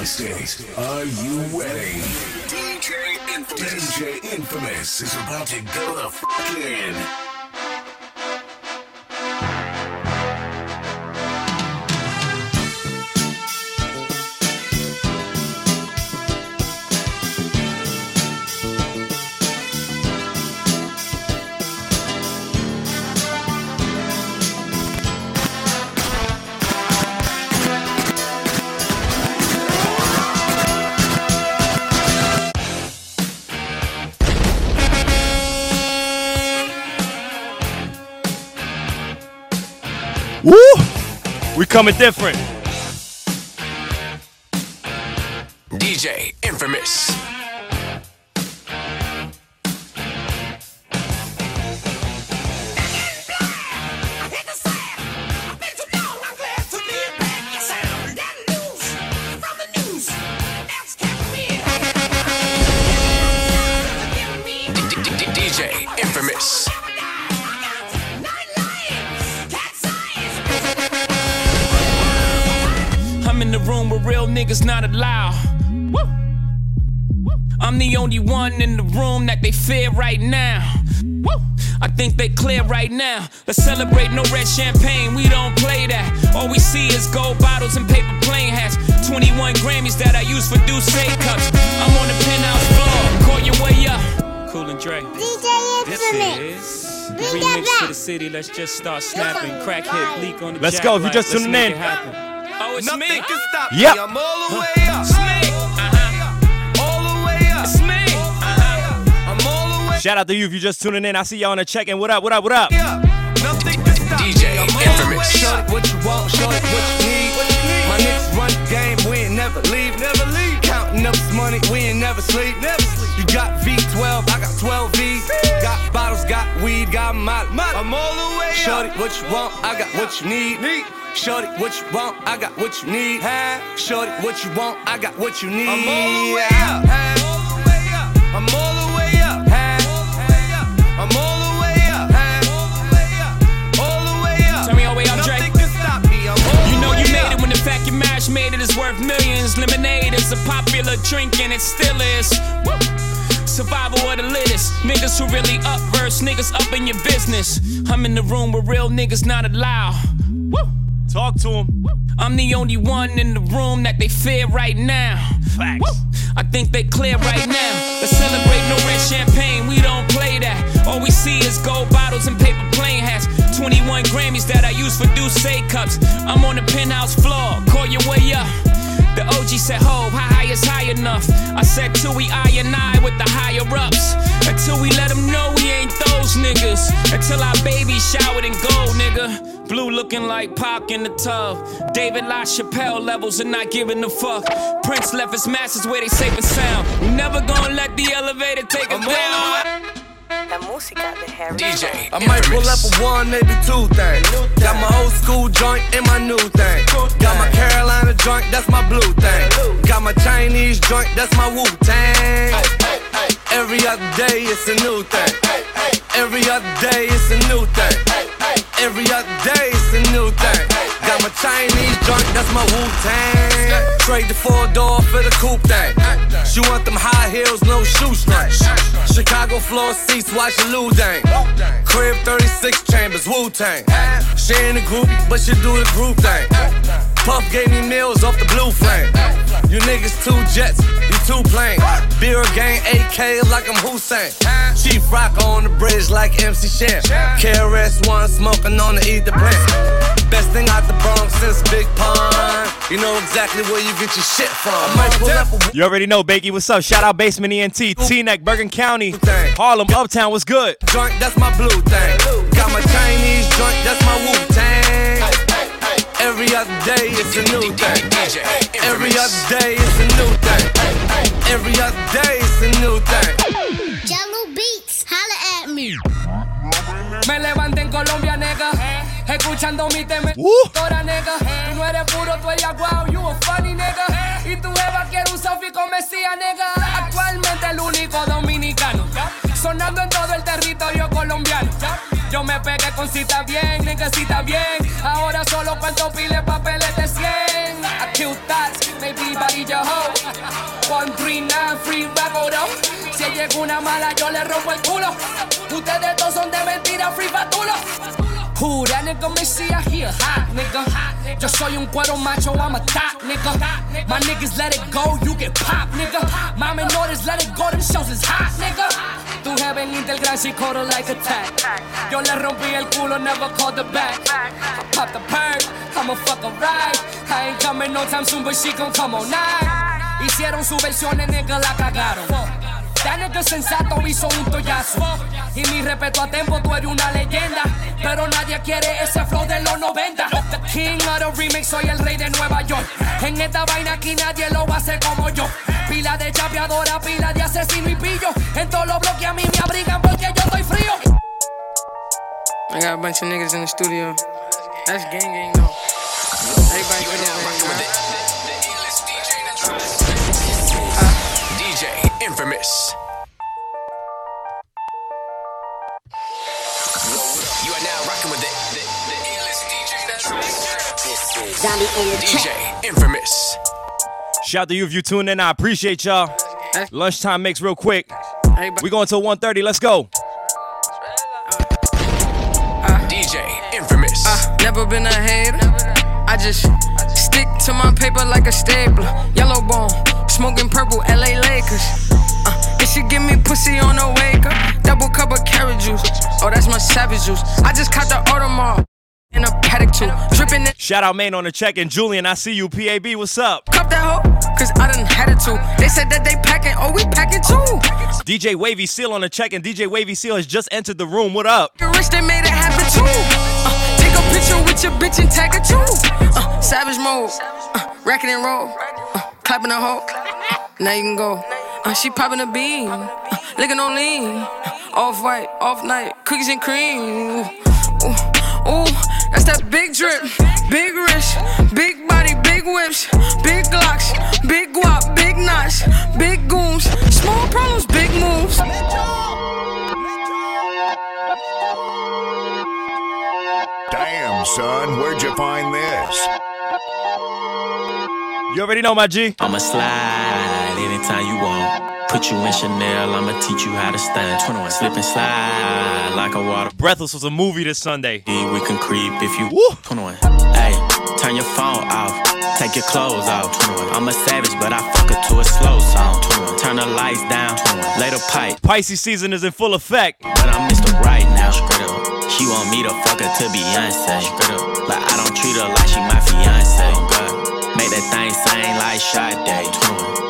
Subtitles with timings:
[0.00, 2.00] Are you ready?
[2.48, 3.98] DJ Infamous.
[3.98, 7.29] DJ Infamous is about to go the fuck in.
[41.70, 42.36] Coming different.
[45.78, 47.19] DJ Infamous.
[80.10, 80.74] Right now.
[81.22, 81.38] Woo.
[81.80, 83.28] I think they clear right now.
[83.46, 86.34] Let's celebrate no red champagne, we don't play that.
[86.34, 88.74] All we see is gold bottles and paper plane hats.
[89.08, 90.90] 21 Grammys that I use for Douce
[91.26, 91.46] cups.
[91.82, 94.50] I'm on the penthouse floor, call your way up.
[94.50, 95.00] Cool and Dre.
[95.00, 96.40] DJ This Infamous.
[96.40, 98.28] is Bring that remix to the city.
[98.28, 99.62] Let's just start snapping.
[99.62, 101.78] Crack hit, bleak on the Let's jack go, if you just Let's tuning in.
[102.62, 103.22] Oh, it's Nothing me.
[103.22, 103.94] can stop Yep.
[103.94, 104.00] me.
[104.00, 105.29] I'm all the way up.
[110.00, 111.14] Shout out to you if you're just tuning in.
[111.14, 111.98] I see y'all on the check-in.
[111.98, 112.22] What up?
[112.22, 112.42] What up?
[112.42, 112.72] What up?
[112.72, 113.04] up.
[113.44, 114.56] Nothing can stop DJ.
[114.56, 115.28] I'm Infamous.
[115.28, 115.70] the way up.
[115.70, 117.36] What you want, show it what you need.
[117.84, 120.56] My niggas run the game, we ain't never leave, never leave.
[120.62, 123.12] Counting up this money, we ain't never sleep, never sleep.
[123.18, 125.20] You got V12, I got 12 V.
[125.60, 127.48] Got bottles, got weed, got molly.
[127.52, 128.56] I'm all the way up.
[128.56, 130.84] Shorty, what you want, I got what you need.
[131.14, 133.20] Shorty, what you want, I got what you need.
[133.76, 135.68] Shorty, what you want, I got what you need.
[135.68, 136.88] I'm all the way up.
[136.88, 137.29] I'm
[148.30, 149.58] made it is worth millions.
[149.58, 152.30] Lemonade is a popular drink and it still is.
[152.64, 152.78] Woo.
[153.46, 154.72] Survival of the littest.
[154.82, 157.60] Niggas who really up verse, niggas up in your business.
[157.90, 160.00] I'm in the room where real niggas not allowed.
[160.30, 160.62] Woo.
[161.12, 161.86] Talk to him.
[162.18, 165.16] I'm the only one in the room that they fear right now.
[165.56, 165.80] Facts.
[165.80, 166.10] Woo.
[166.36, 167.72] I think they clear right now.
[168.00, 170.86] Let's celebrate no red champagne, we don't play that.
[170.86, 172.49] All we see is gold bottles and paper.
[174.00, 175.98] 21 Grammys that I use for Douce cups.
[176.24, 178.48] I'm on the penthouse floor, call your way up.
[179.16, 181.28] The OG said, Ho, how high is high enough?
[181.56, 184.14] I said, till we I and I with the higher ups.
[184.48, 186.88] Until we let them know we ain't those niggas.
[187.12, 189.68] Until our baby showered in gold, nigga.
[189.68, 191.58] Blue looking like Pac in the tub.
[191.92, 194.44] David LaChapelle levels and not giving a fuck.
[194.82, 196.86] Prince left his masters where they safe and sound.
[197.02, 199.99] We never gonna let the elevator take us down.
[200.50, 201.56] La música de Harry.
[201.56, 204.28] DJ I might pull up a one, maybe two things.
[204.58, 206.84] Got my old school joint and my new thing.
[207.20, 209.82] Got my Carolina joint, that's my blue thing.
[209.86, 212.52] Got my Chinese joint, that's my Wu Tang.
[213.52, 215.34] Every other day it's a new thing.
[216.16, 217.96] Every other day it's a new thing.
[218.80, 220.89] Every other day it's a new thing.
[221.10, 223.98] Got my Chinese joint, that's my Wu Tang.
[223.98, 225.90] Trade the four door for the coupe thing.
[226.46, 228.62] She want them high heels, no shoestrings.
[229.12, 231.26] Chicago floor seats, watch the Luol Deng.
[231.84, 233.82] Crib 36 chambers, Wu Tang.
[234.38, 236.46] She ain't a group, but she do the group thing.
[237.26, 239.10] Puff gave me meals off the blue flame.
[239.66, 240.78] You niggas two jets,
[241.10, 241.82] you two planes.
[242.20, 244.30] Beer gang AK like I'm Hussein.
[244.78, 247.02] Chief Rock on the bridge like MC Shan.
[247.42, 250.19] KRS One smoking on the ether plant.
[250.30, 252.68] Best thing out the Bronx since Big Pun.
[252.90, 254.72] You know exactly where you get your shit from.
[254.74, 256.50] I might pull up a You already know, Bakey.
[256.50, 256.82] What's up?
[256.82, 259.14] Shout out Basement ENT, T-Neck, Bergen County,
[259.56, 260.30] Harlem, Uptown.
[260.30, 260.76] What's good?
[260.92, 262.18] joint, that's my blue thing.
[262.54, 264.90] Got my Chinese joint, that's my Wu Tang.
[266.20, 268.02] Every other day it's a new thing.
[268.82, 270.64] Every other day it's a new thing.
[271.48, 273.34] Every other day it's a new thing.
[274.06, 275.96] Jello Beats, holla at me.
[277.28, 278.70] Me levanté en Colombia, nigga.
[279.30, 280.32] Escuchando mi tema.
[280.36, 280.50] Woo.
[280.72, 281.38] Tora, nigga.
[281.38, 283.06] Tú no eres puro, tú eres guau.
[283.12, 284.40] You a funny, nigga.
[284.44, 286.72] Y tu jeva quiere un selfie con Mesías, nigga.
[286.98, 289.06] Actualmente el único dominicano.
[289.54, 291.70] Sonando en todo el territorio colombiano.
[292.32, 294.78] Yo me pegué con cita bien, cita bien.
[295.04, 297.24] Ahora solo cuento pile papeles de 100.
[297.84, 300.12] I kill thoughts, maybe by amarilla ho.
[300.88, 302.66] 139 free Bagodo.
[303.16, 305.14] Si llega una mala, yo le rompo el culo.
[305.70, 307.74] Ustedes todos son de mentira, free Batulo.
[308.60, 309.80] Who that nigga Messiah?
[309.88, 310.84] He a hot nigga.
[311.40, 313.56] Yo soy un cuero macho, I'm a top nigga.
[314.06, 316.20] My niggas let it go, you get pop nigga.
[316.58, 318.84] My menores let it go, them shows is hot nigga.
[319.42, 321.48] Tu heaven el gran her like a tag.
[322.12, 324.20] Yo le rompí el culo, never called her back.
[324.28, 325.64] I pop the perk,
[325.96, 326.98] I'ma fuck a ride.
[327.32, 330.20] I ain't coming no time soon, but she gon' come on night.
[330.20, 332.89] Hicieron su versión, nigga, la cagaron.
[333.02, 335.00] That nigga sensato hizo un tollazo.
[335.54, 337.62] Y mi respeto a Tempo, tú eres una leyenda.
[338.02, 340.28] Pero nadie quiere ese flow de los 90.
[340.50, 342.86] The king of the remix, soy el rey de Nueva York.
[343.22, 345.46] En esta vaina aquí nadie lo va a hacer como yo.
[345.88, 348.28] Pila de chapeadora, pila de asesino y pillo.
[348.54, 350.92] En todos los bloques a mí me abrigan porque yo estoy frío.
[352.72, 354.14] I got a bunch of niggas in the studio.
[354.86, 355.70] That's gang gang though.
[356.70, 358.19] Everybody go there,
[362.40, 362.94] Infamous.
[367.66, 370.24] You are now rocking with the, the, the illest DJ that's
[371.60, 372.16] Zombie on the.
[372.24, 372.48] DJ
[372.88, 373.56] Infamous.
[374.46, 375.38] Shout out to you if you tune in.
[375.38, 376.34] I appreciate y'all.
[376.92, 378.10] Lunchtime makes real quick.
[378.46, 379.62] Everybody- We going till 1.30.
[379.62, 380.08] Let's go.
[383.10, 384.24] DJ Infamous.
[384.26, 385.58] Uh, never been a hater.
[386.26, 386.62] I just
[387.14, 389.04] stick to my paper like a stapler.
[389.34, 389.90] Yellow bone,
[390.30, 392.10] smoking purple, LA Lakers.
[392.90, 394.82] Should give me pussy on the wake up.
[394.82, 396.02] Double cup of carrot juice.
[396.42, 397.40] Oh, that's my savage juice.
[397.62, 398.84] I just caught the Audemars
[399.30, 400.10] in a Patek too.
[400.36, 402.26] Dripping in Shout out main on the check and Julian.
[402.26, 402.68] I see you.
[402.68, 403.14] PAB.
[403.14, 403.66] What's up?
[403.66, 404.28] cup that hoe.
[404.58, 405.54] Cause I done had it too.
[405.78, 406.74] They said that they packing.
[406.78, 407.78] Oh, we packing too.
[408.26, 411.32] DJ Wavy Seal on the check and DJ Wavy Seal has just entered the room.
[411.32, 411.78] What up?
[411.78, 413.06] Get rich, they made it happen too.
[413.06, 415.78] Uh, take a picture with your bitch and tag it too.
[416.34, 417.30] Uh, savage mode,
[417.76, 418.74] uh, racking and roll,
[419.14, 420.04] uh, clapping a hoe.
[420.80, 421.59] Now you can go.
[421.82, 423.08] Uh, she popping a bean, uh,
[423.56, 424.24] licking on lean.
[424.24, 424.46] Uh,
[424.92, 427.00] off white, off night, cookies and cream.
[427.00, 427.44] Ooh,
[428.04, 428.12] ooh,
[428.68, 428.90] ooh,
[429.32, 430.20] that's that big drip,
[430.68, 431.38] big wrist,
[431.74, 433.08] big body, big whips,
[433.42, 434.12] big glocks,
[434.46, 435.82] big guap, big knots,
[436.18, 436.84] big goons,
[437.14, 438.58] small problems, big moves.
[443.90, 446.28] Damn, son, where'd you find this?
[448.54, 449.34] You already know my G.
[449.40, 450.59] I'ma slide
[451.00, 452.08] anytime you want.
[452.08, 454.42] Put you in Chanel, I'ma teach you how to stand.
[454.44, 456.70] 21, slip and slide like a water.
[456.76, 458.22] Breathless was a movie this Sunday.
[458.26, 459.76] We can creep if you Woo.
[459.82, 460.14] 21.
[460.54, 460.74] Hey,
[461.18, 462.12] turn your phone off,
[462.58, 463.54] take your clothes off.
[463.70, 463.94] 21.
[463.94, 466.20] I'm a savage, but I fuck her to a slow song.
[466.22, 466.58] 21.
[466.58, 468.00] Turn the lights down, 21.
[468.00, 470.20] lay the pipe, Pisces season is in full effect.
[470.22, 470.90] but I'm Mr.
[471.00, 471.50] Right now.
[471.52, 472.28] Straight up.
[472.30, 474.18] She want me to fuck her to Beyonce.
[474.18, 474.88] Straight up.
[474.88, 476.90] Like I don't treat her like she my fiance.
[477.78, 480.29] Make that thing sing like Sade.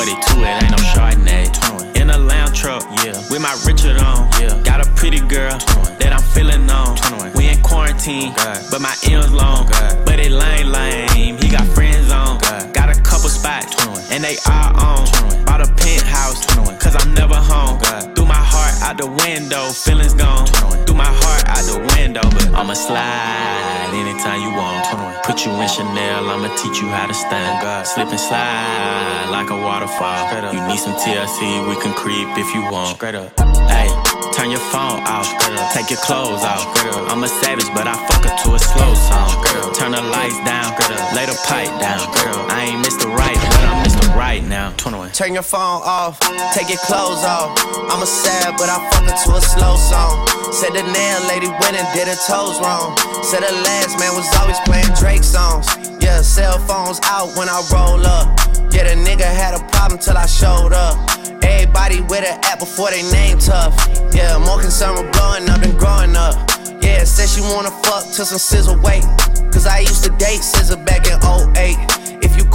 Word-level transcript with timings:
1942, 0.00 0.40
it 0.40 0.62
ain't 0.64 0.72
no 0.72 0.80
Chardonnay. 0.96 1.52
21. 1.92 1.96
In 2.00 2.08
a 2.08 2.16
lounge 2.16 2.58
truck, 2.58 2.82
yeah. 3.04 3.12
With 3.28 3.42
my 3.42 3.52
Richard 3.68 4.00
on, 4.00 4.30
yeah. 4.40 4.56
Got 4.64 4.80
a 4.80 4.88
pretty 4.96 5.20
girl 5.20 5.52
that 6.00 6.12
I'm 6.16 6.24
feeling 6.32 6.64
on. 6.70 6.96
We 7.36 7.48
in 7.48 7.60
quarantine, 7.60 8.32
but 8.70 8.80
my 8.80 8.96
M's 9.04 9.32
long. 9.32 9.68
But 10.06 10.18
it 10.18 10.32
lame, 10.32 10.72
lame. 10.72 11.36
He 11.36 11.50
got 11.50 11.66
friends 11.76 12.10
on. 12.10 12.40
Got 12.72 12.96
a 12.96 13.00
couple 13.02 13.28
spots, 13.28 13.76
and 14.10 14.24
they 14.24 14.36
all 14.48 14.72
on. 14.80 15.04
Bought 15.44 15.60
a 15.60 15.68
penthouse, 15.68 16.46
cause 16.80 16.96
I'm 16.96 17.12
never 17.12 17.36
home. 17.36 17.78
Threw 18.16 18.24
my 18.24 18.40
heart 18.40 18.72
out 18.80 18.96
the 18.96 19.10
window, 19.28 19.68
feelings 19.68 20.14
gone. 20.14 20.46
Threw 20.86 20.96
my 20.96 21.12
heart 21.12 21.44
out 21.44 21.64
the 21.68 21.76
window, 21.96 22.24
but 22.24 22.48
I'ma 22.56 22.72
slide 22.72 23.92
anytime 23.92 24.40
you 24.40 24.56
want. 24.56 24.89
Put 25.40 25.48
you 25.48 25.62
in 25.62 25.68
Chanel, 25.72 26.28
I'ma 26.28 26.52
teach 26.52 26.84
you 26.84 26.88
how 26.92 27.06
to 27.06 27.14
stand. 27.14 27.64
Slip 27.88 28.12
and 28.12 28.20
slide 28.20 29.32
like 29.32 29.48
a 29.48 29.56
waterfall. 29.56 30.28
You 30.52 30.60
need 30.68 30.76
some 30.76 30.92
TLC, 31.00 31.64
we 31.64 31.80
can 31.80 31.96
creep 31.96 32.28
if 32.36 32.52
you 32.52 32.60
want. 32.68 33.00
Straight 33.00 33.14
up. 33.14 33.32
Hey, 33.64 33.88
turn 34.36 34.50
your 34.52 34.60
phone 34.68 35.00
off. 35.08 35.32
Take 35.72 35.88
your 35.88 35.98
clothes 36.04 36.44
off. 36.44 36.68
I'm 37.08 37.24
a 37.24 37.28
savage, 37.40 37.72
but 37.72 37.88
I 37.88 37.96
fuck 38.04 38.28
her 38.28 38.36
to 38.36 38.48
a 38.52 38.60
slow 38.60 38.92
song. 38.92 39.32
Turn 39.72 39.92
the 39.96 40.04
lights 40.12 40.36
down. 40.44 40.76
Lay 41.16 41.24
the 41.24 41.32
pipe 41.48 41.72
down. 41.80 42.04
I 42.52 42.76
ain't 42.76 42.84
Mr. 42.84 43.08
Right, 43.08 43.08
but 43.08 43.08
I'm 43.24 43.39
Mr. 43.39 43.39
Right 44.20 44.44
now. 44.44 44.68
21. 44.76 45.12
Turn 45.12 45.32
your 45.32 45.42
phone 45.42 45.80
off, 45.80 46.20
take 46.52 46.68
your 46.68 46.76
clothes 46.84 47.24
off. 47.24 47.56
I'm 47.88 48.02
a 48.02 48.06
sad, 48.06 48.52
but 48.60 48.68
I 48.68 48.76
fuck 48.92 49.08
her 49.08 49.16
to 49.16 49.30
a 49.32 49.40
slow 49.40 49.80
song. 49.80 50.28
Said 50.52 50.76
the 50.76 50.84
nail 50.84 51.24
lady 51.24 51.48
went 51.48 51.72
and 51.72 51.88
did 51.96 52.04
her 52.04 52.20
toes 52.28 52.60
wrong. 52.60 52.92
Said 53.24 53.40
the 53.40 53.50
last 53.64 53.96
man 53.96 54.12
was 54.12 54.28
always 54.36 54.60
playing 54.68 54.92
Drake 55.00 55.24
songs. 55.24 55.64
Yeah, 56.04 56.20
cell 56.20 56.58
phones 56.68 57.00
out 57.04 57.32
when 57.32 57.48
I 57.48 57.64
roll 57.72 58.04
up. 58.04 58.28
Yeah, 58.68 58.92
the 58.92 59.00
nigga 59.00 59.24
had 59.24 59.56
a 59.56 59.64
problem 59.72 59.98
till 59.98 60.18
I 60.18 60.26
showed 60.26 60.76
up. 60.76 61.00
Everybody 61.40 62.02
with 62.02 62.20
an 62.20 62.44
app 62.44 62.58
before 62.58 62.90
they 62.90 63.00
name 63.08 63.38
tough. 63.38 63.72
Yeah, 64.12 64.36
more 64.36 64.60
concerned 64.60 65.00
with 65.00 65.16
blowing 65.16 65.48
up 65.48 65.64
than 65.64 65.72
growing 65.80 66.14
up. 66.14 66.36
Yeah, 66.84 67.04
said 67.04 67.32
she 67.32 67.40
wanna 67.40 67.72
fuck 67.88 68.04
till 68.12 68.28
some 68.28 68.36
SZA 68.36 68.76
weight. 68.84 69.08
Cause 69.48 69.64
I 69.66 69.80
used 69.80 70.04
to 70.04 70.10
date 70.20 70.44
SZA 70.44 70.76
back 70.84 71.08
in 71.08 71.16
08. 71.56 71.99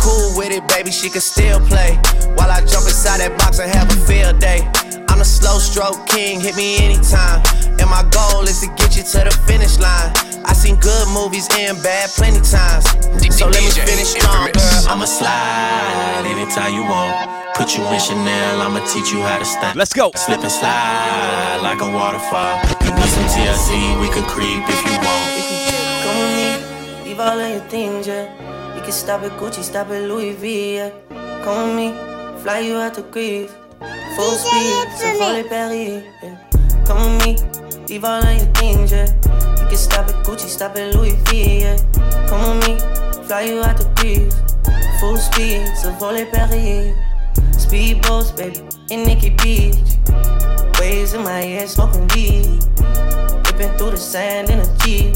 If 0.05 0.11
you 0.11 0.17
cool 0.21 0.37
with 0.37 0.51
it, 0.51 0.67
baby, 0.67 0.91
she 0.91 1.09
can 1.09 1.21
still 1.21 1.59
play. 1.65 1.97
While 2.37 2.51
I 2.51 2.61
jump 2.61 2.85
inside 2.85 3.25
that 3.25 3.37
box 3.39 3.57
and 3.57 3.71
have 3.73 3.89
a 3.89 3.97
field 4.05 4.39
day. 4.39 4.61
I'm 5.09 5.17
the 5.17 5.25
slow 5.25 5.57
stroke 5.57 6.05
king, 6.05 6.39
hit 6.39 6.55
me 6.55 6.77
anytime. 6.77 7.41
And 7.81 7.89
my 7.89 8.05
goal 8.13 8.43
is 8.43 8.61
to 8.61 8.67
get 8.77 8.93
you 8.97 9.01
to 9.01 9.19
the 9.25 9.33
finish 9.49 9.79
line. 9.79 10.13
I 10.45 10.53
seen 10.53 10.75
good 10.77 11.07
movies 11.09 11.49
and 11.57 11.81
bad 11.81 12.09
plenty 12.13 12.41
times. 12.45 12.85
So 13.33 13.49
let 13.49 13.65
me 13.65 13.73
DJ 13.73 13.81
finish 13.89 14.13
strong, 14.13 14.53
girl. 14.53 14.93
I'ma 14.93 15.05
slide 15.05 16.29
anytime 16.29 16.73
you 16.73 16.85
want. 16.85 17.57
Put 17.57 17.73
you 17.73 17.81
in 17.89 17.99
Chanel, 17.99 18.61
I'ma 18.61 18.85
teach 18.85 19.09
you 19.09 19.21
how 19.25 19.39
to 19.39 19.45
stand. 19.45 19.77
Let's 19.77 19.93
go. 19.93 20.11
Slip 20.13 20.41
and 20.41 20.51
slide 20.51 21.65
like 21.65 21.81
a 21.81 21.89
waterfall. 21.89 22.61
You 22.85 22.93
need 22.93 23.09
some 23.09 23.25
TLC, 23.33 23.97
we 24.01 24.09
can 24.13 24.25
creep 24.29 24.61
if 24.69 24.79
you 24.85 25.01
want. 25.01 25.25
Come 26.05 26.17
with 26.21 26.35
me, 26.37 27.09
leave 27.09 27.19
all 27.19 27.39
of 27.39 27.49
your 27.49 27.65
things, 27.71 28.05
yeah. 28.05 28.54
Can 28.85 28.93
stop 28.93 29.23
at 29.23 29.31
Gucci, 29.39 29.63
stop 29.63 29.89
at 29.89 30.03
Louis 30.03 30.33
V, 30.33 30.75
yeah. 30.75 30.91
With 31.09 31.75
me, 31.75 31.89
fly 32.43 32.59
you 32.59 32.75
out 32.75 32.93
to 32.93 33.01
Greece. 33.01 33.51
Full 34.15 34.35
speed, 34.37 34.87
so 34.95 35.11
fully 35.17 35.43
Paris, 35.43 36.03
yeah. 36.21 36.37
With 36.85 37.25
me, 37.25 37.31
leave 37.87 38.03
all 38.05 38.21
of 38.21 38.37
your 38.37 38.45
things, 38.53 38.91
yeah. 38.91 39.07
You 39.59 39.67
can 39.69 39.77
stop 39.77 40.07
at 40.07 40.23
Gucci, 40.23 40.47
stop 40.47 40.75
at 40.75 40.93
Louis 40.93 41.15
V, 41.25 41.61
yeah. 41.61 41.73
With 42.29 42.67
me, 42.67 42.77
fly 43.25 43.41
you 43.49 43.63
out 43.63 43.77
to 43.77 43.89
Greece. 43.95 44.35
Full 44.99 45.17
speed, 45.17 45.65
so 45.81 45.89
volley 45.93 46.25
Perrier. 46.25 46.95
Speedboats, 47.57 48.37
baby, 48.37 48.61
in 48.91 49.01
Nikki 49.01 49.31
Beach. 49.31 49.97
Waves 50.79 51.13
in 51.15 51.23
my 51.23 51.41
head, 51.41 51.69
smoking 51.69 52.07
weed. 52.13 52.59
Dipping 53.45 53.75
through 53.79 53.91
the 53.91 53.97
sand 53.97 54.51
in 54.51 54.59
a 54.59 54.77
Jeep. 54.77 55.15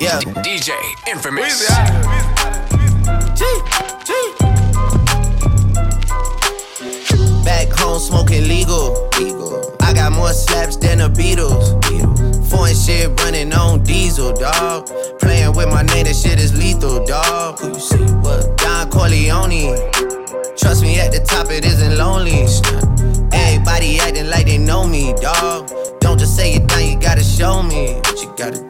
Yeah, 0.00 0.18
DJ 0.42 0.70
Infamous. 1.06 1.60
G, 3.38 3.44
G. 4.04 4.10
Back 7.44 7.68
home 7.78 8.00
smoking 8.00 8.48
legal. 8.48 9.08
legal. 9.18 9.76
I 9.80 9.92
got 9.92 10.12
more 10.12 10.32
slaps 10.32 10.76
than 10.76 10.98
the 10.98 11.08
Beatles. 11.08 11.78
Foreign 12.50 12.74
shit 12.74 13.08
running 13.20 13.52
on 13.52 13.84
diesel, 13.84 14.32
dog. 14.32 14.88
Playing 15.20 15.54
with 15.54 15.68
my 15.68 15.82
name, 15.82 16.06
that 16.06 16.16
shit 16.16 16.40
is 16.40 16.56
lethal, 16.56 17.04
dog. 17.04 17.60
Who 17.60 17.68
you 17.68 17.80
see? 17.80 17.96
What? 18.24 18.56
Don 18.56 18.90
Corleone. 18.90 19.76
Trust 20.56 20.82
me, 20.82 20.98
at 20.98 21.12
the 21.12 21.24
top 21.24 21.50
it 21.50 21.64
isn't 21.64 21.96
lonely. 21.96 22.46
Everybody 23.32 24.00
acting 24.00 24.28
like 24.30 24.46
they 24.46 24.58
know 24.58 24.86
me, 24.86 25.14
dog. 25.20 25.70
Don't 26.00 26.18
just 26.18 26.34
say 26.34 26.54
it 26.54 26.66
now, 26.66 26.78
you 26.78 26.98
gotta 26.98 27.22
show 27.22 27.62
me 27.62 27.94
what 27.94 28.20
you 28.20 28.34
gotta 28.36 28.58
do. 28.58 28.69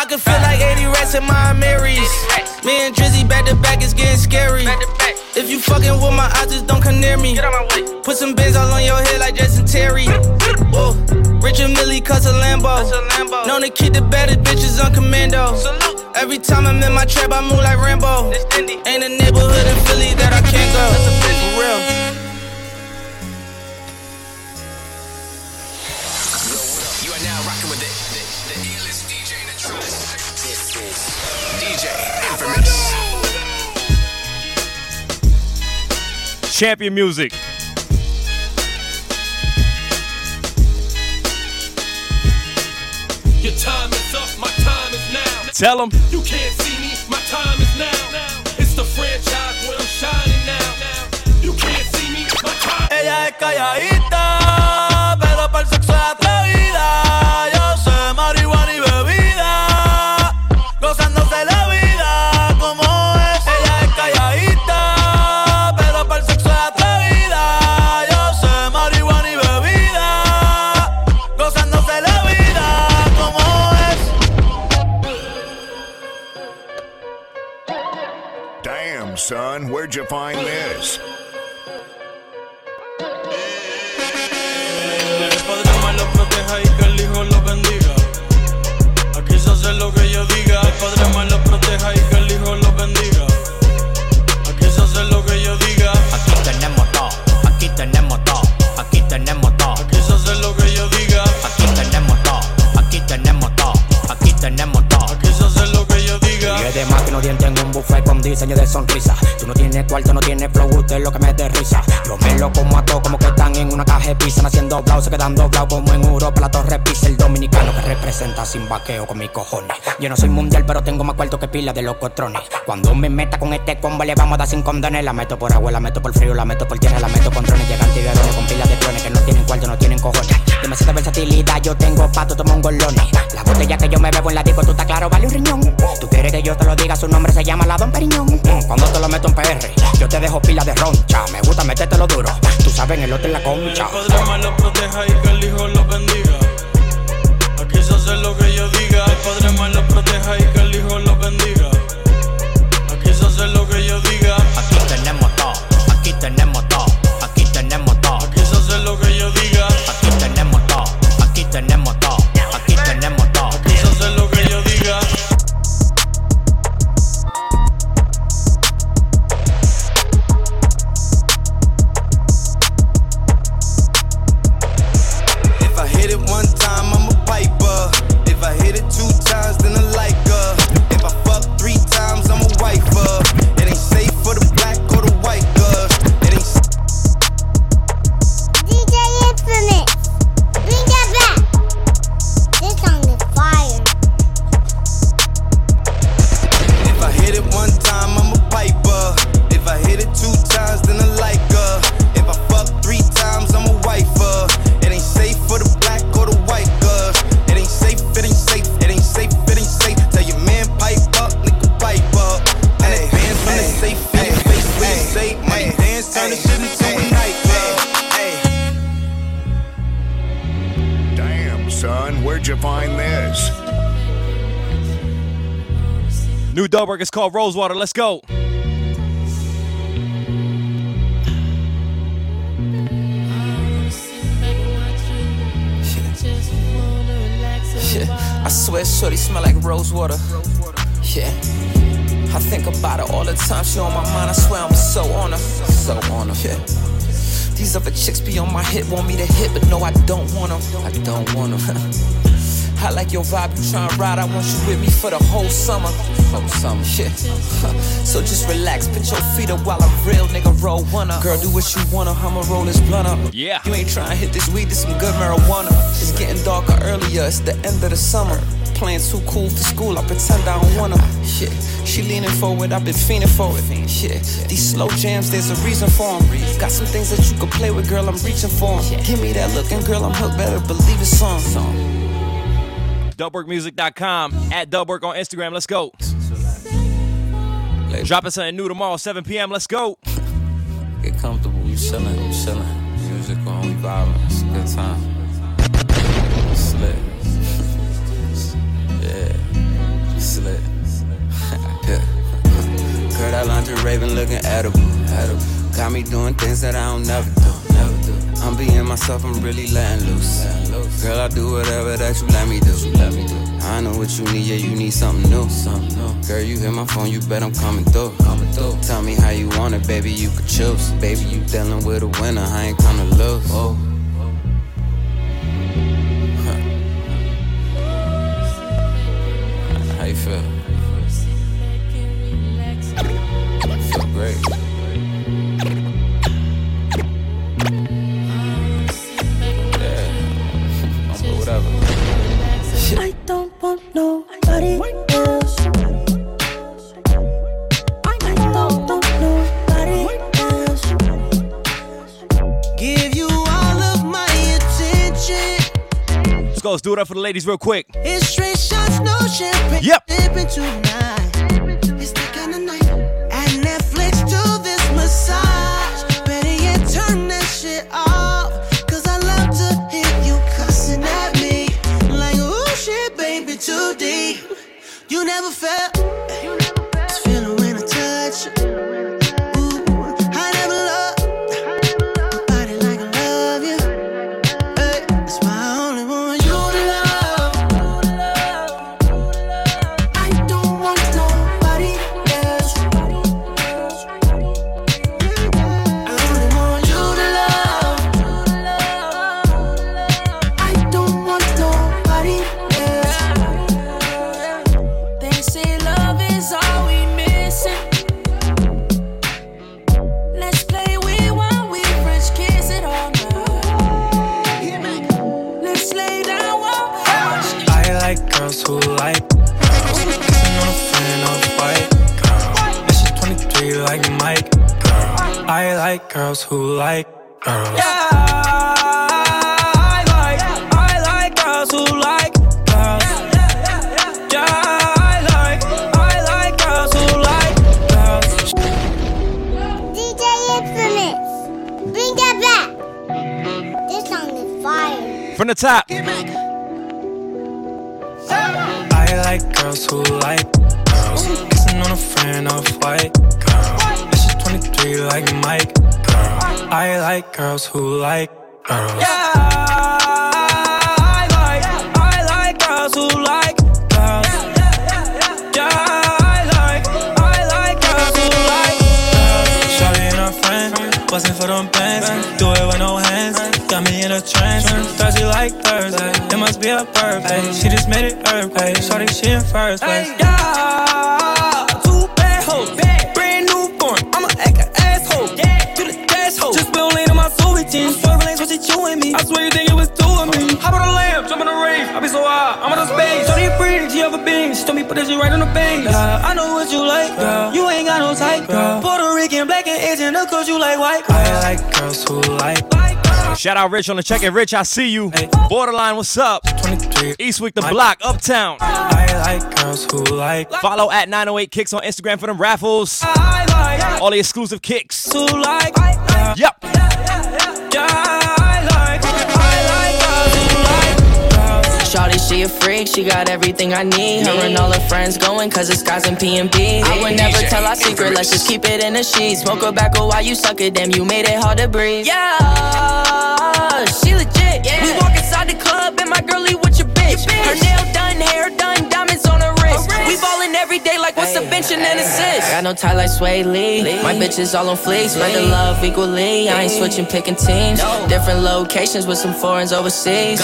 I 0.00 0.06
can 0.06 0.18
feel 0.18 0.40
like 0.40 0.60
80 0.60 0.86
rats 0.86 1.14
in 1.14 1.26
my 1.26 1.52
Marys. 1.52 2.08
Me 2.64 2.88
and 2.88 2.96
Drizzy 2.96 3.28
back 3.28 3.44
to 3.44 3.54
back 3.56 3.82
is 3.82 3.92
getting 3.92 4.16
scary. 4.16 4.64
If 5.36 5.50
you 5.50 5.60
fucking 5.60 5.92
with 5.92 6.16
my 6.16 6.24
eyes, 6.40 6.50
just 6.50 6.66
don't 6.66 6.80
come 6.80 7.02
near 7.02 7.18
me. 7.18 7.36
Put 8.02 8.16
some 8.16 8.34
bins 8.34 8.56
all 8.56 8.72
on 8.72 8.82
your 8.82 8.96
head 8.96 9.20
like 9.20 9.34
Jason 9.34 9.66
Terry. 9.66 10.06
Whoa. 10.72 10.96
Richard 11.44 11.68
Mille 11.76 12.00
cuss 12.00 12.24
a 12.24 12.32
Lambo. 12.32 13.46
Known 13.46 13.60
to 13.60 13.68
keep 13.68 13.92
the 13.92 14.00
baddest 14.00 14.40
bitches 14.40 14.82
on 14.82 14.94
commando. 14.94 15.52
Every 16.14 16.38
time 16.38 16.64
I'm 16.64 16.82
in 16.82 16.94
my 16.94 17.04
trap, 17.04 17.32
I 17.32 17.42
move 17.42 17.60
like 17.60 17.76
Rambo. 17.76 18.32
Ain't 18.56 19.04
a 19.04 19.08
neighborhood 19.10 19.66
in 19.66 19.76
Philly 19.84 20.14
that 20.16 20.32
I 20.32 20.40
can't 20.48 20.72
go. 20.72 20.86
For 21.52 21.60
real. 21.60 22.09
Champion 36.60 36.92
music. 36.92 37.32
Your 43.40 43.54
time 43.54 43.90
is 43.90 44.14
up, 44.14 44.28
my 44.38 44.46
time 44.62 44.92
is 44.92 45.10
now. 45.10 45.52
Tell 45.54 45.80
'em. 45.80 45.88
You 46.10 46.20
can't 46.20 46.52
see 46.60 46.76
me, 46.82 46.92
my 47.08 47.16
time 47.30 47.58
is 47.62 47.74
now. 47.78 47.88
It's 48.58 48.74
the 48.74 48.84
franchise 48.84 49.56
where 49.66 49.78
I'm 49.78 49.86
shining 49.86 50.44
now. 50.44 50.68
You 51.40 51.54
can't 51.54 51.86
see 51.96 52.10
me, 52.10 52.26
my 52.44 52.52
time. 52.60 52.88
Ella 52.90 53.28
es 53.28 53.34
calladita, 53.38 54.29
where'd 79.90 79.96
you 79.96 80.04
find 80.04 80.38
this? 80.46 81.00
El 85.20 85.36
Padre 85.46 85.72
me 85.84 85.92
lo 85.98 86.04
proteja 86.12 86.60
y 86.60 86.68
que 86.76 86.84
el 86.84 87.00
Hijo 87.00 87.24
lo 87.24 87.42
bendiga. 87.42 87.94
Aquí 89.18 89.38
se 89.38 89.50
hace 89.50 89.72
lo 89.72 89.92
que 89.92 90.10
yo 90.10 90.24
diga. 90.26 90.60
El 90.60 90.72
Padre 90.74 91.18
me 91.18 91.24
lo 91.30 91.42
proteja 91.42 91.94
y 91.94 91.98
que 91.98 92.16
el 92.18 92.30
Hijo 92.30 92.54
lo 92.54 92.72
bendiga. 92.72 93.26
Aquí 94.48 94.70
se 94.70 94.80
hace 94.80 95.04
lo 95.04 95.24
que 95.24 95.42
yo 95.42 95.56
diga. 95.58 95.92
Aquí 96.12 96.32
tenemos 96.44 96.92
todo, 96.92 97.10
aquí 97.48 97.68
tenemos 97.76 98.24
todo, 98.24 98.42
aquí 98.78 99.02
tenemos 99.08 99.56
todo. 99.56 99.74
Aquí 99.74 99.96
se 99.96 100.12
hace 100.12 100.34
lo 100.36 100.56
que 100.56 100.72
yo 100.72 100.88
diga. 100.90 101.24
Aquí 101.44 101.64
tenemos 101.74 102.22
todo, 102.22 102.40
aquí 102.78 103.00
tenemos 103.08 103.56
todo, 103.56 103.72
aquí 104.08 104.32
tenemos 104.34 104.79
Que 107.20 107.28
no 107.30 107.36
tienen 107.36 107.66
un 107.66 107.72
buffet 107.72 108.02
con 108.02 108.22
diseño 108.22 108.56
de 108.56 108.66
sonrisa. 108.66 109.14
Tú 109.38 109.46
no 109.46 109.52
tienes 109.52 109.84
cuarto, 109.84 110.14
no 110.14 110.20
tienes 110.20 110.48
flow, 110.54 110.70
usted 110.74 110.96
es 110.96 111.02
lo 111.02 111.12
que 111.12 111.18
me 111.18 111.34
dé 111.34 111.50
risa. 111.50 111.82
Yo 112.06 112.16
me 112.16 112.38
lo 112.38 112.50
como 112.50 112.78
a 112.78 112.84
todos 112.84 113.02
como 113.02 113.18
que 113.18 113.26
están 113.26 113.54
en 113.56 113.74
una 113.74 113.84
caja 113.84 114.08
de 114.08 114.16
pizza. 114.16 114.46
Haciendo 114.46 114.76
doblados, 114.76 115.04
se 115.04 115.10
quedan 115.10 115.34
doblados 115.34 115.68
como 115.68 115.92
en 115.92 116.02
Europa. 116.02 116.40
La 116.40 116.50
torre 116.50 116.78
pisa, 116.78 117.08
el 117.08 117.18
dominicano 117.18 117.74
que 117.74 117.82
representa 117.82 118.46
sin 118.46 118.66
vaqueo 118.70 119.06
con 119.06 119.18
mis 119.18 119.28
cojones. 119.30 119.76
Yo 119.98 120.08
no 120.08 120.16
soy 120.16 120.30
mundial, 120.30 120.64
pero 120.66 120.82
tengo 120.82 121.04
más 121.04 121.14
cuarto 121.14 121.38
que 121.38 121.48
pila 121.48 121.74
de 121.74 121.82
los 121.82 121.96
cotrones. 121.96 122.40
Cuando 122.64 122.94
me 122.94 123.10
meta 123.10 123.38
con 123.38 123.52
este 123.52 123.78
combo, 123.78 124.02
le 124.02 124.14
vamos 124.14 124.36
a 124.36 124.38
dar 124.38 124.48
sin 124.48 124.62
condones. 124.62 125.04
La 125.04 125.12
meto 125.12 125.38
por 125.38 125.52
agua, 125.52 125.70
la 125.70 125.80
meto 125.80 126.00
por 126.00 126.14
frío, 126.14 126.32
la 126.32 126.46
meto 126.46 126.66
por 126.66 126.78
tierra, 126.78 127.00
la 127.00 127.08
meto 127.08 127.30
con 127.30 127.44
drones. 127.44 127.68
Llegan 127.68 127.90
tiguerones 127.92 128.34
con 128.34 128.46
pilas 128.46 128.66
de 128.66 128.76
clones 128.76 129.02
que 129.02 129.10
no 129.10 129.20
tienen 129.20 129.44
cuarto, 129.44 129.66
no 129.66 129.76
tienen 129.76 129.98
cojones. 129.98 130.36
Demasiada 130.62 130.94
versatilidad, 130.94 131.60
yo 131.62 131.76
tengo 131.76 132.10
pato, 132.10 132.34
tomo 132.34 132.54
un 132.54 132.62
golones. 132.62 133.04
La 133.34 133.42
botella 133.42 133.76
que 133.76 133.90
yo 133.90 134.00
me 134.00 134.10
bebo 134.10 134.30
en 134.30 134.36
la 134.36 134.42
disco, 134.42 134.62
tú 134.62 134.70
estás 134.70 134.86
claro, 134.86 135.10
vale 135.10 135.26
un 135.26 135.32
riñón. 135.32 135.76
Tú 136.00 136.08
quieres 136.08 136.32
que 136.32 136.42
yo 136.42 136.56
te 136.56 136.64
lo 136.64 136.74
diga, 136.74 136.96
su 136.96 137.09
nombre 137.10 137.32
se 137.32 137.44
llama 137.44 137.66
la 137.66 137.76
Don 137.76 137.90
Periñón. 137.90 138.26
Mm, 138.26 138.66
Cuando 138.66 138.86
te 138.86 139.00
lo 139.00 139.08
meto 139.08 139.28
en 139.28 139.34
PR, 139.34 139.70
yo 139.98 140.08
te 140.08 140.20
dejo 140.20 140.40
pila 140.40 140.64
de 140.64 140.74
roncha. 140.74 141.24
Me 141.32 141.40
gusta 141.42 141.64
metértelo 141.64 142.06
duro, 142.06 142.30
tú 142.62 142.70
sabes 142.70 142.98
en 142.98 143.04
el 143.04 143.12
otro 143.12 143.26
en 143.26 143.32
la 143.32 143.42
concha. 143.42 143.84
El 143.84 144.08
Padre 144.12 144.24
me 144.30 144.38
lo 144.44 144.56
proteja 144.56 145.06
y 145.06 145.12
que 145.22 145.28
el 145.30 145.44
Hijo 145.44 145.68
lo 145.68 145.84
bendiga. 145.86 146.38
Aquí 147.62 147.82
se 147.82 147.94
hace 147.94 148.16
lo 148.16 148.36
que 148.36 148.54
yo 148.54 148.68
diga. 148.70 149.04
El 149.04 149.16
Padre 149.16 149.50
me 149.58 149.68
lo 149.74 149.86
proteja 149.88 150.38
y 150.38 150.42
que 150.52 150.60
el 150.60 150.74
Hijo 150.76 150.98
lo 150.98 151.09
Is 227.00 227.10
called 227.10 227.32
Rosewater. 227.32 227.74
Let's 227.74 227.94
go. 227.94 228.20
Yeah, 237.92 238.44
I 238.44 238.48
swear 238.50 238.84
shorty 238.84 239.16
smell 239.16 239.42
like 239.42 239.56
rose 239.62 239.94
water. 239.94 240.16
Yeah. 241.02 241.28
I 242.32 242.38
think 242.38 242.66
about 242.66 243.00
her 243.00 243.14
all 243.14 243.24
the 243.24 243.32
time. 243.32 243.64
She 243.64 243.78
on 243.78 243.94
my 243.94 244.04
mind. 244.12 244.28
I 244.28 244.32
swear 244.34 244.62
I'm 244.62 244.74
so 244.74 245.02
on 245.14 245.32
her. 245.32 245.38
So 245.38 245.94
on 246.12 246.28
her. 246.28 246.34
Yeah. 246.46 246.56
These 247.56 247.76
other 247.76 247.92
chicks 247.92 248.20
be 248.20 248.38
on 248.38 248.52
my 248.52 248.62
hip, 248.62 248.86
want 248.90 249.08
me 249.08 249.16
to 249.16 249.24
hit, 249.24 249.54
but 249.54 249.66
no, 249.68 249.80
I 249.80 249.92
don't 250.04 250.30
want 250.34 250.50
them. 250.50 250.84
I 250.84 250.90
don't 250.90 251.34
want 251.34 251.56
them. 251.56 252.30
I 252.82 252.90
like 252.90 253.12
your 253.12 253.22
vibe, 253.22 253.50
you 253.56 253.62
tryna 253.62 253.98
ride. 253.98 254.18
I 254.18 254.24
want 254.24 254.46
you 254.46 254.68
with 254.68 254.80
me 254.80 254.88
for 254.88 255.10
the 255.10 255.18
whole 255.18 255.48
summer. 255.48 255.90
Whole 256.30 256.46
summer, 256.48 256.82
yeah. 256.94 257.08
So 258.04 258.20
just 258.20 258.48
relax, 258.48 258.86
put 258.86 259.10
your 259.10 259.20
feet 259.34 259.50
up 259.50 259.66
while 259.66 259.82
a 259.82 259.88
real 260.06 260.26
nigga 260.28 260.54
roll 260.62 260.84
one 260.84 261.10
up. 261.10 261.22
Girl, 261.24 261.36
do 261.40 261.50
what 261.50 261.74
you 261.74 261.82
wanna, 261.92 262.12
I'ma 262.12 262.42
roll 262.48 262.64
this 262.64 262.78
blunt 262.80 263.08
up. 263.08 263.18
Yeah. 263.32 263.60
You 263.64 263.74
ain't 263.74 263.88
tryna 263.88 264.14
hit 264.14 264.32
this 264.32 264.48
weed, 264.48 264.68
this 264.68 264.82
some 264.82 264.96
good 264.98 265.12
marijuana. 265.14 265.72
It's 265.90 266.12
getting 266.16 266.40
darker 266.44 266.78
earlier, 266.82 267.24
it's 267.24 267.40
the 267.40 267.54
end 267.66 267.82
of 267.82 267.90
the 267.90 267.96
summer. 267.96 268.40
Playing 268.74 269.00
too 269.00 269.20
cool 269.26 269.50
for 269.50 269.58
school, 269.58 269.98
I 269.98 270.06
pretend 270.06 270.48
I 270.48 270.60
don't 270.62 270.76
wanna. 270.76 270.96
Yeah, 271.40 271.50
she 271.84 272.02
leaning 272.02 272.30
forward, 272.30 272.70
I've 272.72 272.84
been 272.84 272.94
fiending 272.94 273.28
for 273.28 273.50
it. 273.58 273.64
Yeah, 274.00 274.18
these 274.46 274.70
slow 274.70 274.88
jams, 274.90 275.30
there's 275.32 275.50
a 275.50 275.56
reason 275.66 275.90
for 275.90 276.20
them. 276.20 276.30
Got 276.60 276.70
some 276.70 276.86
things 276.86 277.10
that 277.10 277.28
you 277.28 277.38
could 277.40 277.50
play 277.50 277.72
with, 277.72 277.88
girl, 277.88 278.08
I'm 278.08 278.16
reaching 278.24 278.50
for 278.50 278.78
'em. 278.78 279.02
Give 279.02 279.20
me 279.20 279.32
that 279.32 279.52
look, 279.54 279.70
and 279.72 279.84
girl, 279.84 280.04
I'm 280.04 280.14
hooked, 280.14 280.36
better 280.38 280.60
believe 280.60 281.00
it's 281.00 281.20
on. 281.20 281.40
Dubworkmusic.com 283.16 284.32
at 284.50 284.70
Dubwork 284.70 285.02
on 285.02 285.14
Instagram. 285.16 285.52
Let's 285.52 285.66
go. 285.66 285.92
Dropping 288.04 288.30
something 288.30 288.56
new 288.56 288.68
tomorrow, 288.68 288.96
7 288.96 289.24
p.m. 289.24 289.50
Let's 289.50 289.66
go. 289.66 289.98
Get 291.02 291.16
comfortable, 291.18 291.58
we 291.60 291.72
chillin', 291.72 292.16
we 292.16 292.32
chillin'. 292.32 293.10
Music 293.10 293.38
on, 293.46 293.62
we 293.66 293.74
vibing, 293.74 294.24
it's 294.26 294.42
a 294.42 294.44
good 294.46 294.66
time. 294.66 295.00
Slit. 296.54 296.96
yeah, 299.02 300.18
slit. 300.18 300.60
yeah. 301.88 302.04
Girl, 303.18 303.30
that 303.32 303.46
lingerie 303.46 303.82
raving 303.82 304.10
looking 304.10 304.44
edible, 304.44 304.80
edible. 305.10 305.42
Got 305.76 305.92
me 305.92 306.02
doing 306.02 306.34
things 306.34 306.60
that 306.60 306.74
I 306.74 306.86
don't 306.92 307.06
never 307.06 307.30
do, 307.30 307.39
never 307.39 307.39
do. 307.39 307.39
I'm 307.39 307.39
being 307.39 307.39
myself, 308.90 309.24
I'm 309.24 309.40
really 309.40 309.68
letting 309.68 310.04
loose. 310.08 310.42
Girl, 311.00 311.20
I 311.20 311.28
do 311.28 311.52
whatever 311.52 311.96
that 311.96 312.20
you 312.20 312.26
let 312.26 312.48
me 312.48 312.58
do. 312.58 312.74
I 313.62 313.80
know 313.80 313.96
what 313.96 314.10
you 314.18 314.24
need, 314.32 314.42
yeah, 314.42 314.56
you 314.56 314.74
need 314.74 314.90
something 314.90 315.30
new. 315.30 315.46
Girl, 316.26 316.42
you 316.42 316.58
hit 316.58 316.72
my 316.72 316.84
phone, 316.86 317.08
you 317.08 317.20
bet 317.20 317.44
I'm 317.44 317.54
coming 317.54 317.84
through. 317.84 318.12
Coming. 318.18 318.50
Tell 318.82 319.00
me 319.00 319.14
how 319.14 319.30
you 319.30 319.48
want 319.50 319.74
it, 319.74 319.86
baby, 319.86 320.10
you 320.10 320.28
could 320.30 320.48
choose. 320.48 320.90
Baby, 321.00 321.20
you 321.20 321.40
dealing 321.44 321.84
with 321.86 322.02
a 322.02 322.08
winner, 322.20 322.42
I 322.42 322.64
ain't 322.64 322.78
come 322.78 322.96
to 322.96 323.04
lose. 323.14 323.89
Do 356.90 356.94
it 356.94 356.98
up 356.98 357.06
for 357.06 357.14
the 357.14 357.20
ladies 357.20 357.46
real 357.46 357.56
quick. 357.56 357.86
It's 357.94 358.26
straight 358.26 358.58
shots, 358.58 358.98
no 358.98 359.16
champagne. 359.28 359.80
Yep. 359.82 360.06
Dipping 360.06 360.48
tonight. 360.48 361.30
It's 362.02 362.10
the 362.10 362.26
kind 362.34 362.52
of 362.52 362.62
night. 362.62 362.82
At 363.30 363.50
Netflix 363.62 364.18
to 364.32 364.62
this 364.62 364.82
massage. 364.96 366.26
Better 366.26 366.48
yet, 366.48 366.78
turn 366.90 367.28
that 367.28 367.44
shit 367.44 367.86
off. 367.92 368.50
Cause 368.88 369.06
I 369.06 369.18
love 369.18 369.50
to 369.60 369.68
hear 369.94 370.10
you 370.26 370.36
cussing 370.56 371.04
at 371.04 371.34
me. 371.34 371.68
Like, 372.08 372.36
oh 372.38 372.74
shit, 372.76 373.16
baby, 373.16 373.56
too 373.56 373.94
deep. 373.96 374.40
You 375.08 375.24
never 375.24 375.50
felt 375.50 375.99
girls 426.12 426.42
who 426.42 426.74
like 426.74 427.06
girls. 427.40 427.68
Yeah, 427.78 428.08
I 428.10 430.02
like, 430.08 430.40
I 430.74 430.98
like 431.06 431.36
girls 431.36 431.70
who 431.70 431.84
like 432.00 432.34
girls. 432.66 433.04
Yeah, 434.32 434.42
I 434.42 435.22
like, 435.30 435.62
I 435.94 436.20
like 436.32 436.58
girls 436.58 436.92
who 436.98 437.06
like 437.22 437.54
girls. 437.94 438.26
DJ 439.94 440.22
Infamous. 440.56 441.20
Bring 441.92 442.12
that 442.16 442.34
back. 442.42 442.68
This 443.88 444.04
song 444.08 444.30
is 444.36 444.50
fire. 444.64 445.00
From 445.36 445.46
the 445.46 445.54
top. 445.54 445.84
I 448.92 449.06
like 449.24 449.42
girls 449.54 449.86
who 449.86 450.02
like 450.18 450.50
girls. 450.90 451.22
Kissing 451.50 451.80
on 451.82 451.92
a 451.92 451.96
friend 451.96 452.48
of 452.48 452.66
white 452.82 453.12
girl. 453.14 453.78
And 454.10 454.18
she's 454.18 454.34
23 454.42 455.02
like 455.02 455.32
Mike 455.36 455.72
girl. 455.74 455.79
I 456.72 456.98
like 457.00 457.36
girls 457.36 457.66
who 457.66 457.98
like 457.98 458.30
girls. 458.64 458.92
Yeah, 459.00 459.32
I 459.34 461.26
like, 461.38 461.64
I 461.98 462.22
like 462.24 462.58
girls 462.64 462.94
who 462.94 463.08
like 463.22 463.56
girls. 463.90 464.26
Yeah, 465.56 465.66
I 465.66 466.46
like, 466.54 466.86
I 467.18 467.44
like 467.54 467.80
girls 467.82 468.14
who 468.16 468.28
like 468.54 468.78
girls. 469.10 469.74
Shawty 469.76 470.04
and 470.10 470.18
her 470.22 470.32
friend, 470.42 470.70
bustin' 471.10 471.34
for 471.34 471.48
them 471.48 471.66
bands. 471.72 472.38
Do 472.38 472.52
it 472.52 472.64
with 472.66 472.78
no 472.78 472.96
hands, 472.98 473.36
got 473.66 473.82
me 473.84 474.02
in 474.04 474.12
a 474.12 474.20
trance. 474.20 474.70
Thursday 474.96 475.26
like 475.26 475.52
Thursday, 475.64 476.12
it 476.32 476.38
must 476.38 476.60
be 476.60 476.68
a 476.68 476.84
birthday. 476.84 477.52
She 477.52 477.68
just 477.68 477.88
made 477.88 478.04
it 478.04 478.16
earthquake. 478.28 478.76
Shawty, 478.76 479.10
she 479.10 479.30
in 479.32 479.40
first 479.42 479.82
place. 479.82 480.08
Yeah, 480.20 480.79
me? 489.10 489.18
I 489.18 489.24
swear 489.24 489.44
you 489.44 489.50
think 489.50 489.70
it 489.70 489.74
was 489.74 489.90
two 489.90 490.06
of 490.06 490.28
me. 490.34 490.56
Hop 490.60 490.74
on 490.74 490.82
a 490.86 490.92
lamp, 490.92 491.28
jump 491.28 491.40
on 491.42 491.48
a 491.48 491.56
rave. 491.62 491.88
I 491.90 492.00
be 492.00 492.08
so 492.08 492.22
high, 492.22 492.58
I'm 492.62 492.72
on 492.72 492.78
a 492.78 492.86
space. 492.86 493.28
Shawty 493.28 493.50
free, 493.58 493.90
she 493.90 493.98
have 493.98 494.14
a 494.14 494.22
beam. 494.22 494.54
She 494.54 494.64
told 494.64 494.76
me 494.76 494.84
put 494.84 494.96
that 494.96 495.06
shit 495.06 495.18
right 495.18 495.32
on 495.32 495.40
the 495.40 495.50
base. 495.52 495.84
Yeah, 495.84 496.22
I 496.24 496.34
know 496.34 496.54
what 496.54 496.70
you 496.70 496.86
like, 496.86 497.16
girl. 497.16 497.54
You 497.54 497.68
ain't 497.68 497.86
got 497.86 498.00
no 498.00 498.14
type, 498.14 498.48
girl. 498.48 498.80
Puerto 498.80 499.14
Rican, 499.14 499.46
black 499.46 499.66
and 499.66 499.80
Asian, 499.82 500.14
of 500.14 500.28
course 500.30 500.48
you 500.48 500.58
like 500.58 500.78
white. 500.78 501.06
Girl. 501.06 501.16
I 501.16 501.40
like 501.54 501.60
girls 501.74 502.04
who 502.06 502.20
like. 502.38 502.64
Shout 503.36 503.56
out 503.56 503.70
Rich 503.70 503.88
on 503.88 503.96
the 503.96 504.02
check 504.02 504.22
in. 504.22 504.34
Rich, 504.34 504.54
I 504.54 504.64
see 504.64 504.88
you. 504.88 505.12
Borderline, 505.48 505.96
what's 505.96 506.18
up? 506.18 506.42
Eastwick 506.44 507.54
the 507.54 507.62
block, 507.62 507.98
Uptown. 508.02 508.58
I 508.60 509.38
like 509.40 509.56
girls 509.56 509.86
who 509.90 510.04
like. 510.04 510.50
Follow 510.50 510.90
at 510.90 511.08
908 511.08 511.50
Kicks 511.50 511.72
on 511.72 511.82
Instagram 511.82 512.18
for 512.18 512.26
them 512.26 512.38
raffles. 512.38 513.02
All 514.00 514.10
the 514.10 514.18
exclusive 514.18 514.62
kicks. 514.62 515.10
Who 515.12 515.26
like? 515.26 515.74
Yep. 516.36 516.64
Shawty, 521.90 522.20
she 522.28 522.42
a 522.42 522.48
freak, 522.48 522.86
she 522.86 523.02
got 523.02 523.28
everything 523.28 523.74
I 523.74 523.82
need. 523.82 524.24
Her 524.24 524.46
and 524.46 524.56
all 524.56 524.70
her 524.70 524.88
friends 524.88 525.18
going, 525.18 525.50
cause 525.50 525.68
it's 525.70 525.82
guys 525.82 526.06
in 526.06 526.14
P&B. 526.14 526.82
I 526.82 527.02
would 527.02 527.16
never 527.16 527.38
tell 527.48 527.64
our 527.66 527.74
secret, 527.74 528.14
let's 528.14 528.30
just 528.30 528.46
keep 528.46 528.64
it 528.64 528.80
in 528.84 528.92
the 528.92 529.02
sheets. 529.02 529.42
Smoke 529.42 529.62
a 529.64 529.72
back 529.72 529.96
while 529.98 530.22
you 530.22 530.36
suck 530.36 530.60
it, 530.60 530.74
damn, 530.74 530.92
you 530.92 531.04
made 531.04 531.26
it 531.26 531.36
hard 531.42 531.58
to 531.58 531.66
breathe. 531.66 532.06
Yeah, 532.06 533.84
she 533.86 534.14
legit. 534.14 534.62
We 534.82 534.92
walk 535.02 535.16
inside 535.18 535.48
the 535.48 535.58
club, 535.58 535.98
and 535.98 536.08
my 536.08 536.20
girlie 536.20 536.54
with 536.54 536.78
your 536.78 536.86
bitch. 536.94 537.28
Her 537.28 537.56
nail 537.58 537.92
done, 537.92 538.20
hair 538.22 538.50
done, 538.56 538.79
We 540.10 540.16
ballin' 540.16 540.56
every 540.56 540.80
day, 540.80 540.98
like 540.98 541.16
what's 541.16 541.36
a 541.36 541.40
bench 541.40 541.70
and 541.70 541.80
an 541.80 541.98
assist? 541.98 542.50
Got 542.50 542.64
no 542.64 542.74
tie 542.74 542.94
like 542.94 543.10
Swae 543.10 543.44
Lee. 543.46 544.02
My 544.02 544.12
bitches 544.14 544.58
all 544.58 544.68
on 544.68 544.76
fleek, 544.76 545.08
spread 545.08 545.36
the 545.36 545.42
love 545.42 545.84
equally. 545.84 546.48
I 546.48 546.62
ain't 546.62 546.72
switching, 546.72 547.06
picking 547.06 547.36
teams. 547.36 547.80
Different 548.08 548.40
locations 548.40 549.06
with 549.06 549.18
some 549.18 549.32
foreigns 549.32 549.72
overseas. 549.72 550.40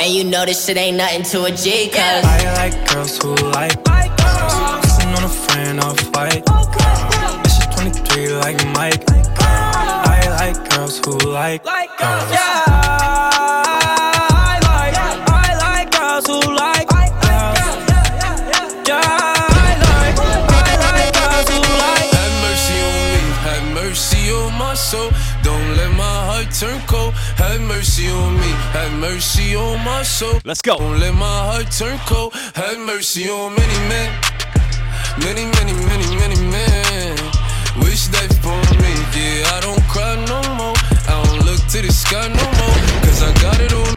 And 0.00 0.12
you 0.12 0.24
know 0.24 0.44
this 0.44 0.66
shit 0.66 0.76
ain't 0.76 0.96
nothing 0.96 1.22
to 1.22 1.44
a 1.44 1.52
G, 1.52 1.88
cause 1.88 2.24
I 2.24 2.52
like 2.56 2.92
girls 2.92 3.16
who 3.22 3.36
like 3.52 3.76
girls. 3.84 4.82
Kissing 4.82 5.10
on 5.14 5.22
a 5.22 5.28
friend 5.28 5.78
off 5.78 6.00
white. 6.12 6.44
Girl. 6.44 6.66
And 6.66 7.50
she's 7.52 7.66
23 7.76 8.30
like 8.42 8.66
Mike. 8.74 9.06
Girl. 9.06 9.22
I 9.38 10.18
like 10.40 10.68
girls 10.70 10.98
who 10.98 11.16
like 11.30 11.62
girls. 11.62 12.32
Yeah, 12.32 13.05
mercy 29.00 29.56
on 29.56 29.84
my 29.84 30.02
soul. 30.02 30.40
Let's 30.44 30.62
go. 30.62 30.76
Don't 30.78 30.98
let 31.00 31.14
my 31.14 31.38
heart 31.48 31.70
turn 31.70 31.98
cold. 32.06 32.34
Have 32.54 32.78
mercy 32.78 33.28
on 33.28 33.54
many 33.54 33.78
men, 33.88 34.10
many, 35.20 35.44
many, 35.56 35.72
many, 35.72 36.08
many 36.16 36.38
men. 36.50 37.16
Wish 37.82 38.08
they 38.08 38.28
for 38.42 38.56
me, 38.80 38.92
yeah. 39.14 39.54
I 39.54 39.60
don't 39.60 39.82
cry 39.92 40.14
no 40.26 40.40
more. 40.56 40.76
I 41.08 41.22
don't 41.24 41.44
look 41.44 41.60
to 41.72 41.82
the 41.82 41.92
sky 41.92 42.28
no 42.28 42.46
more, 42.60 42.78
cause 43.04 43.22
I 43.22 43.32
got 43.42 43.60
it 43.60 43.72
on 43.72 43.96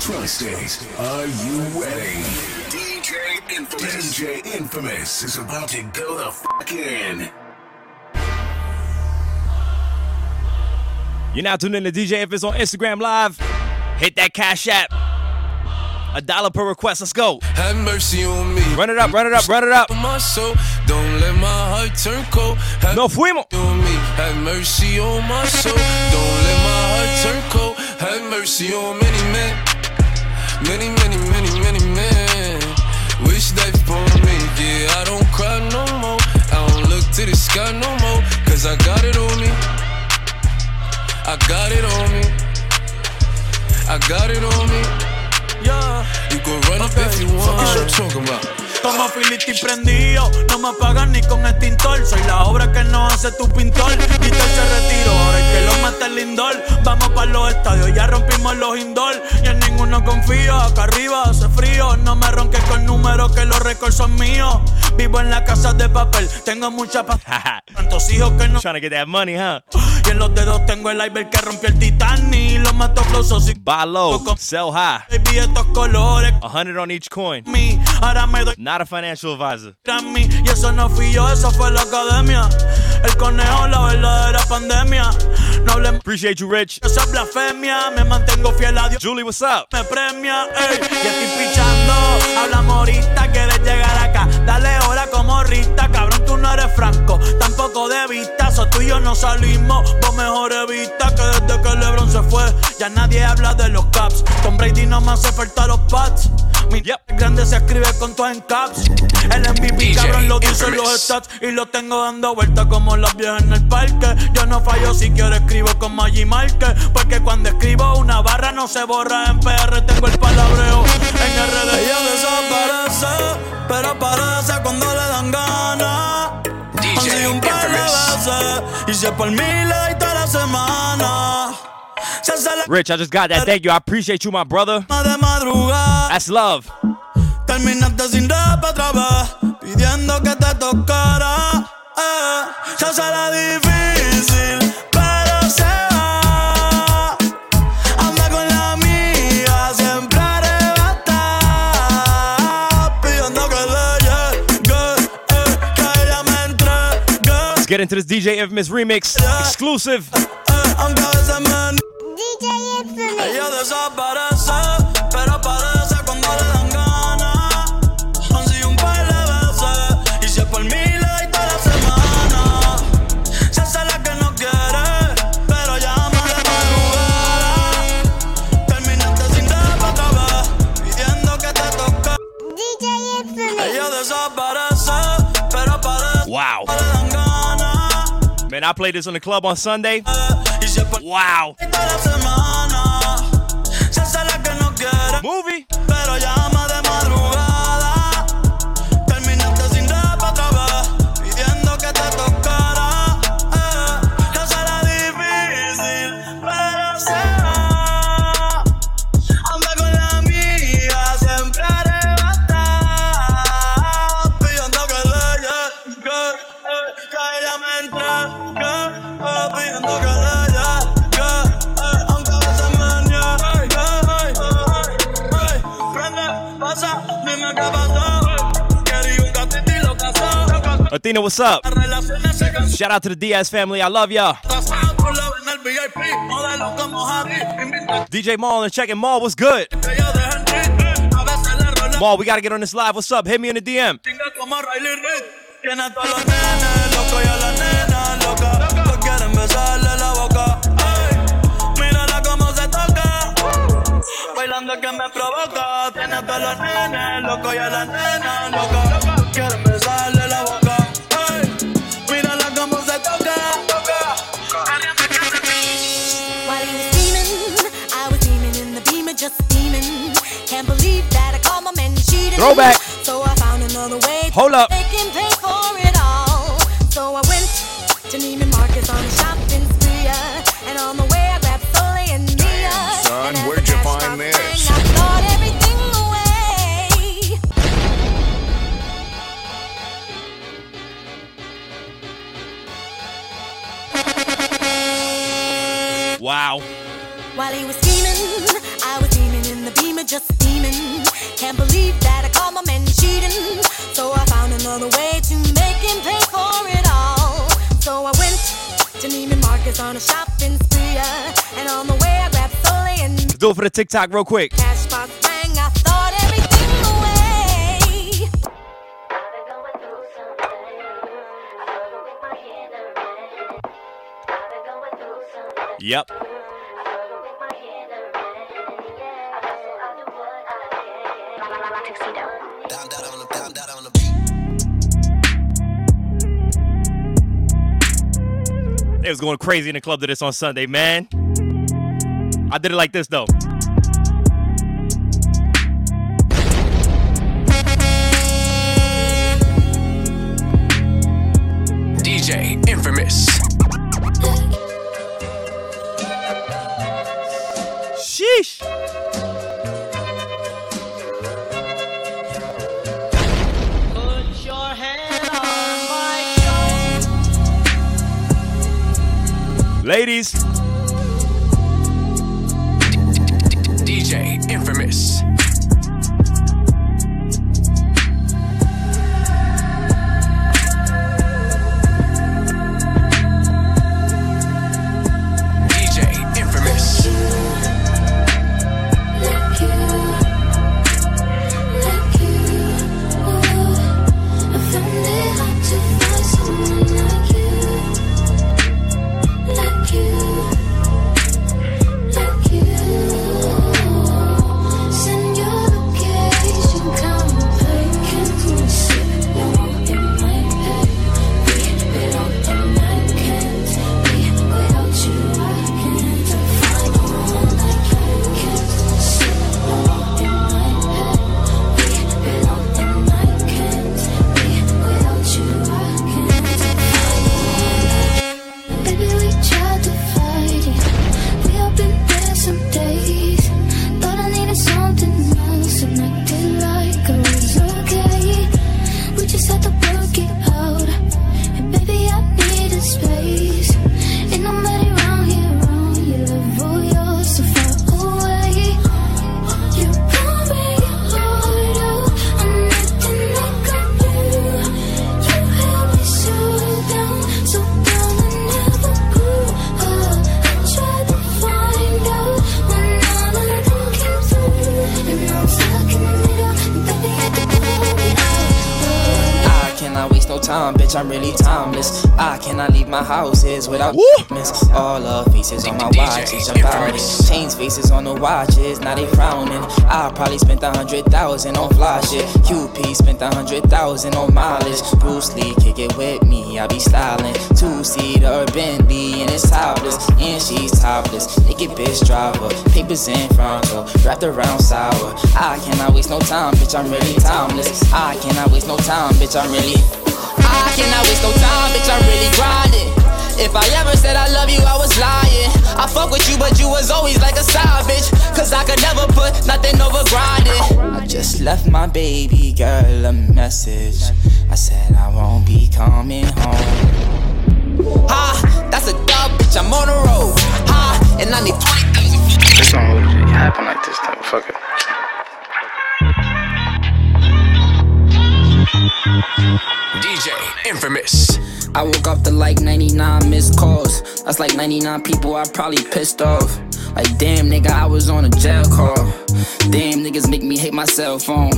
Tri-State, 0.00 0.88
are 0.98 1.26
you 1.26 1.60
ready? 1.80 2.24
DJ 2.70 3.12
Infamous. 3.56 4.18
DJ 4.18 4.46
Infamous 4.54 5.22
is 5.22 5.38
about 5.38 5.68
to 5.68 5.82
go 5.82 6.18
the 6.18 6.30
fuck 6.32 6.72
in. 6.72 7.41
You're 11.34 11.44
now 11.44 11.56
tuned 11.56 11.74
in 11.74 11.84
to 11.84 11.92
DJ 11.92 12.20
Infamous 12.20 12.44
on 12.44 12.52
Instagram 12.54 13.00
Live. 13.00 13.38
Hit 13.96 14.16
that 14.16 14.34
Cash 14.34 14.68
App. 14.68 14.92
A 16.14 16.20
dollar 16.20 16.50
per 16.50 16.68
request. 16.68 17.00
Let's 17.00 17.14
go. 17.14 17.38
Have 17.42 17.74
mercy 17.76 18.22
on 18.22 18.54
me. 18.54 18.60
Run 18.74 18.90
it 18.90 18.98
up, 18.98 19.14
run 19.14 19.26
it 19.26 19.32
up, 19.32 19.48
run 19.48 19.64
it 19.64 19.72
up. 19.72 19.88
My 19.88 20.18
soul, 20.18 20.54
don't 20.86 21.20
let 21.20 21.34
my 21.36 21.46
heart 21.48 21.96
turn 21.96 22.22
cold. 22.30 22.58
Have 22.84 22.96
no 22.96 23.08
fuimos. 23.08 23.46
On 23.54 23.78
me. 23.78 23.94
Have 24.20 24.36
mercy 24.44 24.98
on 24.98 25.26
my 25.26 25.46
soul. 25.46 25.72
Don't 25.72 26.42
let 26.44 26.58
my 26.68 26.82
heart 26.92 27.22
turn 27.24 27.50
cold. 27.50 27.76
Have 27.98 28.30
mercy 28.30 28.74
on 28.74 28.98
many 28.98 29.22
men. 29.32 29.56
Many, 30.68 30.90
many, 30.90 31.16
many, 31.16 31.31
got 44.12 44.28
it 44.30 44.44
on 44.44 44.68
me. 44.68 44.82
Yeah, 45.64 46.04
you 46.28 46.38
can 46.44 46.60
run 46.68 46.82
up 46.84 46.92
if 46.92 47.16
you 47.20 47.28
want. 47.32 47.56
What 47.56 47.80
you 47.80 47.86
talking 47.88 48.24
about? 48.28 48.44
Como 48.82 49.08
Filiti 49.08 49.54
prendido, 49.60 50.28
no 50.50 50.58
me 50.58 50.68
apagan 50.68 51.12
ni 51.12 51.22
con 51.22 51.46
extintor. 51.46 52.04
Soy 52.04 52.20
la 52.24 52.44
obra 52.44 52.70
que 52.72 52.84
no 52.84 53.06
hace 53.06 53.30
tu 53.32 53.48
pintor. 53.48 53.90
Víctor 53.96 54.48
se 54.56 54.64
retiró, 54.74 55.12
ahora 55.12 55.38
el 55.40 55.46
que 55.52 55.60
lo 55.66 55.82
mata 55.82 56.06
el 56.06 56.16
lindor. 56.16 56.54
Vamos 56.84 57.08
para 57.10 57.30
los 57.30 57.50
estadios, 57.54 57.94
ya 57.94 58.06
rompimos 58.08 58.56
los 58.56 58.78
indoor. 58.78 59.14
Y 59.44 59.46
en 59.46 59.60
ninguno 59.60 60.04
confío, 60.04 60.56
acá 60.56 60.84
arriba 60.84 61.22
hace 61.22 61.48
frío. 61.48 61.96
No 61.98 62.16
me 62.16 62.30
ronques 62.32 62.62
con 62.64 62.84
números 62.84 63.32
que 63.32 63.44
los 63.46 63.60
récords 63.60 63.94
son 63.94 64.14
míos. 64.16 64.60
Vivo 64.96 65.20
en 65.20 65.30
la 65.30 65.44
casa 65.44 65.72
de 65.72 65.88
papel, 65.88 66.28
tengo 66.44 66.70
mucha 66.70 67.06
paz. 67.06 67.20
Tantos 67.74 68.12
hijos 68.12 68.32
que 68.32 68.48
no. 68.48 68.60
Trying 68.60 68.74
to 68.74 68.80
get 68.80 68.90
that 68.90 69.06
money, 69.06 69.36
huh? 69.36 69.60
Y 70.06 70.10
en 70.10 70.18
los 70.18 70.34
dedos 70.34 70.64
tengo 70.66 70.90
el 70.90 70.98
iceberg 70.98 71.30
que 71.30 71.38
rompió 71.38 71.68
el 71.68 71.78
Titanic. 71.78 72.60
Lo 72.64 72.72
mato 72.74 73.02
flosos 73.04 73.48
y 73.48 73.54
Buy 73.54 73.86
low, 73.86 74.22
sell 74.38 74.70
high. 74.72 75.00
baby 75.10 75.38
estos 75.38 75.66
colores. 75.66 76.32
A 76.42 76.48
hundred 76.48 76.76
on 76.78 76.90
each 76.90 77.08
coin. 77.08 77.44
Mi, 77.46 77.78
ahora 78.00 78.26
me 78.26 78.44
doy 78.44 78.54
Not 78.58 78.82
a 78.82 78.86
financial 78.86 79.32
advisor. 79.32 79.76
Grammy. 79.84 80.28
Y 80.44 80.48
eso 80.48 80.72
no 80.72 80.88
fui 80.88 81.12
yo, 81.12 81.28
eso 81.28 81.50
fue 81.50 81.70
la 81.70 81.82
academia. 81.82 82.48
El 83.04 83.16
conejo, 83.16 83.66
la 83.68 83.80
verdadera 83.86 84.40
pandemia. 84.48 85.10
No 85.64 85.72
hablemos 85.72 86.00
Appreciate 86.00 86.34
you, 86.36 86.50
Rich. 86.50 86.80
de 86.80 86.88
esa 86.88 87.04
blasfemia. 87.06 87.90
Me 87.90 88.04
mantengo 88.04 88.52
fiel 88.52 88.76
a 88.78 88.88
Dios. 88.88 89.02
Julie, 89.02 89.22
what's 89.22 89.40
up? 89.42 89.66
Me 89.72 89.84
premia, 89.84 90.44
ey. 90.56 90.80
Y 90.80 91.06
estoy 91.06 91.46
pichando. 91.46 91.92
Hablamos 92.40 92.76
ahorita, 92.76 93.30
quieres 93.32 93.58
llegar 93.60 93.98
acá. 93.98 94.26
Dale 94.44 94.78
hora 94.88 95.06
como 95.08 95.42
Rita. 95.44 95.88
Cabrón, 95.90 96.24
tú 96.26 96.36
no 96.36 96.52
eres 96.52 96.74
franco. 96.74 97.18
Tampoco 97.38 97.88
de 97.88 98.06
vista. 98.08 98.50
So 98.50 98.66
tú 98.68 98.80
y 98.82 98.88
yo 98.88 99.00
no 99.00 99.14
salimos. 99.14 99.94
Vos 100.00 100.14
mejor 100.16 100.52
evita 100.52 101.14
que 101.14 101.22
desde 101.22 101.62
que 101.62 101.76
LeBron 101.76 102.10
se 102.10 102.22
fue. 102.22 102.44
Ya 102.78 102.88
nadie 102.88 103.24
habla 103.24 103.54
de 103.54 103.68
los 103.68 103.86
caps. 103.86 104.24
Con 104.42 104.56
Brady 104.56 104.86
no 104.86 105.00
me 105.00 105.12
hace 105.12 105.32
falta 105.32 105.66
los 105.66 105.80
pads. 105.90 106.30
Mi 106.70 106.80
grande 106.80 107.44
se 107.46 107.56
escribe 107.56 107.86
con 107.98 108.14
todo 108.14 108.28
en 108.28 108.40
caps. 108.40 108.84
El 109.30 109.42
MVP, 109.42 109.94
cabrón, 109.94 110.28
lo 110.28 110.38
dicen 110.38 110.76
los 110.76 111.00
stats. 111.00 111.28
Y 111.40 111.50
lo 111.50 111.66
tengo 111.66 112.02
dando 112.02 112.34
vueltas 112.34 112.66
como 112.66 112.96
las 112.96 113.14
viejas 113.16 113.42
en 113.42 113.52
el 113.52 113.66
parque. 113.68 114.14
Yo 114.32 114.46
no 114.46 114.60
fallo 114.60 114.94
si 114.94 115.10
quiero 115.10 115.34
escribo 115.34 115.68
con 115.78 115.94
Maggi 115.94 116.24
Marque. 116.24 116.66
Porque 116.92 117.20
cuando 117.20 117.48
escribo 117.48 117.96
una 117.98 118.20
barra 118.20 118.52
no 118.52 118.68
se 118.68 118.84
borra. 118.84 119.26
En 119.26 119.40
PR 119.40 119.80
tengo 119.82 120.06
el 120.06 120.18
palabreo. 120.18 120.84
En 120.84 121.34
RD 121.50 121.78
ella 121.78 121.98
desaparece. 122.12 123.40
Pero 123.68 123.90
aparece 123.90 124.52
cuando 124.62 124.86
le 124.86 124.94
dan 124.94 125.30
ganas. 125.30 126.30
Sido 127.02 127.32
un 127.32 127.40
par 127.40 127.70
de 127.70 127.80
veces. 127.80 128.62
Y 128.88 128.94
si 128.94 129.06
es 129.06 129.12
por 129.12 129.28
le 129.30 129.42
doy 129.42 129.98
toda 129.98 130.14
la 130.14 130.26
semana. 130.26 131.71
Se 132.22 132.32
hace 132.32 132.44
la 132.56 132.64
Rich, 132.68 132.90
I 132.90 132.96
just 132.96 133.10
got 133.12 133.28
that. 133.30 133.44
Thank 133.46 133.64
you. 133.64 133.70
I 133.70 133.76
appreciate 133.76 134.24
you, 134.24 134.30
my 134.30 134.44
brother. 134.44 134.84
That's 134.88 136.28
love. 136.28 136.70
Terminaste 137.46 138.08
sin 138.08 138.28
rap 138.28 138.62
otra 138.64 138.92
vez, 138.92 139.34
pidiendo 139.60 140.20
que 140.22 140.34
te 140.36 140.54
tocara. 140.54 141.64
Eh, 141.96 142.44
se 142.78 142.84
hace 142.86 143.02
la 143.02 143.30
difícil, 143.30 144.58
pero 144.90 145.50
se 145.50 145.62
va. 145.92 147.16
Anda 147.98 148.28
con 148.30 148.46
la 148.48 148.72
amiga, 148.72 149.72
siempre 149.74 150.18
arrebatada. 151.62 153.00
Pidiendo 153.02 153.48
que 153.48 153.56
le 153.56 153.86
llegue, 154.06 154.84
eh, 155.28 155.58
que 155.76 155.82
ella 156.02 156.22
me 156.22 156.44
entregue. 156.44 157.00
Let's 157.56 157.66
get 157.66 157.80
into 157.80 157.94
this 157.96 158.06
DJ 158.06 158.38
Infamous 158.38 158.70
remix. 158.70 159.16
Exclusive. 159.40 160.04
eh, 160.14 160.74
aunque 160.78 161.02
Man, 188.52 188.64
I 188.64 188.74
played 188.74 188.94
this 188.94 189.06
in 189.06 189.14
the 189.14 189.20
club 189.20 189.46
on 189.46 189.56
Sunday. 189.56 190.02
Y 190.60 190.68
si 190.68 190.80
es 190.80 190.84
por 190.84 191.00
Wow. 191.02 191.56
toda 196.12 196.41
What's 231.20 231.38
up? 231.40 231.66
Shout 232.74 232.90
out 232.90 233.02
to 233.02 233.10
the 233.10 233.16
Diaz 233.16 233.50
family. 233.50 233.82
I 233.82 233.88
love 233.88 234.10
y'all. 234.10 234.34
DJ 238.10 238.38
Maul 238.38 238.62
and 238.62 238.72
checking 238.72 238.96
Maul. 238.96 239.20
What's 239.20 239.34
good? 239.34 239.68
Maul, 242.00 242.16
we 242.16 242.24
gotta 242.24 242.40
get 242.40 242.52
on 242.52 242.60
this 242.60 242.72
live. 242.74 242.94
What's 242.94 243.12
up? 243.12 243.26
Hit 243.26 243.40
me 243.40 243.48
in 243.50 243.56
the 243.56 243.60
DM. 243.60 244.00
Que 254.80 254.90
me 254.90 255.04
provoca. 255.12 255.92
Tiene 255.92 256.22
todos 256.22 256.40
los 256.40 256.58
nenes 256.58 257.22
locos 257.24 257.54
y 257.54 257.58
a 257.58 257.68
la 257.68 257.84
nena. 257.84 259.01
Throwback. 272.42 272.74
So 273.04 273.22
I 273.22 273.32
found 273.36 273.62
another 273.62 273.98
way 273.98 274.28
Hold 274.34 274.52
up. 274.54 274.68
Do 313.42 313.50
it 313.50 313.54
for 313.56 313.62
the 313.62 313.70
TikTok 313.70 314.14
real 314.14 314.24
quick. 314.24 314.52
cash 314.52 314.86
box 314.86 315.10
rang. 315.26 315.50
I 315.58 315.68
thought 315.74 316.14
everything 316.22 316.70
away. 316.86 318.30
Yep. 325.80 326.08
They 339.02 339.08
was 339.08 339.20
going 339.20 339.38
crazy 339.38 339.68
in 339.68 339.74
the 339.74 339.80
club 339.80 340.00
to 340.00 340.06
this 340.06 340.22
on 340.22 340.32
Sunday, 340.32 340.66
man. 340.66 341.08
I 342.52 342.58
did 342.58 342.70
it 342.70 342.74
like 342.74 342.92
this 342.92 343.06
though. 343.06 343.24
DJ 352.04 352.62
Infamous. 352.68 353.26
Sheesh. 357.96 358.60
Put 363.94 364.44
your 364.44 364.68
hand 364.74 365.28
on 365.30 365.88
my 365.88 366.20
Ladies, 369.84 370.51
DJ 373.92 374.48
Infamous. 374.50 375.51
Bitch. 470.92 471.00
I'm 471.00 471.08
really 471.08 471.32
timeless. 471.32 472.04
I 472.18 472.38
cannot 472.38 472.72
leave 472.72 472.88
my 472.88 473.02
houses 473.02 473.68
without 473.68 473.94
miss. 474.30 474.70
All 474.70 475.00
the 475.00 475.30
faces 475.30 475.66
on 475.66 475.76
my 475.76 475.90
watches, 475.94 476.48
I'm 476.48 476.94
it. 476.94 477.28
Chains 477.28 477.54
faces 477.54 477.90
on 477.90 478.04
the 478.04 478.14
watches, 478.14 478.80
now 478.80 478.94
they 478.94 479.06
frowning. 479.06 479.62
I 479.88 480.12
probably 480.14 480.38
spent 480.38 480.62
a 480.62 480.70
hundred 480.70 481.04
thousand 481.06 481.56
on 481.56 481.70
fly 481.74 482.00
shit. 482.02 482.24
QP 482.46 482.94
spent 482.96 483.22
a 483.22 483.28
hundred 483.28 483.64
thousand 483.64 484.14
on 484.14 484.32
mileage. 484.34 484.82
Bruce 485.00 485.34
Lee, 485.34 485.54
kick 485.56 485.78
it 485.78 485.96
with 485.96 486.24
me, 486.24 486.58
I 486.58 486.66
be 486.66 486.78
styling. 486.78 487.34
Two 487.56 487.84
seater 487.84 488.44
Bentley 488.52 489.22
and 489.22 489.30
it's 489.30 489.50
topless, 489.50 490.08
and 490.10 490.42
she's 490.42 490.72
topless. 490.80 491.38
Naked 491.46 491.70
bitch 491.70 492.06
driver, 492.06 492.48
papers 492.70 493.08
in 493.08 493.28
front 493.34 493.66
her, 493.68 493.86
wrapped 494.04 494.22
around 494.22 494.60
sour. 494.60 495.14
I 495.36 495.58
cannot 495.64 495.94
waste 495.94 496.10
no 496.10 496.18
time, 496.20 496.54
bitch. 496.54 496.78
I'm 496.78 496.90
really 496.90 497.14
timeless. 497.14 497.92
I 497.92 498.16
cannot 498.16 498.50
waste 498.50 498.68
no 498.68 498.76
time, 498.76 499.14
bitch. 499.14 499.40
I'm 499.40 499.50
really. 499.52 500.01
I 500.62 500.70
cannot 500.78 501.02
waste 501.10 501.22
no 501.22 501.32
time, 501.36 501.70
bitch, 501.74 501.90
I'm 501.90 502.02
really 502.06 502.30
grinding. 502.38 502.90
If 503.38 503.56
I 503.56 503.66
ever 503.80 503.96
said 503.96 504.16
I 504.16 504.28
love 504.30 504.50
you, 504.50 504.60
I 504.62 504.76
was 504.78 504.94
lying. 504.98 505.50
I 505.76 505.86
fuck 505.86 506.10
with 506.10 506.28
you, 506.30 506.38
but 506.38 506.60
you 506.60 506.68
was 506.68 506.90
always 506.90 507.18
like 507.20 507.34
a 507.34 507.42
side. 507.42 507.72
Cause 508.34 508.52
I 508.52 508.64
could 508.64 508.80
never 508.82 509.06
put 509.12 509.46
nothing 509.46 509.80
over 509.80 510.02
grinding. 510.08 510.62
I 510.80 511.06
just 511.06 511.40
left 511.40 511.68
my 511.68 511.86
baby 511.86 512.52
girl 512.52 513.04
a 513.06 513.12
message. 513.12 514.02
I 514.50 514.54
said 514.54 514.94
I 514.96 515.08
won't 515.14 515.46
be 515.46 515.68
coming 515.68 516.24
home. 516.24 516.56
Ha, 518.08 518.68
that's 518.70 518.88
a 518.88 518.92
dub, 519.06 519.30
bitch, 519.38 519.56
I'm 519.56 519.72
on 519.72 519.86
the 519.86 519.94
road. 519.94 520.34
Ha, 520.68 521.18
and 521.20 521.34
I 521.34 521.40
need 521.44 521.54
20,000. 521.54 522.58
It's 522.58 522.74
all 522.74 522.98
happen 523.30 523.64
like 523.64 523.84
this, 523.84 523.98
though. 523.98 524.22
Fuck 524.22 524.48
it. 524.48 524.61
DJ 530.22 530.70
Infamous. 530.70 531.38
I 531.74 531.82
woke 531.82 532.06
up 532.06 532.22
to 532.22 532.30
like 532.30 532.60
99 532.60 533.28
missed 533.28 533.58
calls. 533.58 534.22
That's 534.22 534.38
like 534.38 534.54
99 534.54 535.02
people 535.02 535.34
I 535.34 535.42
probably 535.52 535.82
pissed 535.82 536.22
off. 536.22 536.60
Like, 536.94 537.18
damn, 537.18 537.50
nigga, 537.50 537.70
I 537.70 537.86
was 537.86 538.08
on 538.08 538.24
a 538.24 538.28
jail 538.28 538.64
call. 538.66 538.94
Damn, 539.70 539.98
niggas 540.04 540.30
make 540.30 540.44
me 540.44 540.56
hate 540.56 540.74
my 540.74 540.84
cell 540.84 541.18
phone. 541.18 541.50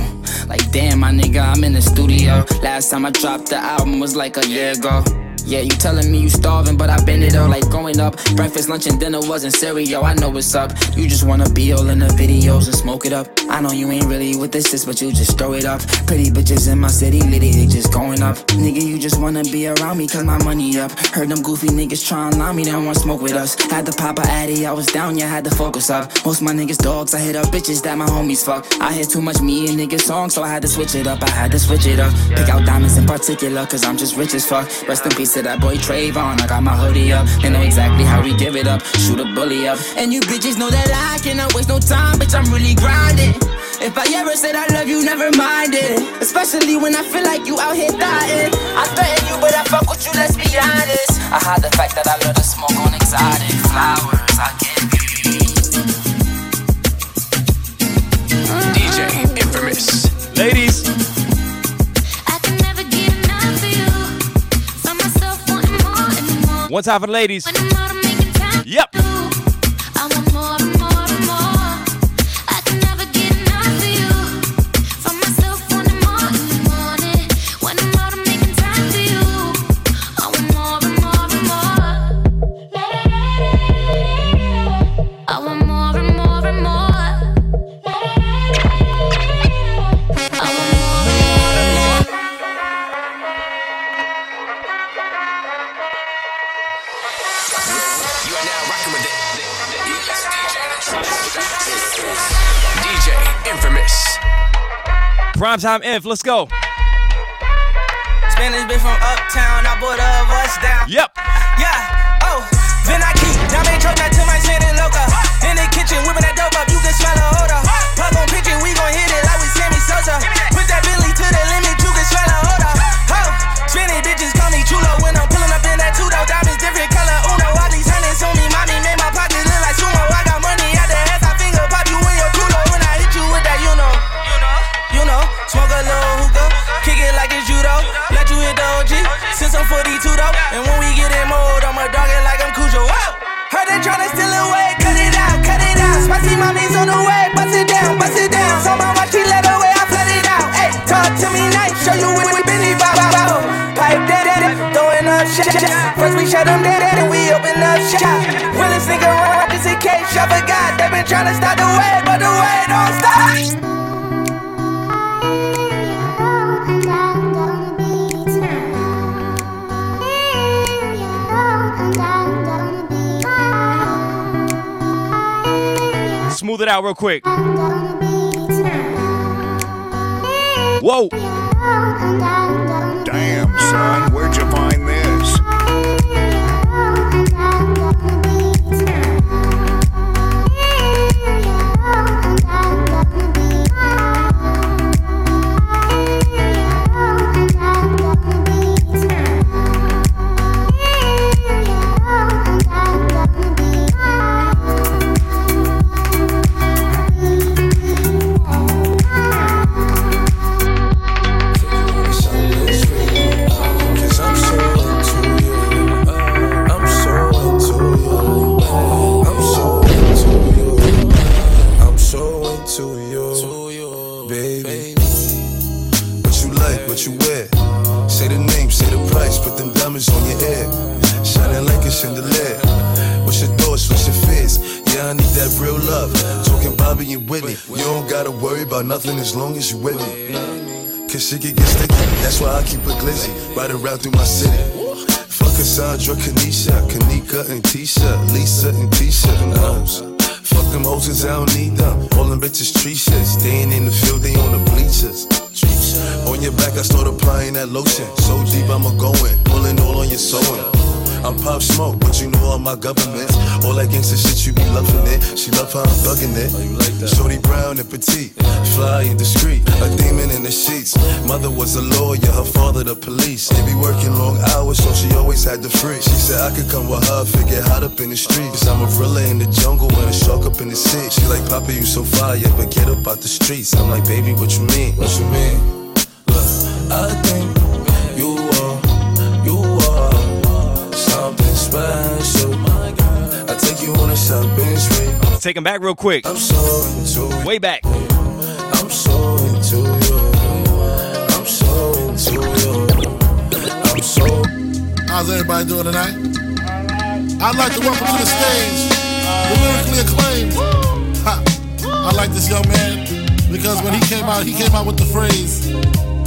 Like, 0.47 0.71
damn, 0.71 0.99
my 0.99 1.11
nigga, 1.11 1.45
I'm 1.45 1.63
in 1.63 1.73
the 1.73 1.81
studio. 1.81 2.43
Last 2.63 2.89
time 2.89 3.05
I 3.05 3.11
dropped 3.11 3.49
the 3.49 3.57
album 3.57 3.99
was 3.99 4.15
like 4.15 4.35
a 4.37 4.47
year 4.47 4.71
ago. 4.71 5.03
Yeah, 5.45 5.59
you 5.59 5.69
telling 5.69 6.11
me 6.11 6.21
you 6.21 6.29
starving, 6.29 6.75
but 6.75 6.89
I've 6.89 7.05
been 7.05 7.21
it 7.21 7.35
all 7.35 7.47
like 7.47 7.69
growing 7.69 7.99
up. 7.99 8.15
Breakfast, 8.35 8.67
lunch, 8.67 8.87
and 8.87 8.99
dinner 8.99 9.19
wasn't 9.21 9.53
cereal. 9.53 10.03
I 10.03 10.15
know 10.15 10.29
what's 10.29 10.55
up. 10.55 10.71
You 10.97 11.07
just 11.07 11.23
wanna 11.23 11.47
be 11.49 11.71
all 11.71 11.87
in 11.89 11.99
the 11.99 12.07
videos 12.07 12.65
and 12.65 12.75
smoke 12.75 13.05
it 13.05 13.13
up. 13.13 13.27
I 13.47 13.61
know 13.61 13.71
you 13.71 13.91
ain't 13.91 14.05
really 14.05 14.35
with 14.35 14.51
this, 14.51 14.65
sis, 14.65 14.85
but 14.85 14.99
you 15.01 15.11
just 15.11 15.37
throw 15.37 15.53
it 15.53 15.65
up. 15.65 15.81
Pretty 16.07 16.31
bitches 16.31 16.71
in 16.71 16.79
my 16.79 16.87
city, 16.87 17.21
litty, 17.21 17.51
they 17.51 17.67
just 17.67 17.93
going 17.93 18.23
up. 18.23 18.37
Nigga, 18.57 18.81
you 18.81 18.97
just 18.97 19.21
wanna 19.21 19.43
be 19.43 19.67
around 19.67 19.99
me, 19.99 20.07
cause 20.07 20.23
my 20.23 20.43
money 20.43 20.79
up. 20.79 20.91
Heard 21.13 21.29
them 21.29 21.43
goofy 21.43 21.67
niggas 21.67 22.07
trying 22.07 22.39
lie 22.39 22.51
me, 22.51 22.63
they 22.63 22.71
don't 22.71 22.85
wanna 22.85 22.99
smoke 22.99 23.21
with 23.21 23.33
us. 23.33 23.55
Had 23.69 23.85
to 23.85 23.91
pop 23.91 24.17
a 24.17 24.23
addy, 24.23 24.65
I 24.65 24.71
was 24.71 24.87
down, 24.87 25.15
yeah, 25.15 25.29
had 25.29 25.43
to 25.43 25.51
focus 25.51 25.91
up. 25.91 26.11
Most 26.25 26.41
my 26.41 26.53
niggas 26.53 26.79
dogs, 26.79 27.13
I 27.13 27.19
hit 27.19 27.35
up 27.35 27.45
bitches 27.47 27.83
that 27.83 27.95
my 27.99 28.07
homies 28.07 28.43
fuck. 28.43 28.65
I 28.81 28.93
hear 28.93 29.05
too 29.05 29.21
much 29.21 29.41
me 29.41 29.69
and 29.69 29.79
niggas 29.79 30.01
songs, 30.01 30.33
so 30.33 30.41
I 30.41 30.49
had 30.49 30.63
to 30.63 30.67
switch 30.67 30.95
it 30.95 31.05
up. 31.05 31.21
I 31.21 31.29
had 31.29 31.51
to 31.51 31.59
switch 31.59 31.85
it 31.85 31.99
up. 31.99 32.11
Pick 32.29 32.49
out 32.49 32.65
diamonds 32.65 32.97
in 32.97 33.05
particular, 33.05 33.63
cause 33.67 33.85
I'm 33.85 33.95
just 33.95 34.17
rich 34.17 34.33
as 34.33 34.47
fuck. 34.47 34.65
Rest 34.87 35.05
in 35.05 35.11
peace 35.11 35.34
to 35.35 35.41
that 35.41 35.59
boy 35.59 35.75
Trayvon. 35.75 36.39
I 36.39 36.47
got 36.47 36.63
my 36.63 36.71
hoodie 36.71 37.11
up. 37.11 37.27
They 37.41 37.49
know 37.49 37.61
exactly 37.61 38.05
how 38.05 38.23
we 38.23 38.33
give 38.37 38.55
it 38.55 38.67
up. 38.67 38.79
Shoot 39.03 39.19
a 39.19 39.25
bully 39.35 39.67
up. 39.67 39.77
And 39.97 40.13
you 40.13 40.21
bitches 40.21 40.57
know 40.57 40.69
that 40.69 40.87
I 40.95 41.19
cannot 41.19 41.53
waste 41.53 41.67
no 41.67 41.77
time, 41.77 42.15
bitch. 42.15 42.31
I'm 42.31 42.47
really 42.55 42.73
grinding. 42.73 43.35
If 43.83 43.97
I 43.99 44.07
ever 44.15 44.31
said 44.39 44.55
I 44.55 44.65
love 44.71 44.87
you, 44.87 45.03
never 45.03 45.29
mind 45.35 45.75
it. 45.75 45.99
Especially 46.23 46.77
when 46.77 46.95
I 46.95 47.03
feel 47.03 47.23
like 47.23 47.45
you 47.45 47.59
out 47.59 47.75
here 47.75 47.91
dying. 47.91 48.51
I 48.79 48.87
threaten 48.95 49.27
you, 49.27 49.35
but 49.43 49.51
I 49.51 49.63
fuck 49.67 49.83
with 49.91 50.07
you, 50.07 50.13
let's 50.15 50.39
be 50.39 50.47
honest. 50.55 51.19
I 51.27 51.39
hide 51.43 51.61
the 51.61 51.71
fact 51.75 51.95
that 51.99 52.07
I 52.07 52.15
love 52.23 52.35
to 52.35 52.43
smoke 52.43 52.77
on 52.79 52.95
exotic 52.95 53.59
flowers. 53.67 54.39
I 54.39 54.55
give 54.63 54.87
DJ 58.71 58.99
Infamous. 59.19 59.83
Ladies. 60.37 60.74
Time 66.81 66.99
for 66.99 67.07
ladies. 67.07 67.45
Yep. 68.65 69.14
Primetime 105.35 105.83
Inf, 105.83 106.05
let's 106.05 106.23
go. 106.23 106.47
Spanish 108.29 108.63
bitch 108.71 108.79
from 108.79 108.95
uptown, 109.03 109.67
I 109.67 109.77
bought 109.81 109.99
a 109.99 110.23
bus 110.31 110.57
down. 110.63 110.87
Yep. 110.89 111.34
Throwing 155.45 155.63
up 155.63 155.95
shit. 155.95 155.95
First 155.95 156.17
we 156.17 156.25
shut 156.29 156.45
them 156.45 156.63
dead, 156.63 156.81
and 156.97 157.09
we 157.09 157.31
open 157.31 157.61
up 157.61 157.79
shop. 157.93 158.25
Willis 158.57 158.85
nigga 158.87 159.09
run, 159.09 159.49
just 159.51 159.67
in 159.67 159.79
case 159.79 160.15
y'all 160.15 160.27
forgot. 160.27 160.77
They 160.77 160.89
been 160.89 161.05
tryna 161.05 161.35
stop 161.35 161.57
the 161.57 161.65
way, 161.65 162.01
but 162.05 162.19
the 162.19 162.29
way 162.29 162.65
don't 162.67 162.93
stop. 162.99 163.75
Smooth 176.35 176.61
it 176.61 176.67
out 176.67 176.83
real 176.83 176.93
quick. 176.93 177.25
Whoa. 180.85 181.07
Damn, 183.05 183.57
son, 183.57 184.11
where'd 184.13 184.35
you 184.35 184.45
find 184.51 184.84
nothing 238.95 239.19
as 239.19 239.35
long 239.35 239.57
as 239.57 239.73
you 239.73 239.77
with 239.79 239.99
me. 240.07 240.31
Cause 241.09 241.27
shit 241.27 241.41
can 241.41 241.53
get 241.53 241.67
sticky. 241.67 242.05
That's 242.23 242.39
why 242.39 242.51
I 242.59 242.63
keep 242.63 242.79
a 242.87 242.95
glizzy. 243.03 243.33
Ride 243.53 243.71
around 243.71 243.99
through 243.99 244.13
my 244.13 244.23
city. 244.23 244.55
Fuck 245.27 245.53
Cassandra, 245.57 246.15
Kanisha, 246.15 246.75
Kanika 246.87 247.41
and 247.51 247.61
Tisha, 247.61 248.09
Lisa 248.31 248.69
and 248.69 248.89
Tisha. 248.91 249.33
And 249.43 249.57
hoes. 249.57 249.99
Fuck 250.47 250.71
them 250.71 250.85
hoes 250.85 251.07
'cause 251.07 251.25
I 251.25 251.35
don't 251.35 251.53
need 251.57 251.75
them. 251.75 252.07
All 252.15 252.23
them 252.23 252.39
bitches 252.39 252.71
tree 252.79 252.95
shit. 252.95 253.27
Staying 253.27 253.73
in 253.73 253.83
the 253.85 253.91
field, 253.91 254.21
they 254.21 254.35
on 254.35 254.51
the 254.55 254.61
bleachers. 254.71 255.27
On 256.29 256.41
your 256.41 256.53
back, 256.53 256.77
I 256.77 256.83
start 256.83 257.05
applying 257.05 257.53
that 257.55 257.67
lotion. 257.67 258.07
So 258.25 258.33
deep, 258.45 258.69
I'ma 258.69 258.91
go 258.91 259.11
in. 259.27 259.35
Pulling 259.43 259.77
all 259.81 259.99
on 259.99 260.07
your 260.07 260.23
sewing. 260.29 260.74
I'm 261.25 261.35
pop 261.39 261.59
smoke, 261.59 261.97
but 261.99 262.21
you 262.21 262.29
know 262.29 262.53
all 262.53 262.59
my 262.59 262.75
governments. 262.75 263.33
All 263.65 263.73
that 263.81 263.89
gangsta 263.89 264.13
shit, 264.13 264.45
you 264.45 264.53
be 264.53 264.61
loving 264.69 265.09
it. 265.09 265.25
She 265.33 265.49
love 265.57 265.73
how 265.73 265.81
I'm 265.81 265.97
thugging 266.05 266.37
it. 266.37 266.53
Oh, 266.53 267.07
Shorty 267.07 267.39
brown 267.39 267.79
and 267.79 267.89
petite, 267.89 268.37
fly 268.77 269.09
and 269.09 269.17
discreet, 269.17 269.65
a 269.81 269.89
demon 269.97 270.29
in 270.29 270.43
the 270.43 270.51
sheets. 270.51 270.93
Mother 271.25 271.49
was 271.49 271.77
a 271.77 271.81
lawyer, 271.97 272.29
her 272.29 272.45
father 272.45 272.83
the 272.83 272.95
police. 272.95 273.49
They 273.49 273.65
be 273.65 273.73
working 273.73 274.13
long 274.13 274.37
hours, 274.53 274.77
so 274.77 274.93
she 274.93 275.09
always 275.17 275.43
had 275.43 275.63
the 275.63 275.69
free. 275.69 275.97
She 275.97 276.13
said 276.13 276.45
I 276.45 276.53
could 276.55 276.69
come 276.69 276.89
with 276.89 277.01
her 277.09 277.25
get 277.49 277.65
hot 277.65 277.81
up 277.81 277.99
in 277.99 278.11
the 278.11 278.17
streets. 278.17 278.61
Cause 278.61 278.67
I'm 278.67 278.85
a 278.85 278.89
gorilla 278.93 279.25
in 279.25 279.39
the 279.39 279.49
jungle 279.49 279.89
and 279.97 280.09
a 280.09 280.13
shark 280.13 280.45
up 280.45 280.61
in 280.61 280.69
the 280.69 280.75
sea. 280.75 281.09
She 281.09 281.25
like, 281.25 281.41
Papa, 281.49 281.73
you 281.73 281.89
so 281.89 282.03
fire, 282.03 282.37
but 282.53 282.69
get 282.69 282.85
up 282.87 283.01
out 283.07 283.17
the 283.17 283.27
streets. 283.27 283.73
I'm 283.73 283.89
like, 283.89 284.05
baby, 284.05 284.33
what 284.33 284.53
you 284.53 284.65
mean? 284.77 284.93
What 284.93 285.09
you 285.17 285.25
mean? 285.33 285.57
Look, 286.29 286.45
I 286.93 287.09
think 287.25 287.54
take 295.45 295.55
him 295.55 295.63
back 295.63 295.79
real 295.79 295.93
quick. 295.93 296.25
I'm 296.25 296.37
so 296.37 296.57
into. 296.97 297.45
Way 297.45 297.59
back. 297.59 297.81
I'm 297.85 298.89
so 298.89 299.37
into 299.45 299.77
you. 299.77 300.17
I'm 301.29 301.45
so 301.45 301.93
into 302.01 302.33
you. 302.33 302.73
I'm 303.85 304.01
so. 304.01 304.25
How's 305.07 305.29
everybody 305.29 305.67
doing 305.67 305.83
tonight? 305.83 306.15
I'd 307.39 307.55
like 307.61 307.73
to 307.75 307.79
welcome 307.79 308.07
to 308.07 308.17
the 308.17 308.25
stage 308.25 308.89
the 309.45 309.55
lyrically 309.61 309.99
acclaimed. 310.01 310.53
Ha. 311.21 311.43
I 311.93 312.11
like 312.15 312.31
this 312.31 312.49
young 312.49 312.67
man 312.67 313.05
because 313.51 313.83
when 313.83 313.93
he 313.93 313.99
came 314.07 314.25
out, 314.25 314.41
he 314.41 314.53
came 314.53 314.73
out 314.73 314.87
with 314.87 314.97
the 314.97 315.05
phrase. 315.05 315.65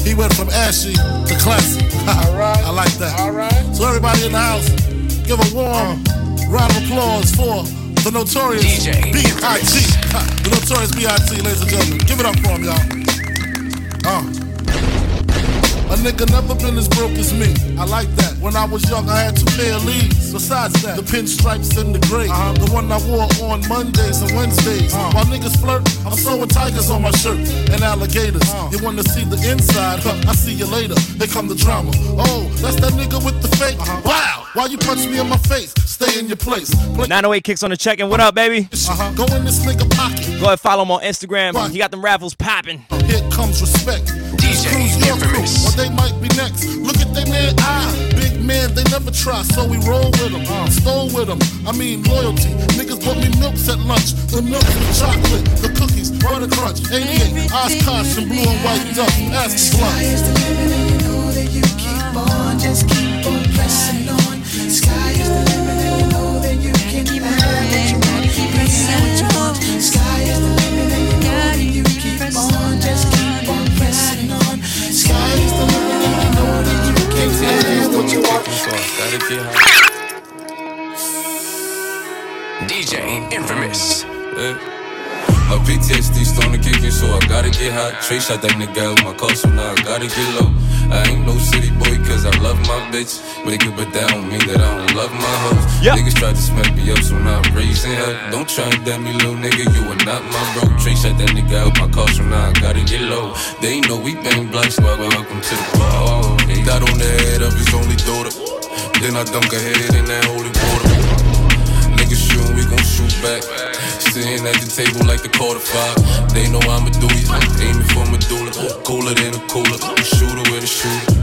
He 0.07 0.15
went 0.15 0.33
from 0.35 0.49
ashy 0.51 0.95
to 0.95 1.35
classy. 1.43 1.83
I 2.07 2.71
like 2.71 2.93
that. 3.03 3.19
All 3.19 3.33
right. 3.33 3.75
So 3.75 3.85
everybody 3.85 4.27
in 4.27 4.31
the 4.31 4.39
house, 4.39 4.71
give 5.27 5.41
a 5.41 5.55
warm 5.57 6.05
round 6.55 6.71
of 6.71 6.85
applause 6.85 7.35
for 7.35 7.78
the 8.05 8.11
notorious 8.13 8.85
B.I.T. 8.87 9.73
The 10.43 10.51
notorious 10.51 10.93
B.I.T. 10.93 11.43
Ladies 11.43 11.61
and 11.63 11.71
gentlemen, 11.71 11.99
give 12.07 12.21
it 12.21 12.27
up 12.27 12.37
for 12.41 12.51
him, 12.51 12.65
y'all. 12.65 12.98
Nigga 15.99 16.31
never 16.31 16.55
been 16.55 16.77
as 16.79 16.89
broke 16.89 17.13
as 17.13 17.33
me. 17.33 17.55
I 17.79 17.85
like 17.85 18.09
that. 18.17 18.37
When 18.41 18.57
I 18.57 18.65
was 18.65 18.89
young, 18.89 19.09
I 19.09 19.21
had 19.21 19.37
two 19.37 19.45
pair 19.57 19.75
of 19.75 19.85
leaves. 19.85 20.33
Besides 20.33 20.81
that, 20.83 20.97
the 20.97 21.03
pinstripes 21.03 21.77
and 21.81 21.95
the 21.95 21.99
gray. 22.07 22.29
Uh-huh. 22.29 22.53
The 22.55 22.71
one 22.73 22.91
I 22.93 22.99
wore 23.07 23.29
on 23.51 23.67
Mondays 23.69 24.23
and 24.23 24.35
Wednesdays. 24.37 24.95
Uh-huh. 24.95 25.11
While 25.15 25.27
niggas 25.27 25.59
flirt, 25.61 25.83
I'm 26.07 26.13
sewing 26.17 26.49
tigers 26.49 26.91
on 26.91 27.03
my 27.03 27.11
shirt 27.13 27.39
and 27.71 27.83
alligators. 27.83 28.43
Uh-huh. 28.43 28.71
You 28.73 28.83
wanna 28.85 29.03
see 29.03 29.25
the 29.25 29.39
inside? 29.51 30.01
Huh, 30.01 30.15
I 30.29 30.35
see 30.35 30.53
you 30.55 30.67
later. 30.67 30.99
Here 31.19 31.27
come 31.27 31.49
the 31.49 31.55
drama. 31.55 31.91
Oh, 32.19 32.49
that's 32.61 32.77
that 32.81 32.93
nigga 32.93 33.25
with 33.25 33.41
the 33.43 33.49
fake. 33.57 33.79
Wow! 34.05 34.47
Why 34.55 34.67
you 34.67 34.79
punch 34.79 35.07
me 35.07 35.19
in 35.21 35.29
my 35.29 35.37
face? 35.39 35.73
Stay 35.85 36.19
in 36.19 36.27
your 36.29 36.37
place. 36.37 36.71
Play 36.95 37.07
908 37.09 37.45
kicks 37.45 37.63
on 37.63 37.71
the 37.71 37.77
check 37.77 38.01
and 38.01 38.09
what 38.11 38.21
up, 38.21 38.35
baby? 38.35 38.69
uh-huh. 38.73 39.13
Go 39.15 39.25
in 39.35 39.45
this 39.45 39.65
nigga 39.65 39.89
pocket. 39.97 40.41
Go 40.41 40.47
ahead, 40.47 40.61
follow 40.61 40.83
him 40.83 40.91
on 40.91 41.03
Instagram. 41.03 41.71
He 41.71 41.79
got 41.79 41.91
them 41.91 42.03
raffles 42.05 42.35
popping. 42.35 42.85
Here 43.07 43.23
comes 43.31 43.61
respect. 43.61 44.13
DJ 44.49 45.13
Infamous. 45.13 45.69
Or 45.69 45.77
they 45.77 45.91
might 45.91 46.17
be 46.21 46.29
next. 46.37 46.65
Look 46.81 46.97
at 47.05 47.13
they 47.13 47.25
man 47.29 47.55
eye. 47.59 47.93
Big 48.17 48.41
man, 48.43 48.73
they 48.75 48.85
never 48.85 49.11
try, 49.11 49.43
so 49.43 49.69
we 49.69 49.77
roll 49.85 50.09
with 50.17 50.33
them. 50.33 50.43
Uh-huh. 50.43 50.71
Stole 50.71 51.11
with 51.13 51.29
them. 51.29 51.39
I 51.69 51.73
mean, 51.77 52.03
loyalty. 52.05 52.57
Niggas 52.81 53.05
bought 53.05 53.19
me 53.21 53.29
milks 53.39 53.69
at 53.69 53.79
lunch. 53.79 54.17
The 54.33 54.41
milk, 54.41 54.65
the 54.65 54.93
chocolate, 54.97 55.45
the 55.61 55.69
cookies, 55.77 56.11
butter 56.11 56.49
crunch. 56.49 56.81
88, 56.91 57.53
Oshkosh, 57.53 58.17
and 58.19 58.29
blue 58.29 58.41
and 58.41 58.61
white 58.65 58.89
duck. 58.97 59.13
Ask 59.37 59.73
the 59.73 59.79
blunt. 59.79 60.59
Just 62.59 62.89
keep 62.89 63.25
on 63.25 63.45
pressing 63.55 64.09
on. 64.09 64.43
Sky 64.45 65.13
is 65.13 65.29
the 65.29 65.43
limit, 65.47 65.79
and 65.79 66.01
you 66.01 66.09
know 66.11 66.41
that 66.41 66.57
you 66.57 66.73
can 66.73 67.05
keep 67.07 67.23
have 67.23 67.39
what 67.71 67.87
you 67.87 67.99
want. 68.03 68.27
Be 68.35 68.67
what 68.97 69.57
you. 69.63 69.81
Sky 69.81 70.23
is 70.23 70.41
the 70.41 70.51
limit, 70.59 70.93
and 70.93 71.07
you 71.07 71.19
know 71.23 71.39
that 71.39 71.63
you 71.63 71.85
keep 71.85 72.21
on. 72.37 72.81
Just 72.81 73.13
keep 73.13 73.18
what 77.99 78.13
you 78.13 78.23
want. 78.23 78.47
Gotta 78.47 79.19
get 79.27 79.43
high. 79.43 79.59
DJ 82.71 83.33
Infamous. 83.33 84.05
My 85.51 85.57
PTSD 85.67 86.25
starting 86.25 86.61
to 86.61 86.61
kick 86.63 86.85
in, 86.85 86.93
so 86.93 87.07
I 87.09 87.19
gotta 87.27 87.51
get 87.51 87.73
hot. 87.73 87.99
Trey 88.03 88.21
shot 88.21 88.43
that 88.43 88.53
nigga 88.53 88.87
out 88.87 89.03
my 89.03 89.15
car, 89.15 89.35
so 89.35 89.49
now 89.49 89.73
I 89.73 89.75
gotta 89.83 90.07
get 90.07 90.29
low. 90.39 90.53
I 90.95 91.09
ain't 91.11 91.27
no 91.27 91.35
city 91.39 91.71
boy, 91.75 91.97
cause 92.07 92.25
I 92.25 92.31
love 92.39 92.61
my 92.71 92.79
bitch. 92.93 93.19
But 93.45 93.55
it 93.55 93.61
could 93.61 93.75
put 93.75 93.91
that 93.95 94.13
on 94.15 94.29
me 94.29 94.39
that 94.47 94.61
I 94.61 94.71
don't 94.79 94.95
love 94.95 95.11
my 95.11 95.35
hoes. 95.43 95.65
Niggas 95.83 96.15
tried 96.21 96.37
to 96.37 96.43
smack 96.43 96.71
me 96.77 96.93
up, 96.93 97.03
so 97.03 97.19
now 97.19 97.41
I'm 97.43 97.55
raising 97.57 97.93
hell. 97.93 98.15
Don't 98.31 98.49
try 98.49 98.71
and 98.71 98.85
damn 98.85 99.03
me, 99.03 99.13
little 99.15 99.35
nigga, 99.35 99.67
you 99.75 99.83
are 99.91 100.03
not 100.07 100.23
my 100.23 100.43
bro. 100.55 100.71
Trey 100.79 100.95
shot 100.95 101.19
that 101.19 101.31
nigga 101.35 101.67
out 101.67 101.75
my 101.81 101.89
car, 101.91 102.07
so 102.15 102.23
now 102.23 102.51
I 102.51 102.53
gotta 102.61 102.85
get 102.85 103.01
low. 103.01 103.35
They 103.61 103.81
ain't 103.81 103.89
know 103.89 103.99
we 103.99 104.15
bang 104.15 104.47
blocks, 104.53 104.77
so 104.77 104.85
welcome 104.85 105.41
to 105.41 105.55
the 105.57 105.79
bar. 105.79 106.38
Got 106.69 106.85
on 106.85 107.01
the 107.01 107.09
head 107.25 107.41
of 107.41 107.57
his 107.57 107.73
only 107.73 107.97
daughter. 108.05 108.29
Then 109.01 109.17
I 109.17 109.25
dunk 109.25 109.49
her 109.49 109.57
head 109.57 109.89
in 109.97 110.05
that 110.05 110.21
holy 110.29 110.53
water. 110.53 110.93
Niggas 111.97 112.21
shootin', 112.21 112.53
we 112.61 112.69
gon' 112.69 112.85
shoot 112.85 113.09
back. 113.25 113.41
Sitting 114.13 114.45
at 114.45 114.61
the 114.61 114.69
table 114.69 115.09
like 115.09 115.25
the 115.25 115.33
quarter 115.33 115.65
five. 115.65 115.97
They 116.37 116.45
know 116.53 116.61
I'm 116.69 116.85
a 116.85 116.93
doozy, 117.01 117.25
aiming 117.65 117.89
for 117.89 118.05
medulla. 118.13 118.53
Cooler 118.85 119.17
than 119.17 119.33
a 119.33 119.43
cooler, 119.49 119.81
a 119.81 120.05
shooter 120.05 120.45
with 120.53 120.61
a 120.61 120.69
shooter. 120.69 121.17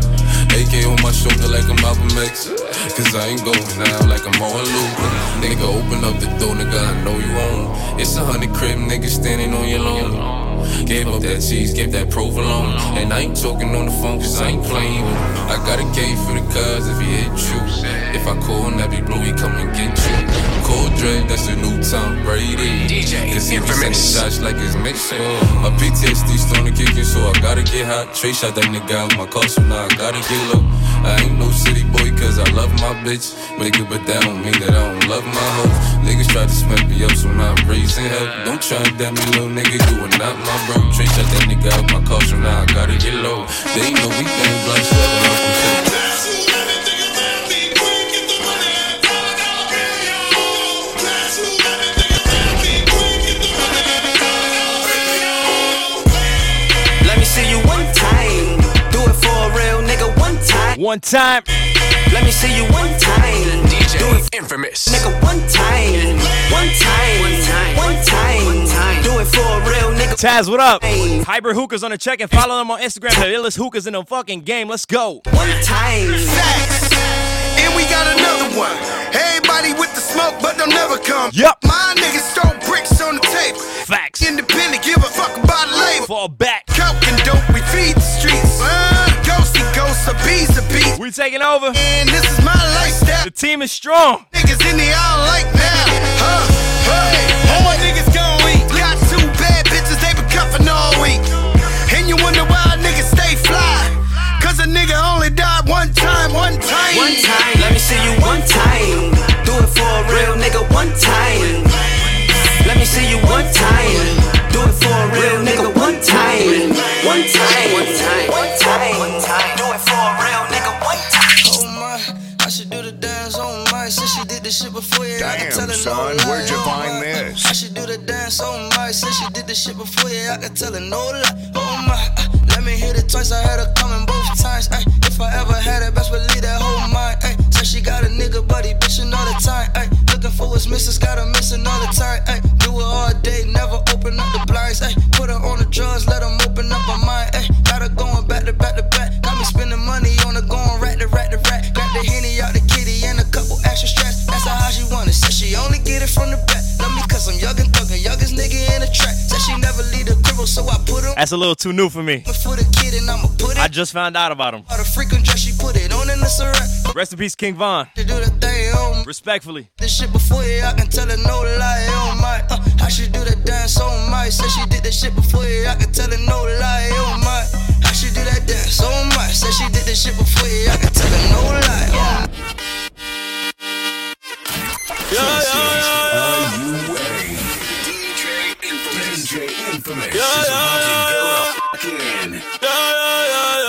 AK 0.49 0.81
on 0.89 0.97
my 1.05 1.13
shoulder 1.13 1.45
like 1.53 1.69
I'm 1.69 1.77
Malcolm 1.77 2.09
X. 2.25 2.49
Cause 2.97 3.13
I 3.13 3.29
ain't 3.29 3.45
going 3.45 3.61
out 3.85 4.09
like 4.09 4.25
I'm 4.25 4.41
all 4.41 4.57
Luther. 4.57 5.09
Nigga, 5.45 5.61
open 5.61 6.01
up 6.09 6.17
the 6.25 6.29
door, 6.41 6.57
nigga, 6.57 6.73
I 6.73 6.97
know 7.05 7.21
you 7.21 7.33
own. 7.53 8.01
It's 8.01 8.17
a 8.17 8.25
hundred 8.25 8.49
crib 8.49 8.81
nigga, 8.81 9.13
standing 9.13 9.53
on 9.53 9.69
your 9.69 9.85
lawn. 9.85 10.54
Gave 10.85 11.07
up 11.07 11.21
that 11.21 11.41
cheese, 11.41 11.73
gave 11.73 11.91
that 11.93 12.09
provolone. 12.09 12.77
And 12.97 13.11
I 13.13 13.21
ain't 13.21 13.37
talking 13.37 13.75
on 13.75 13.85
the 13.87 13.91
phone 13.91 14.19
cause 14.19 14.41
I 14.41 14.49
ain't 14.49 14.63
playing. 14.63 15.05
I 15.49 15.57
got 15.65 15.79
a 15.79 15.87
K 15.93 16.15
for 16.25 16.33
the 16.33 16.43
cuz 16.53 16.87
if 16.87 16.99
he 16.99 17.09
hit 17.21 17.33
you. 17.49 17.59
If 18.17 18.27
I 18.27 18.35
call 18.45 18.71
Nappy 18.71 19.05
Blue, 19.05 19.21
he 19.21 19.31
come 19.33 19.55
and 19.55 19.71
get 19.75 19.93
you. 19.93 20.17
Cold 20.65 20.93
Dread, 20.97 21.29
that's 21.29 21.47
the 21.47 21.55
new 21.55 21.77
Tom 21.83 22.23
Brady. 22.23 22.89
DJ 22.89 23.33
Cause 23.33 23.49
he 23.49 23.59
be 23.59 23.65
Infamous. 23.65 24.13
shots 24.13 24.41
like 24.41 24.55
it's 24.57 24.75
mixing. 24.75 25.21
My 25.61 25.69
PTSD 25.77 26.37
starting 26.37 26.73
to 26.73 26.73
kick 26.73 26.97
in, 26.97 27.05
so 27.05 27.19
I 27.21 27.33
gotta 27.41 27.63
get 27.63 27.85
hot. 27.85 28.15
Trey 28.15 28.33
shot 28.33 28.55
that 28.55 28.65
nigga 28.65 28.95
out 28.97 29.15
my 29.17 29.27
car, 29.27 29.47
so 29.47 29.61
now 29.61 29.85
I 29.85 29.89
gotta 29.95 30.21
get 30.25 30.41
low. 30.53 30.63
I 31.05 31.21
ain't 31.21 31.37
no 31.37 31.51
city 31.51 31.83
boy, 31.83 32.09
cause 32.17 32.39
I 32.39 32.49
love 32.57 32.73
my 32.81 32.97
bitch. 33.05 33.37
But 33.57 33.67
it 33.67 33.73
could 33.73 33.87
put 33.87 34.01
don't 34.07 34.41
mean 34.41 34.57
that 34.57 34.73
I 34.73 34.81
don't 34.89 35.05
love 35.07 35.25
my 35.25 35.49
hoes. 35.61 35.77
Niggas 36.01 36.29
try 36.33 36.43
to 36.43 36.49
smack 36.49 36.87
me 36.89 37.03
up, 37.05 37.13
so 37.13 37.29
now 37.31 37.53
I'm 37.53 37.69
raising 37.69 38.05
hell. 38.05 38.25
Don't 38.45 38.61
try 38.61 38.81
and 38.81 38.97
damn 38.97 39.13
me, 39.13 39.21
little 39.37 39.53
nigga, 39.53 39.77
you 39.77 40.01
are 40.01 40.13
not 40.17 40.33
my 40.33 40.54
bro. 40.67 40.77
Trey 40.91 41.05
shot 41.05 41.27
that 41.31 41.43
nigga 41.49 41.71
out 41.75 41.85
my 41.91 42.01
car, 42.07 42.21
so 42.21 42.37
now 42.37 42.61
I 42.61 42.65
gotta 42.65 42.97
get 42.97 43.13
low. 43.15 43.45
They 43.73 43.91
ain't 43.91 43.97
know 43.99 44.09
we 44.09 44.23
bang 44.23 44.57
blocks, 44.65 44.87
so 44.87 44.95
welcome 44.95 45.53
to 45.55 45.65
the 45.79 45.95
Let 57.07 57.17
me 57.19 57.25
see 57.25 57.49
you 57.49 57.59
one 57.67 57.85
time. 57.93 58.59
Do 58.91 59.01
it 59.05 59.15
for 59.19 59.35
a 59.35 59.55
real 59.55 59.81
nigga 59.81 60.07
one 60.19 60.37
time. 60.45 60.79
One 60.81 60.99
time. 60.99 61.43
Let 62.13 62.23
me 62.23 62.31
see 62.31 62.55
you 62.55 62.63
one 62.71 62.91
time. 62.99 63.65
DJ 63.67 63.99
Do 63.99 64.07
it 64.15 64.35
Infamous. 64.35 64.87
nigga 64.87 65.11
one 65.23 65.41
time. 65.49 66.17
One 66.51 66.69
time. 66.79 67.19
One 67.21 67.97
time. 68.05 68.45
One 68.45 68.67
time. 68.67 69.03
Do 69.03 69.19
it 69.19 69.25
for 69.25 69.41
a 69.41 69.69
real 69.69 69.91
nigga. 69.91 70.04
Taz, 70.15 70.49
what 70.49 70.61
up? 70.61 70.81
Hyper 71.27 71.53
Hookers 71.53 71.83
on 71.83 71.91
the 71.91 71.97
check 71.97 72.21
and 72.21 72.31
follow 72.31 72.57
them 72.57 72.71
on 72.71 72.79
Instagram. 72.79 73.11
The 73.19 73.35
illest 73.35 73.57
hookers 73.57 73.85
in 73.85 73.93
the 73.93 74.03
fucking 74.03 74.41
game. 74.41 74.69
Let's 74.69 74.85
go. 74.85 75.19
One 75.35 75.49
time. 75.61 76.07
Facts. 76.15 76.87
And 77.59 77.75
we 77.75 77.83
got 77.91 78.07
another 78.07 78.55
one. 78.57 78.71
Everybody 79.11 79.73
with 79.75 79.93
the 79.93 79.99
smoke, 79.99 80.35
but 80.41 80.55
they'll 80.57 80.71
never 80.71 80.97
come. 80.99 81.31
Yup. 81.33 81.59
My 81.63 81.93
niggas 81.97 82.31
throw 82.31 82.47
bricks 82.63 83.01
on 83.01 83.15
the 83.15 83.21
table. 83.27 83.59
Facts. 83.59 84.25
Independent, 84.25 84.83
give 84.83 84.97
a 84.97 85.11
fuck 85.11 85.35
about 85.35 85.67
a 85.67 85.75
label. 85.75 86.05
Fall 86.07 86.29
back. 86.29 86.67
Coke 86.67 86.95
and 87.11 87.19
dope, 87.27 87.43
we 87.51 87.59
feed 87.75 87.95
the 87.95 88.07
streets. 88.07 88.59
Uh, 88.63 89.11
ghosty 89.27 89.67
ghosts, 89.75 90.07
a 90.07 90.13
bees 90.23 90.55
a 90.55 90.63
beat. 90.71 90.97
We 90.97 91.11
taking 91.11 91.41
over. 91.41 91.75
And 91.75 92.07
this 92.07 92.23
is 92.23 92.39
my 92.39 92.55
lifestyle. 92.79 93.25
The 93.25 93.31
team 93.31 93.61
is 93.61 93.71
strong. 93.71 94.25
Niggas 94.31 94.63
in 94.63 94.77
the 94.79 94.95
all 94.95 95.27
like 95.27 95.45
now. 95.59 95.83
Huh? 96.23 96.47
Hey, 96.87 97.63
my 97.67 97.84
one 105.67 105.91
time, 105.93 106.33
one 106.33 106.59
time. 106.59 106.95
One 106.95 107.15
time. 107.21 107.55
Let 107.61 107.73
me 107.73 107.79
see 107.79 108.01
you 108.03 108.13
one 108.21 108.41
time. 108.41 109.11
Do 109.45 109.53
it 109.57 109.69
for 109.73 109.87
a 109.87 110.03
real 110.13 110.35
nigga 110.37 110.61
one 110.73 110.91
time. 110.99 111.63
Let 112.65 112.77
me 112.77 112.85
see 112.85 113.09
you 113.09 113.17
one 113.25 113.45
time. 113.53 114.05
Do 114.51 114.61
it 114.61 114.73
for 114.73 114.93
a 114.93 115.07
real 115.13 115.39
nigga 115.45 115.75
one 115.75 115.99
time. 116.01 116.73
One 117.05 117.23
time. 117.27 117.73
One 117.73 117.95
time. 117.97 118.34
This 124.45 124.61
shit 124.61 124.71
before. 124.71 125.07
Yeah, 125.09 125.25
I 125.25 125.37
can 125.41 125.49
tell 125.49 125.65
Damn, 125.65 125.73
her 125.73 125.73
son, 125.73 126.17
no 126.17 126.23
where'd 126.29 126.45
you 126.47 126.61
find 126.61 127.01
this? 127.01 127.45
I 127.49 127.53
should 127.53 127.73
do 127.73 127.81
the 127.89 127.97
dance 127.97 128.37
so 128.37 128.45
much 128.77 128.93
since 128.93 129.17
she 129.17 129.25
did 129.33 129.47
this 129.49 129.57
shit 129.57 129.75
before. 129.75 130.09
Yeah, 130.13 130.37
I 130.37 130.37
can 130.37 130.53
tell 130.53 130.71
her 130.71 130.79
no 130.79 131.01
lie. 131.01 131.33
Oh 131.57 131.81
my, 131.89 131.97
uh, 131.97 132.29
let 132.53 132.61
me 132.61 132.77
hit 132.77 132.93
it 132.93 133.09
twice. 133.09 133.31
I 133.33 133.41
had 133.41 133.57
her 133.57 133.73
coming 133.73 134.05
both 134.05 134.37
times. 134.37 134.69
Ay, 134.69 134.85
if 135.09 135.19
I 135.19 135.33
ever 135.41 135.57
had 135.57 135.81
it, 135.81 135.95
best 135.97 136.13
believe 136.13 136.45
that 136.45 136.61
whole 136.61 136.77
mind. 136.93 137.17
Ay, 137.25 137.33
said 137.49 137.65
she 137.65 137.81
got 137.81 138.05
a 138.05 138.07
nigga, 138.07 138.45
but 138.47 138.65
he 138.65 138.77
bitching 138.77 139.09
all 139.09 139.25
the 139.25 139.33
time. 139.41 139.65
Ay, 139.73 139.89
looking 140.13 140.29
for 140.29 140.45
what's 140.45 140.69
missing, 140.69 140.93
got 141.01 141.17
her 141.17 141.25
missing 141.25 141.65
all 141.65 141.81
the 141.81 141.89
time. 141.89 142.21
Ay, 142.29 142.37
do 142.61 142.69
it 142.69 142.85
all 142.85 143.13
day, 143.25 143.49
never 143.49 143.81
open 143.97 144.13
up 144.21 144.29
the 144.29 144.45
blinds. 144.45 144.77
Ay, 144.85 144.93
put 145.17 145.33
her 145.33 145.41
on 145.41 145.57
the 145.57 145.65
drugs, 145.73 146.05
let 146.05 146.21
them 146.21 146.37
open 146.45 146.69
up 146.71 146.85
her 146.85 147.01
mind. 147.01 147.34
Said 155.15 155.33
she 155.33 155.55
only 155.55 155.79
get 155.79 156.03
it 156.03 156.09
from 156.11 156.29
the 156.31 156.37
back. 156.47 156.63
Love 156.83 156.93
me 156.95 157.01
cause 157.07 157.27
I'm 157.31 157.39
young 157.39 157.55
and 157.59 157.71
thuggin', 157.71 158.03
youngest 158.03 158.35
nigga 158.35 158.59
in 158.75 158.81
the 158.83 158.89
track. 158.91 159.15
Said 159.15 159.39
she 159.47 159.55
never 159.59 159.81
leave 159.95 160.05
the 160.11 160.15
crib, 160.23 160.43
so 160.47 160.67
I 160.67 160.77
put 160.85 161.03
her 161.03 161.13
That's 161.15 161.31
a 161.31 161.37
little 161.37 161.55
too 161.55 161.71
new 161.73 161.89
for 161.89 162.03
me. 162.03 162.21
for 162.43 162.55
the 162.59 162.67
kid 162.77 162.93
and 162.99 163.09
I'ma 163.09 163.27
put 163.39 163.55
it. 163.55 163.59
I 163.63 163.67
just 163.67 163.93
found 163.93 164.15
out 164.17 164.31
about 164.31 164.53
him. 164.53 164.63
All 164.69 164.77
the 164.77 164.83
freaking 164.83 165.23
dress 165.23 165.39
she 165.39 165.53
put 165.57 165.75
it 165.79 165.91
on 165.93 166.09
in 166.09 166.19
the 166.19 166.27
syrup. 166.27 166.59
Rest 166.95 167.13
in 167.13 167.19
peace, 167.19 167.35
King 167.35 167.55
Von. 167.55 167.87
To 167.95 168.03
do 168.03 168.15
the 168.19 168.29
thing 168.43 168.71
on 168.75 169.03
Respectfully. 169.05 169.69
this 169.77 169.95
shit 169.97 170.11
before, 170.11 170.43
yeah, 170.43 170.69
I 170.69 170.73
can 170.73 170.87
tell 170.87 171.07
her 171.07 171.17
no 171.17 171.41
lie, 171.59 171.87
oh 171.89 172.19
my. 172.21 172.43
Uh, 172.51 172.59
how 172.79 172.87
she 172.89 173.07
do 173.07 173.23
that 173.23 173.43
dance, 173.45 173.77
oh 173.81 174.07
my. 174.11 174.29
Said 174.29 174.49
she 174.51 174.65
did 174.67 174.83
that 174.83 174.93
shit 174.93 175.15
before, 175.15 175.43
yeah, 175.43 175.71
I 175.73 175.75
can 175.75 175.91
tell 175.91 176.09
her 176.09 176.17
no 176.27 176.43
lie, 176.59 176.89
oh 176.93 177.19
my. 177.23 177.41
How 177.83 177.91
she 177.93 178.07
do 178.09 178.23
that 178.23 178.43
dance, 178.47 178.79
oh 178.83 179.05
my. 179.15 179.27
Said 179.27 179.51
she 179.53 179.65
did 179.71 179.85
that 179.87 179.95
shit 179.95 180.17
before, 180.17 180.47
yeah, 180.47 180.73
I 180.73 180.77
can 180.77 180.91
tell 180.93 181.07
her 181.09 181.23
no 181.31 181.41
lie, 181.67 181.89
oh 181.91 182.84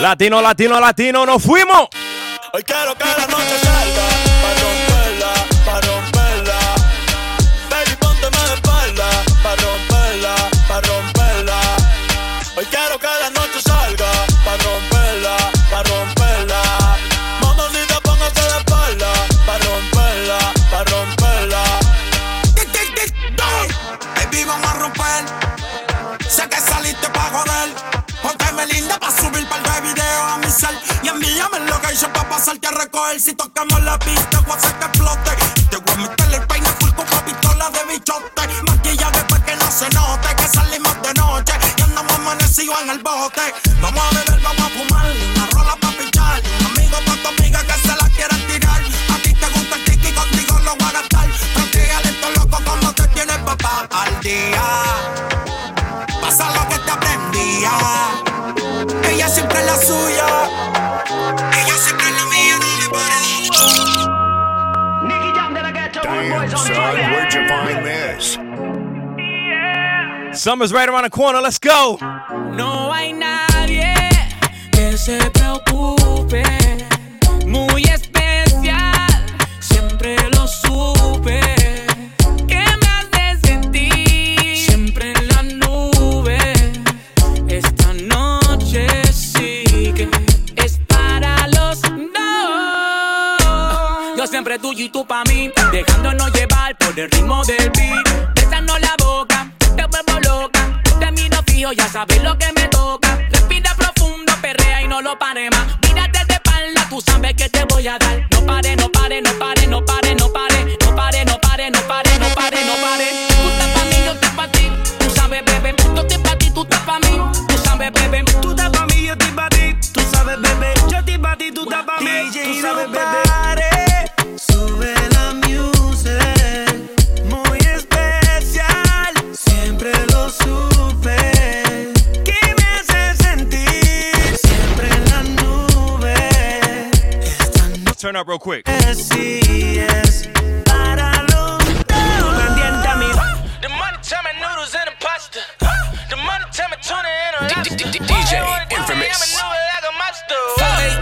Latino, 0.00 0.40
latino, 0.42 0.80
latino, 0.80 1.26
nos 1.26 1.42
fuimos. 1.42 1.88
Hoy 2.52 2.62
quiero 2.62 2.94
que 2.96 3.04
la 3.04 3.26
noche 3.26 3.58
salga 3.62 4.35
recoger. 32.96 33.20
Si 33.20 33.34
tocamos 33.34 33.82
la 33.82 33.98
pista, 33.98 34.40
voy 34.40 34.52
a 34.52 34.56
hacer 34.56 34.74
que 34.78 34.86
explote. 34.86 35.30
Te 35.70 35.76
voy 35.76 35.94
a 35.94 36.08
meter 36.08 36.34
el 36.34 36.46
peine 36.46 36.68
full 36.80 36.90
con 36.90 37.06
pa' 37.06 37.24
pistola 37.24 37.70
de 37.70 37.92
bichote. 37.92 38.42
Maquillaje 38.66 39.22
pa' 39.28 39.44
que 39.44 39.56
no 39.56 39.70
se 39.70 39.88
note 39.90 40.28
que 40.36 40.48
salimos 40.48 40.96
de 41.02 41.14
noche. 41.14 41.52
Y 41.78 41.82
andamos 41.82 42.12
amanecidos 42.12 42.76
en 42.82 42.90
el 42.90 42.98
bote. 43.02 43.54
Vamos 43.80 44.02
a 44.02 44.14
beber, 44.14 44.40
vamos 44.42 44.62
a 44.62 44.70
fumar. 44.70 45.06
Una 45.34 45.46
rola 45.52 45.76
pa' 45.80 45.92
pichar. 45.98 46.42
Amigo 46.66 46.98
pa' 47.06 47.16
tu 47.22 47.28
amiga 47.28 47.60
que 47.62 47.72
se 47.72 47.94
la 47.96 48.08
quieran 48.10 48.46
tirar. 48.46 48.82
A 49.14 49.22
ti 49.22 49.34
te 49.34 49.48
gusta 49.48 49.76
el 49.76 49.84
tiki, 49.84 50.12
contigo 50.12 50.58
lo 50.64 50.76
voy 50.76 50.88
a 50.88 50.92
gastar. 50.92 51.28
Practícale 51.54 52.08
esto 52.08 52.30
loco 52.36 52.58
como 52.64 52.92
te 52.92 53.08
tienes 53.08 53.38
papá 53.38 53.88
al 53.90 54.20
día. 54.20 54.85
Damn, 66.76 66.94
son, 66.94 67.10
where'd 67.10 67.32
you 67.32 67.48
find 67.48 67.86
this? 67.86 68.38
Summer's 70.38 70.72
right 70.72 70.88
around 70.88 71.04
the 71.04 71.10
corner. 71.10 71.40
Let's 71.40 71.58
go. 71.58 71.98
No 72.52 72.92
hay 72.92 73.12
nadie 73.14 73.94
que 74.72 74.96
se 74.98 75.18
preocupe. 75.30 76.42
Muy 77.46 77.82
especial, 77.84 79.08
siempre 79.60 80.16
lo 80.32 80.46
supe. 80.46 81.40
¿Qué 82.46 82.64
me 82.80 82.88
hace 82.98 83.38
sentir? 83.46 84.56
Siempre 84.56 85.12
en 85.12 85.28
la 85.28 85.42
nube. 85.42 86.38
Esta 87.48 87.94
noche 87.94 88.86
sí 89.14 89.92
que 89.94 90.10
es 90.56 90.78
para 90.86 91.48
los 91.48 91.80
dos. 91.80 91.92
Yo 94.18 94.26
siempre 94.26 94.58
tuyo 94.58 94.84
y 94.84 94.88
tú 94.90 95.06
pa' 95.06 95.24
mí, 95.24 95.50
dejándonos 95.72 96.32
llevar 96.32 96.76
por 96.78 96.98
el 96.98 97.10
ritmo 97.10 97.44
del 97.44 97.70
beat. 97.70 98.34
Besando 98.34 98.78
la 98.78 98.94
boca, 98.98 99.50
te 99.58 99.84
vuelvo 99.86 100.20
loca. 100.20 100.82
Te 100.98 101.12
miro 101.12 101.38
fijo, 101.46 101.72
ya 101.72 101.88
sabes 101.88 102.22
lo 102.22 102.36
que 102.38 102.52
me 102.52 102.68
toca. 102.68 103.16
Respira 103.30 103.74
profundo, 103.74 104.32
perrea 104.40 104.82
y 104.82 104.88
no 104.88 105.00
lo 105.02 105.18
pare 105.18 105.50
más. 105.50 105.66
Mírate 105.82 106.24
de 106.26 106.34
espalda, 106.34 106.86
tú 106.88 107.00
sabes 107.00 107.34
que 107.34 107.48
te 107.48 107.64
voy 107.64 107.86
a 107.88 107.98
dar. 107.98 108.26
No 108.30 108.44
pare, 108.46 108.76
no 108.76 108.90
pare, 108.90 109.20
no 109.22 109.32
pare, 109.38 109.66
no 109.66 109.84
pare, 109.84 110.14
no 110.14 110.32
pare. 110.32 110.78
No 110.84 110.94
pare, 110.94 111.24
no 111.24 111.38
pare, 111.40 111.70
no 111.70 111.80
pare, 111.88 112.18
no 112.18 112.28
pare, 112.34 112.64
no 112.64 112.74
pare. 112.74 113.06
Tú 113.28 113.48
estás 113.48 113.68
pa' 113.68 113.84
mí, 113.84 114.04
yo 114.04 114.12
estoy 114.12 114.30
pa' 114.36 114.48
ti. 114.52 114.70
Tú 114.98 115.10
sabes, 115.14 115.44
bebé, 115.44 115.74
yo 115.94 116.00
estoy 116.02 116.18
pa' 116.18 116.36
ti, 116.38 116.50
tú 116.50 116.62
estás 116.62 116.80
pa' 116.80 116.98
mí. 117.00 117.20
Tú 117.48 117.58
sabes, 117.64 117.92
bebé, 117.92 118.24
tú 118.40 118.50
estás 118.50 118.70
pa' 118.70 118.86
mí, 118.86 119.06
yo 119.06 119.12
estoy 119.12 119.30
pa' 119.32 119.48
ti. 119.48 119.76
Tú 119.92 120.00
sabes, 120.12 120.40
bebé, 120.40 120.74
yo 120.88 120.98
estoy 120.98 121.18
pa' 121.18 121.36
ti, 121.36 121.52
tú 121.52 121.62
estás 121.62 121.84
pa' 121.84 122.00
mí. 122.00 122.30
Tú 122.32 122.60
sabes, 122.60 122.90
bebé. 122.90 123.25
Tuna 138.06 138.22
and 147.26 147.34
a 147.36 147.54
lobster. 147.54 147.74
DJ 147.84 148.32
Infamous. 148.70 149.34
4 149.34 149.44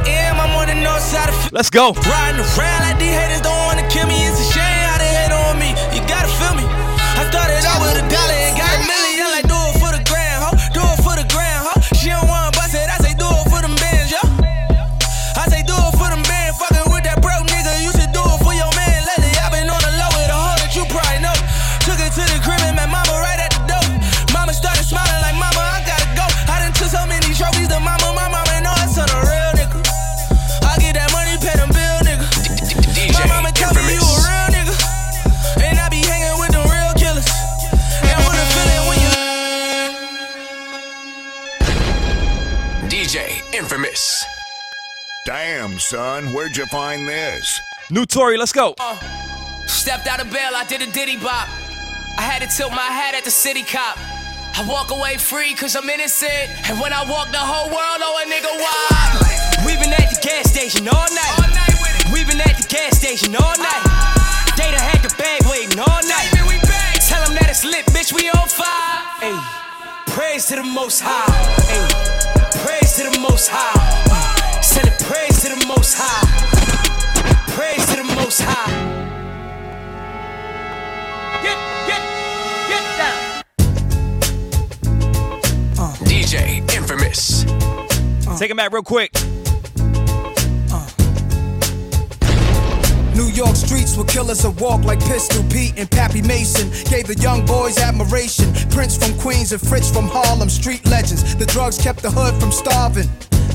a.m. 0.07 0.41
I'm 0.41 0.57
on 0.57 0.67
the 0.69 0.75
north 0.83 1.03
side 1.03 1.29
of 1.29 1.53
Let's 1.53 1.69
go. 1.69 1.93
Riding 1.93 2.41
around 2.41 2.81
like 2.89 2.99
these 2.99 3.13
haters 3.13 3.43
don't 3.43 3.53
wanna 3.67 3.87
kill 3.91 4.07
me. 4.07 4.25
It's 4.27 4.41
a 4.41 4.53
shame 4.53 4.74
Damn, 45.45 45.78
son, 45.78 46.32
where'd 46.32 46.57
you 46.57 46.64
find 46.72 47.07
this? 47.07 47.61
New 47.90 48.07
Tory, 48.07 48.38
let's 48.38 48.51
go. 48.51 48.72
Uh, 48.80 48.97
stepped 49.68 50.09
out 50.09 50.16
of 50.18 50.32
bail, 50.32 50.57
I 50.57 50.64
did 50.64 50.80
a 50.80 50.88
diddy 50.90 51.20
bop. 51.20 51.45
I 52.16 52.24
had 52.24 52.40
to 52.40 52.49
tilt 52.49 52.72
my 52.72 52.88
hat 52.88 53.12
at 53.12 53.28
the 53.28 53.30
city 53.30 53.61
cop. 53.61 54.01
I 54.57 54.64
walk 54.64 54.88
away 54.88 55.18
free 55.18 55.53
cause 55.53 55.76
I'm 55.76 55.84
innocent. 55.84 56.49
And 56.64 56.80
when 56.80 56.97
I 56.97 57.05
walk 57.05 57.28
the 57.28 57.45
whole 57.45 57.68
world, 57.68 58.01
oh 58.01 58.16
a 58.16 58.24
nigga 58.24 58.49
wild. 58.57 59.68
We 59.68 59.76
been 59.76 59.92
at 59.92 60.09
the 60.09 60.16
gas 60.24 60.49
station 60.49 60.88
all 60.88 61.09
night. 61.12 61.36
We 62.09 62.24
been 62.24 62.40
at 62.40 62.57
the 62.57 62.64
gas 62.64 62.97
station 62.97 63.36
all 63.36 63.57
night. 63.61 63.84
They 64.57 64.72
done 64.72 64.80
had 64.80 65.05
the 65.05 65.12
bag 65.20 65.45
waiting 65.45 65.76
all 65.76 66.01
night. 66.09 66.32
Tell 67.05 67.20
them 67.20 67.36
that 67.36 67.53
it's 67.53 67.68
lit, 67.68 67.84
bitch, 67.92 68.16
we 68.16 68.32
on 68.32 68.49
fire. 68.49 68.97
Hey, 69.20 69.36
praise 70.09 70.49
to 70.49 70.57
the 70.57 70.64
most 70.64 71.05
high. 71.05 71.28
Hey, 71.68 71.84
praise 72.64 72.97
to 72.97 73.12
the 73.12 73.20
most 73.20 73.53
high. 73.53 74.34
Praise 75.07 75.43
to 75.43 75.51
the 75.51 75.67
Most 75.67 75.97
High. 75.99 76.25
Praise 77.53 77.85
to 77.91 77.97
the 77.97 78.05
Most 78.15 78.41
High. 78.41 78.73
Get, 81.43 81.59
get, 81.87 82.01
get 82.71 82.85
down. 82.97 83.45
Uh. 85.79 85.93
DJ 86.07 86.61
Infamous. 86.75 87.45
Uh. 88.27 88.39
Take 88.39 88.51
him 88.51 88.57
back 88.57 88.73
real 88.73 88.83
quick. 88.83 89.11
Uh. 90.73 90.89
New 93.15 93.29
York 93.29 93.57
streets 93.57 93.99
were 93.99 94.05
killers 94.05 94.39
that 94.39 94.59
walk 94.59 94.85
like 94.85 95.01
Pistol 95.01 95.45
Pete 95.51 95.75
and 95.77 95.91
Pappy 95.91 96.23
Mason. 96.23 96.71
Gave 96.91 97.09
the 97.09 97.19
young 97.21 97.45
boys 97.45 97.77
admiration. 97.77 98.55
Prince 98.71 98.97
from 98.97 99.15
Queens 99.19 99.53
and 99.53 99.61
Fritz 99.61 99.91
from 99.91 100.09
Harlem, 100.09 100.49
street 100.49 100.87
legends. 100.87 101.37
The 101.37 101.45
drugs 101.45 101.77
kept 101.77 102.01
the 102.01 102.11
hood 102.11 102.41
from 102.41 102.51
starving. 102.51 103.11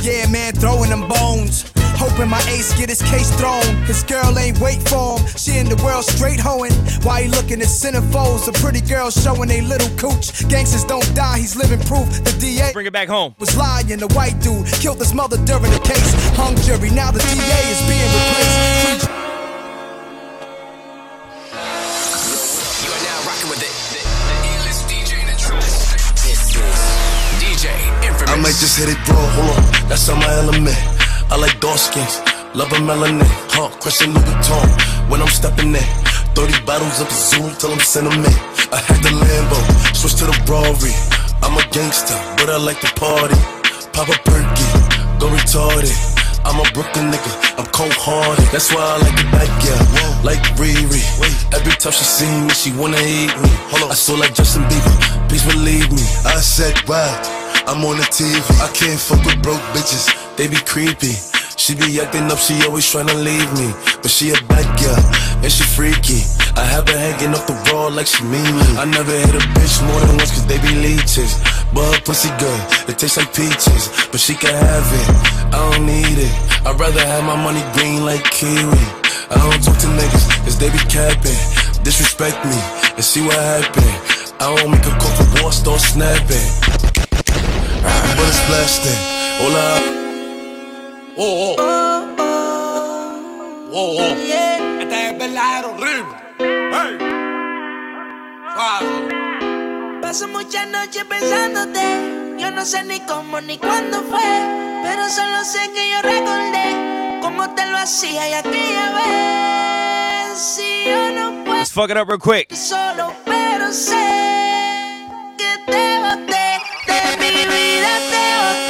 Yeah, 0.00 0.26
man, 0.30 0.52
throwing 0.54 0.90
them 0.90 1.06
bones. 1.08 1.70
Hoping 1.94 2.28
my 2.28 2.40
ace 2.48 2.74
get 2.76 2.88
his 2.88 3.00
case 3.02 3.30
thrown. 3.36 3.62
His 3.84 4.02
girl 4.02 4.36
ain't 4.38 4.58
wait 4.58 4.82
for 4.88 5.18
him. 5.18 5.26
She 5.36 5.58
in 5.58 5.68
the 5.68 5.76
world 5.84 6.04
straight 6.04 6.40
hoeing. 6.40 6.72
Why 7.04 7.22
he 7.22 7.28
looking 7.28 7.60
at 7.60 7.68
centerfolds? 7.68 8.48
A 8.48 8.52
pretty 8.52 8.80
girl 8.80 9.10
showing 9.10 9.48
they 9.48 9.60
little 9.60 9.88
cooch. 9.98 10.48
Gangsters 10.48 10.84
don't 10.84 11.06
die, 11.14 11.38
he's 11.38 11.54
living 11.54 11.78
proof. 11.86 12.08
The 12.24 12.34
DA 12.40 12.72
Bring 12.72 12.86
it 12.86 12.92
back 12.92 13.08
home. 13.08 13.34
was 13.38 13.56
lying. 13.56 13.98
The 13.98 14.08
white 14.14 14.40
dude 14.40 14.66
killed 14.66 14.98
his 14.98 15.14
mother 15.14 15.36
during 15.44 15.70
the 15.70 15.80
case. 15.80 16.12
Hung 16.34 16.56
jury. 16.56 16.90
Now 16.90 17.12
the 17.12 17.20
DA 17.20 17.60
is 17.70 17.80
being 17.86 18.10
replaced. 18.10 19.21
Might 28.42 28.58
just 28.58 28.74
hit 28.76 28.90
it 28.90 28.98
raw, 29.06 29.22
hold 29.38 29.54
on, 29.54 29.62
that's 29.88 30.08
on 30.10 30.18
my 30.18 30.34
element. 30.42 30.74
I 31.30 31.38
like 31.38 31.54
dark 31.60 31.78
skins, 31.78 32.18
love 32.58 32.74
a 32.74 32.82
melanin, 32.82 33.22
huh? 33.54 33.70
Crushing 33.78 34.10
Louis 34.10 34.26
Vuitton 34.26 34.66
when 35.08 35.22
I'm 35.22 35.30
stepping 35.30 35.70
in. 35.70 35.88
30 36.34 36.66
bottles 36.66 36.98
of 37.00 37.06
the 37.06 37.14
zoo 37.14 37.46
till 37.60 37.70
I'm 37.70 37.78
sentiment. 37.78 38.34
I 38.74 38.82
had 38.82 38.98
the 39.04 39.14
Lambo, 39.14 39.58
switch 39.94 40.18
to 40.18 40.26
the 40.26 40.34
Rari. 40.50 40.90
I'm 41.44 41.54
a 41.54 41.62
gangster, 41.70 42.18
but 42.36 42.50
I 42.50 42.58
like 42.58 42.80
to 42.82 42.90
party. 42.98 43.38
Pop 43.94 44.10
a 44.10 44.16
perky, 44.26 44.68
go 45.22 45.30
retarded. 45.30 45.94
I'm 46.42 46.58
a 46.58 46.66
Brooklyn 46.74 47.14
nigga, 47.14 47.30
I'm 47.62 47.66
cold 47.70 47.94
hearted. 47.94 48.50
That's 48.50 48.74
why 48.74 48.82
I 48.82 48.98
like 49.06 49.18
it 49.22 49.30
back, 49.30 49.50
yeah. 49.62 49.78
Like 50.26 50.42
Riri. 50.58 50.98
Every 51.54 51.72
time 51.78 51.92
she 51.94 52.02
see 52.02 52.32
me, 52.42 52.50
she 52.50 52.72
wanna 52.74 52.98
eat 52.98 53.30
me. 53.38 53.50
Hold 53.70 53.86
on. 53.86 53.90
I 53.92 53.94
saw 53.94 54.14
like 54.18 54.34
Justin 54.34 54.66
Bieber, 54.66 55.28
please 55.28 55.46
believe 55.46 55.92
me. 55.92 56.02
I 56.26 56.42
said, 56.42 56.74
wow, 56.88 57.06
I'm 57.66 57.84
on 57.84 57.96
the 57.96 58.08
TV. 58.10 58.42
I 58.58 58.68
can't 58.74 58.98
fuck 58.98 59.22
with 59.24 59.42
broke 59.42 59.62
bitches, 59.70 60.10
they 60.36 60.48
be 60.48 60.58
creepy. 60.66 61.14
She 61.56 61.78
be 61.78 62.00
acting 62.02 62.26
up, 62.26 62.38
she 62.38 62.58
always 62.66 62.82
tryna 62.82 63.14
leave 63.22 63.46
me. 63.54 63.70
But 64.02 64.10
she 64.10 64.34
a 64.34 64.38
bad 64.50 64.66
girl, 64.82 64.98
and 65.46 65.52
she 65.52 65.62
freaky. 65.62 66.26
I 66.58 66.66
have 66.66 66.88
her 66.88 66.98
hanging 66.98 67.30
off 67.38 67.46
the 67.46 67.54
wall 67.70 67.90
like 67.90 68.10
she 68.10 68.24
mean 68.24 68.42
me. 68.42 68.66
I 68.82 68.84
never 68.84 69.14
hit 69.14 69.30
a 69.30 69.42
bitch 69.54 69.78
more 69.86 70.00
than 70.02 70.18
once 70.18 70.34
cause 70.34 70.46
they 70.50 70.58
be 70.58 70.74
leeches. 70.74 71.38
But 71.70 71.86
her 71.86 72.00
pussy 72.02 72.34
good, 72.42 72.60
it 72.90 72.98
tastes 72.98 73.16
like 73.16 73.30
peaches. 73.30 73.94
But 74.10 74.18
she 74.18 74.34
can 74.34 74.50
have 74.50 74.88
it, 74.90 75.08
I 75.54 75.58
don't 75.70 75.86
need 75.86 76.18
it. 76.18 76.34
I'd 76.66 76.74
rather 76.74 76.98
have 76.98 77.22
my 77.22 77.38
money 77.38 77.62
green 77.78 78.02
like 78.02 78.26
kiwi. 78.34 78.82
I 79.30 79.38
don't 79.38 79.62
talk 79.62 79.78
to 79.86 79.88
niggas 79.94 80.26
cause 80.42 80.58
they 80.58 80.68
be 80.68 80.82
capping. 80.90 81.38
Disrespect 81.86 82.42
me 82.42 82.58
and 82.98 83.04
see 83.04 83.22
what 83.22 83.38
happen. 83.38 83.86
I 84.42 84.50
don't 84.50 84.70
make 84.74 84.82
a 84.82 84.90
call 84.98 85.14
for 85.14 85.42
war, 85.42 85.52
start 85.52 85.80
snapping. 85.80 86.81
But 87.82 88.26
it's 88.28 88.40
blasting. 88.46 89.00
Hola. 89.40 89.66
Oh, 91.16 91.56
oh. 91.58 91.62
Oh, 93.74 93.96
oh. 93.98 94.14
Este 94.80 95.08
es 95.08 95.18
verdadero 95.18 95.76
ritmo. 95.78 96.14
Hey. 96.38 96.98
Suave. 98.54 100.00
Paso 100.00 100.28
muchas 100.28 100.68
noches 100.68 101.04
pensándote. 101.04 102.36
Yo 102.38 102.50
no 102.50 102.64
sé 102.64 102.82
ni 102.84 103.00
cómo 103.00 103.40
ni 103.40 103.58
cuándo 103.58 104.02
fue. 104.02 104.20
Pero 104.84 105.08
solo 105.08 105.44
sé 105.44 105.70
que 105.74 105.90
yo 105.90 106.02
recordé 106.02 107.20
cómo 107.22 107.54
te 107.54 107.64
lo 107.66 107.78
hacía 107.78 108.28
y 108.28 108.34
aquella 108.34 108.90
vez. 108.98 110.38
Si 110.38 110.84
yo 110.86 111.10
no 111.12 111.44
puedo 111.44 111.58
Let's 111.58 111.72
fuck 111.72 111.90
it 111.90 111.96
up 111.96 112.08
real 112.08 112.18
quick. 112.18 112.52
solo, 112.54 113.12
pero 113.24 113.72
sé 113.72 115.06
que 115.38 115.58
te 115.70 116.00
boté. 116.00 116.41
De 117.42 117.48
mi 117.48 118.61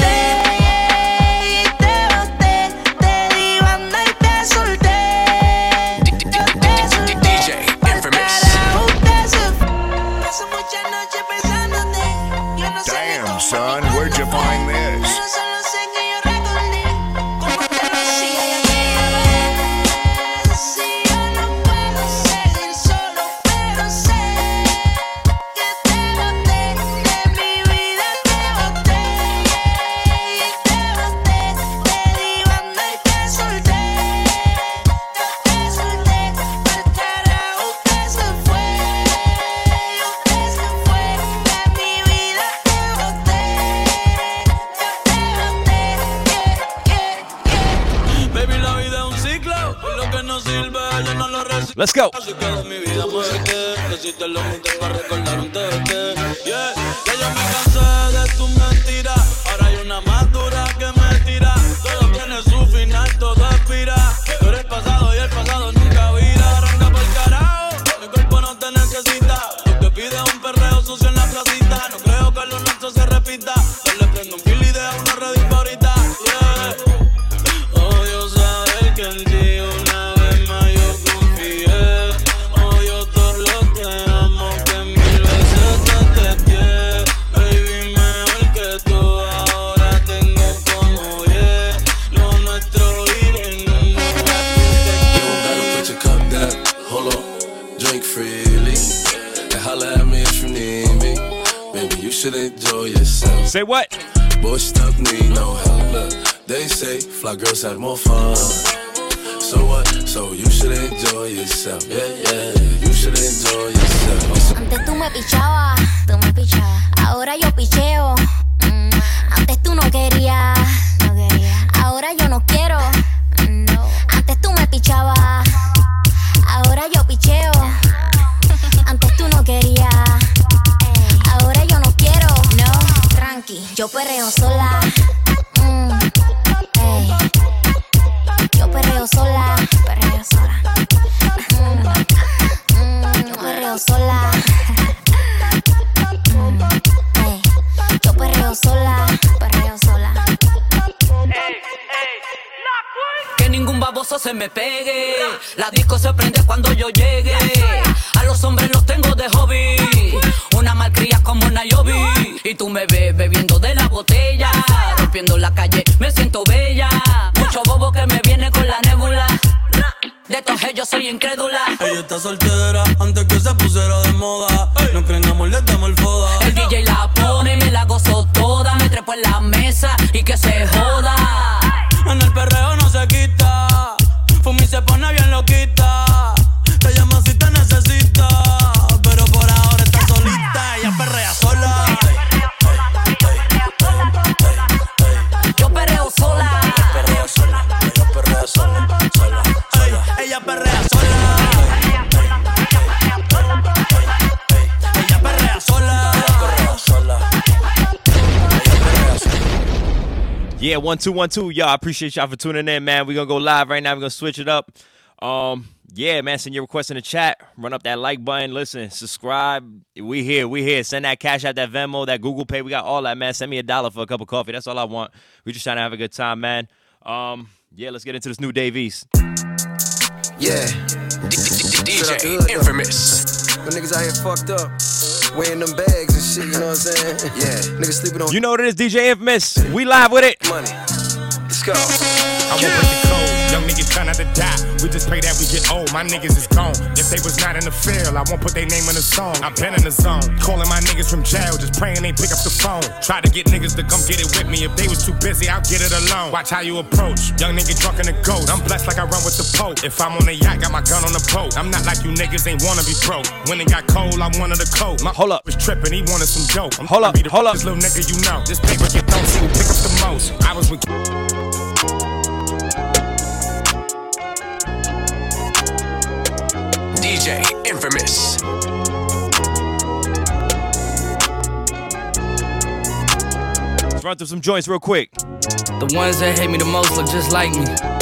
fly 107.62 107.70
girls 107.70 107.78
more 107.78 107.96
fun. 107.96 108.41
Me 154.42 154.50
pegue. 154.50 155.14
La 155.56 155.70
disco 155.70 155.96
se 155.98 156.12
prende 156.14 156.42
cuando 156.44 156.72
yo 156.72 156.88
llegue. 156.88 157.36
A 158.18 158.24
los 158.24 158.42
hombres 158.42 158.70
los 158.72 158.84
tengo 158.84 159.14
de 159.14 159.28
hobby. 159.28 159.76
Una 160.56 160.74
malcria 160.74 161.20
como 161.22 161.48
Nayobi. 161.48 162.40
Y 162.42 162.54
tú 162.56 162.68
me 162.68 162.84
ves 162.86 163.16
bebiendo 163.16 163.60
de 163.60 163.72
la 163.76 163.86
botella. 163.86 164.50
Rompiendo 164.98 165.38
la 165.38 165.54
calle, 165.54 165.84
me 166.00 166.10
siento 166.10 166.42
bella. 166.44 166.88
Mucho 167.38 167.62
bobo 167.66 167.92
que 167.92 168.04
me 168.06 168.20
viene 168.24 168.50
con 168.50 168.66
la 168.66 168.80
nébula. 168.80 169.26
De 170.28 170.38
estos 170.38 170.60
yo 170.74 170.84
soy 170.86 171.08
incrédula. 171.08 171.60
Ella 171.78 172.00
está 172.00 172.18
soltera 172.18 172.82
antes 172.98 173.24
que 173.26 173.38
se 173.38 173.54
pusiera 173.54 174.00
de 174.00 174.12
moda. 174.14 174.72
No 174.92 175.04
creen 175.04 175.24
amor, 175.26 175.50
le 175.50 175.60
damos 175.62 175.90
el 175.90 175.96
foda. 175.96 176.38
El 176.40 176.54
DJ 176.54 176.84
la 176.84 177.08
pone 177.14 177.54
y 177.54 177.56
me 177.58 177.70
la 177.70 177.84
gozo 177.84 178.26
toda. 178.32 178.74
Me 178.74 178.88
trepo 178.88 179.14
en 179.14 179.22
la 179.22 179.40
mesa 179.40 179.96
y 180.12 180.24
que 180.24 180.36
se 180.36 180.66
joda. 180.66 181.14
Yeah, 210.62 210.76
one 210.76 210.96
two 210.96 211.10
one 211.10 211.28
two. 211.28 211.50
Y'all, 211.50 211.70
I 211.70 211.74
appreciate 211.74 212.14
y'all 212.14 212.28
for 212.28 212.36
tuning 212.36 212.68
in, 212.68 212.84
man. 212.84 213.04
We're 213.04 213.16
gonna 213.16 213.26
go 213.26 213.38
live 213.38 213.68
right 213.68 213.82
now. 213.82 213.94
We're 213.94 214.02
gonna 214.02 214.10
switch 214.10 214.38
it 214.38 214.46
up. 214.46 214.70
Um, 215.20 215.66
yeah, 215.92 216.20
man, 216.20 216.38
send 216.38 216.54
your 216.54 216.62
request 216.62 216.92
in 216.92 216.94
the 216.94 217.00
chat. 217.00 217.40
Run 217.56 217.72
up 217.72 217.82
that 217.82 217.98
like 217.98 218.24
button. 218.24 218.54
Listen, 218.54 218.88
subscribe. 218.88 219.82
We 220.00 220.22
here, 220.22 220.46
we 220.46 220.62
here. 220.62 220.84
Send 220.84 221.04
that 221.04 221.18
cash 221.18 221.44
out, 221.44 221.56
that 221.56 221.70
Venmo, 221.70 222.06
that 222.06 222.20
Google 222.20 222.46
Pay. 222.46 222.62
We 222.62 222.70
got 222.70 222.84
all 222.84 223.02
that, 223.02 223.18
man. 223.18 223.34
Send 223.34 223.50
me 223.50 223.58
a 223.58 223.64
dollar 223.64 223.90
for 223.90 224.04
a 224.04 224.06
cup 224.06 224.20
of 224.20 224.28
coffee. 224.28 224.52
That's 224.52 224.68
all 224.68 224.78
I 224.78 224.84
want. 224.84 225.12
We 225.44 225.50
just 225.50 225.64
trying 225.64 225.78
to 225.78 225.82
have 225.82 225.92
a 225.92 225.96
good 225.96 226.12
time, 226.12 226.38
man. 226.38 226.68
Um, 227.04 227.48
yeah, 227.74 227.90
let's 227.90 228.04
get 228.04 228.14
into 228.14 228.28
this 228.28 228.38
new 228.38 228.52
Davies. 228.52 229.04
Yeah. 230.38 230.64
DJ 231.82 232.50
Infamous. 232.50 233.56
But 233.56 233.74
niggas 233.74 233.92
out 233.92 234.02
here 234.02 234.12
fucked 234.22 234.50
up. 234.50 234.70
Weighing 235.36 235.60
them 235.60 235.74
bags 235.76 236.11
and 236.11 236.11
shit, 236.32 236.46
you 236.46 236.52
know 236.52 236.60
what 236.60 236.68
I'm 236.68 236.74
saying? 236.76 237.32
Yeah. 237.36 237.78
Niggas 237.78 238.00
sleeping 238.00 238.22
on 238.22 238.32
You 238.32 238.40
know 238.40 238.50
what 238.50 238.60
it 238.60 238.66
is, 238.66 238.74
DJ 238.74 239.10
Infamous. 239.10 239.58
We 239.72 239.84
live 239.84 240.12
with 240.12 240.24
it. 240.24 240.48
money. 240.48 240.70
Let's 241.42 241.62
go. 241.62 242.41
I 242.52 242.60
won't 242.60 242.68
break 242.76 242.90
the 242.92 243.00
code. 243.08 243.32
Young 243.48 243.64
niggas 243.64 243.88
try 243.88 244.04
not 244.04 244.20
to 244.20 244.28
die. 244.36 244.60
We 244.84 244.92
just 244.92 245.08
pray 245.08 245.24
that 245.24 245.40
we 245.40 245.48
get 245.48 245.64
old. 245.72 245.88
My 245.88 246.04
niggas 246.04 246.36
is 246.36 246.44
gone. 246.52 246.76
If 247.00 247.08
they 247.08 247.16
was 247.24 247.40
not 247.40 247.56
in 247.56 247.64
the 247.64 247.72
field, 247.72 248.12
I 248.12 248.24
won't 248.28 248.44
put 248.44 248.52
their 248.52 248.68
name 248.68 248.84
in 248.92 248.96
the 248.96 249.00
song. 249.00 249.40
I've 249.40 249.56
been 249.56 249.72
in 249.72 249.80
the 249.80 249.94
zone. 249.94 250.20
Calling 250.36 250.68
my 250.68 250.76
niggas 250.84 251.08
from 251.08 251.24
jail, 251.24 251.56
just 251.56 251.80
praying 251.80 252.04
they 252.04 252.12
pick 252.12 252.28
up 252.28 252.44
the 252.44 252.52
phone. 252.52 252.84
Try 253.00 253.24
to 253.24 253.30
get 253.32 253.48
niggas 253.48 253.72
to 253.80 253.84
come 253.88 254.04
get 254.04 254.20
it 254.20 254.28
with 254.36 254.52
me. 254.52 254.68
If 254.68 254.76
they 254.76 254.84
was 254.84 255.00
too 255.00 255.16
busy, 255.24 255.48
I'll 255.48 255.64
get 255.64 255.80
it 255.80 255.96
alone. 255.96 256.28
Watch 256.28 256.52
how 256.52 256.60
you 256.60 256.76
approach. 256.76 257.32
Young 257.40 257.56
nigga 257.56 257.72
drunk 257.80 258.04
in 258.04 258.12
the 258.12 258.16
ghost. 258.20 258.52
I'm 258.52 258.60
blessed 258.68 258.84
like 258.84 259.00
I 259.00 259.08
run 259.08 259.24
with 259.24 259.40
the 259.40 259.48
Pope. 259.56 259.80
If 259.80 259.96
I'm 259.96 260.12
on 260.20 260.28
a 260.28 260.36
yacht, 260.36 260.60
got 260.60 260.76
my 260.76 260.84
gun 260.84 261.08
on 261.08 261.16
the 261.16 261.24
boat. 261.32 261.56
I'm 261.56 261.72
not 261.72 261.88
like 261.88 262.04
you 262.04 262.12
niggas 262.12 262.44
ain't 262.44 262.60
wanna 262.60 262.84
be 262.84 262.92
broke. 263.08 263.24
When 263.48 263.64
it 263.64 263.72
got 263.72 263.88
cold, 263.88 264.20
I 264.20 264.28
wanted 264.36 264.60
a 264.60 264.68
coat. 264.76 265.00
My 265.00 265.16
hold 265.16 265.32
up. 265.32 265.48
was 265.48 265.56
tripping, 265.56 265.96
he 265.96 266.04
wanted 266.04 266.28
some 266.28 266.44
dope. 266.52 266.76
I'm 266.76 266.84
Hold 266.84 267.08
up, 267.08 267.16
be 267.16 267.24
the 267.24 267.32
hold 267.32 267.48
up. 267.48 267.56
This 267.56 267.64
little 267.64 267.80
nigga 267.80 268.04
you 268.12 268.20
know. 268.28 268.44
This 268.44 268.60
paper 268.60 268.92
you 268.92 269.00
don't 269.08 269.24
see 269.24 269.40
who 269.40 269.48
pick 269.56 269.72
up 269.72 269.80
the 269.80 269.92
most. 270.04 270.36
I 270.44 270.52
was 270.52 270.68
with 270.68 270.84
DJ 277.22 277.44
Infamous. 277.64 278.42
Let's 283.84 284.04
run 284.04 284.16
through 284.16 284.26
some 284.26 284.40
joints 284.40 284.66
real 284.66 284.80
quick. 284.80 285.12
The 285.12 285.92
ones 285.94 286.18
that 286.18 286.36
hate 286.36 286.50
me 286.50 286.58
the 286.58 286.64
most 286.64 286.90
look 286.96 287.08
just 287.08 287.30
like 287.30 287.52
me. 287.52 288.01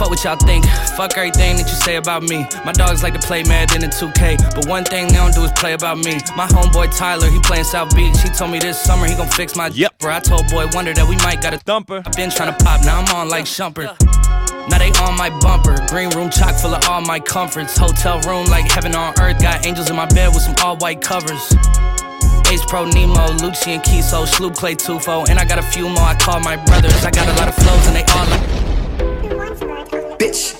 Fuck 0.00 0.08
what 0.08 0.24
y'all 0.24 0.36
think. 0.36 0.64
Fuck 0.96 1.18
everything 1.18 1.56
that 1.58 1.68
you 1.68 1.76
say 1.76 1.96
about 1.96 2.22
me. 2.22 2.46
My 2.64 2.72
dogs 2.72 3.02
like 3.02 3.12
to 3.12 3.18
play 3.20 3.42
Madden 3.42 3.84
and 3.84 3.92
2K, 3.92 4.54
but 4.54 4.66
one 4.66 4.82
thing 4.82 5.08
they 5.08 5.16
don't 5.16 5.34
do 5.34 5.44
is 5.44 5.52
play 5.52 5.74
about 5.74 5.98
me. 5.98 6.16
My 6.34 6.46
homeboy 6.46 6.96
Tyler, 6.96 7.28
he 7.28 7.38
playing 7.40 7.64
South 7.64 7.94
Beach. 7.94 8.16
He 8.22 8.30
told 8.30 8.50
me 8.50 8.58
this 8.58 8.80
summer 8.80 9.06
he 9.06 9.14
gon' 9.14 9.28
fix 9.28 9.56
my 9.56 9.66
yep. 9.66 9.98
Bro, 9.98 10.14
I 10.14 10.20
told 10.20 10.48
Boy 10.48 10.68
Wonder 10.72 10.94
that 10.94 11.06
we 11.06 11.16
might 11.16 11.42
got 11.42 11.52
a 11.52 11.58
thumper. 11.58 12.02
I've 12.06 12.16
been 12.16 12.30
trying 12.30 12.48
to 12.48 12.64
pop, 12.64 12.82
now 12.82 12.98
I'm 12.98 13.14
on 13.14 13.28
like 13.28 13.44
Shumpert. 13.44 13.92
Now 14.70 14.78
they 14.78 14.88
on 15.04 15.18
my 15.18 15.28
bumper. 15.40 15.76
Green 15.88 16.08
room 16.16 16.30
chock 16.30 16.56
full 16.56 16.72
of 16.72 16.82
all 16.88 17.02
my 17.02 17.20
comforts. 17.20 17.76
Hotel 17.76 18.20
room 18.20 18.46
like 18.46 18.64
heaven 18.72 18.94
on 18.94 19.12
earth. 19.20 19.42
Got 19.42 19.66
angels 19.66 19.90
in 19.90 19.96
my 19.96 20.06
bed 20.06 20.28
with 20.28 20.40
some 20.40 20.54
all 20.64 20.78
white 20.78 21.02
covers. 21.02 21.44
Ace 22.48 22.64
Pro 22.64 22.86
Nemo, 22.88 23.36
Lucian 23.44 23.84
Kiso, 23.84 24.26
Sloop 24.26 24.54
Clay 24.54 24.76
Tufo, 24.76 25.28
and 25.28 25.38
I 25.38 25.44
got 25.44 25.58
a 25.58 25.62
few 25.62 25.90
more 25.90 26.08
I 26.08 26.14
call 26.14 26.40
my 26.40 26.56
brothers. 26.56 27.04
I 27.04 27.10
got 27.10 27.28
a 27.28 27.36
lot 27.36 27.48
of 27.48 27.54
flows 27.54 27.86
and 27.86 27.96
they 27.96 28.04
all 28.14 28.24
like. 28.24 28.59
Bitch. 30.20 30.52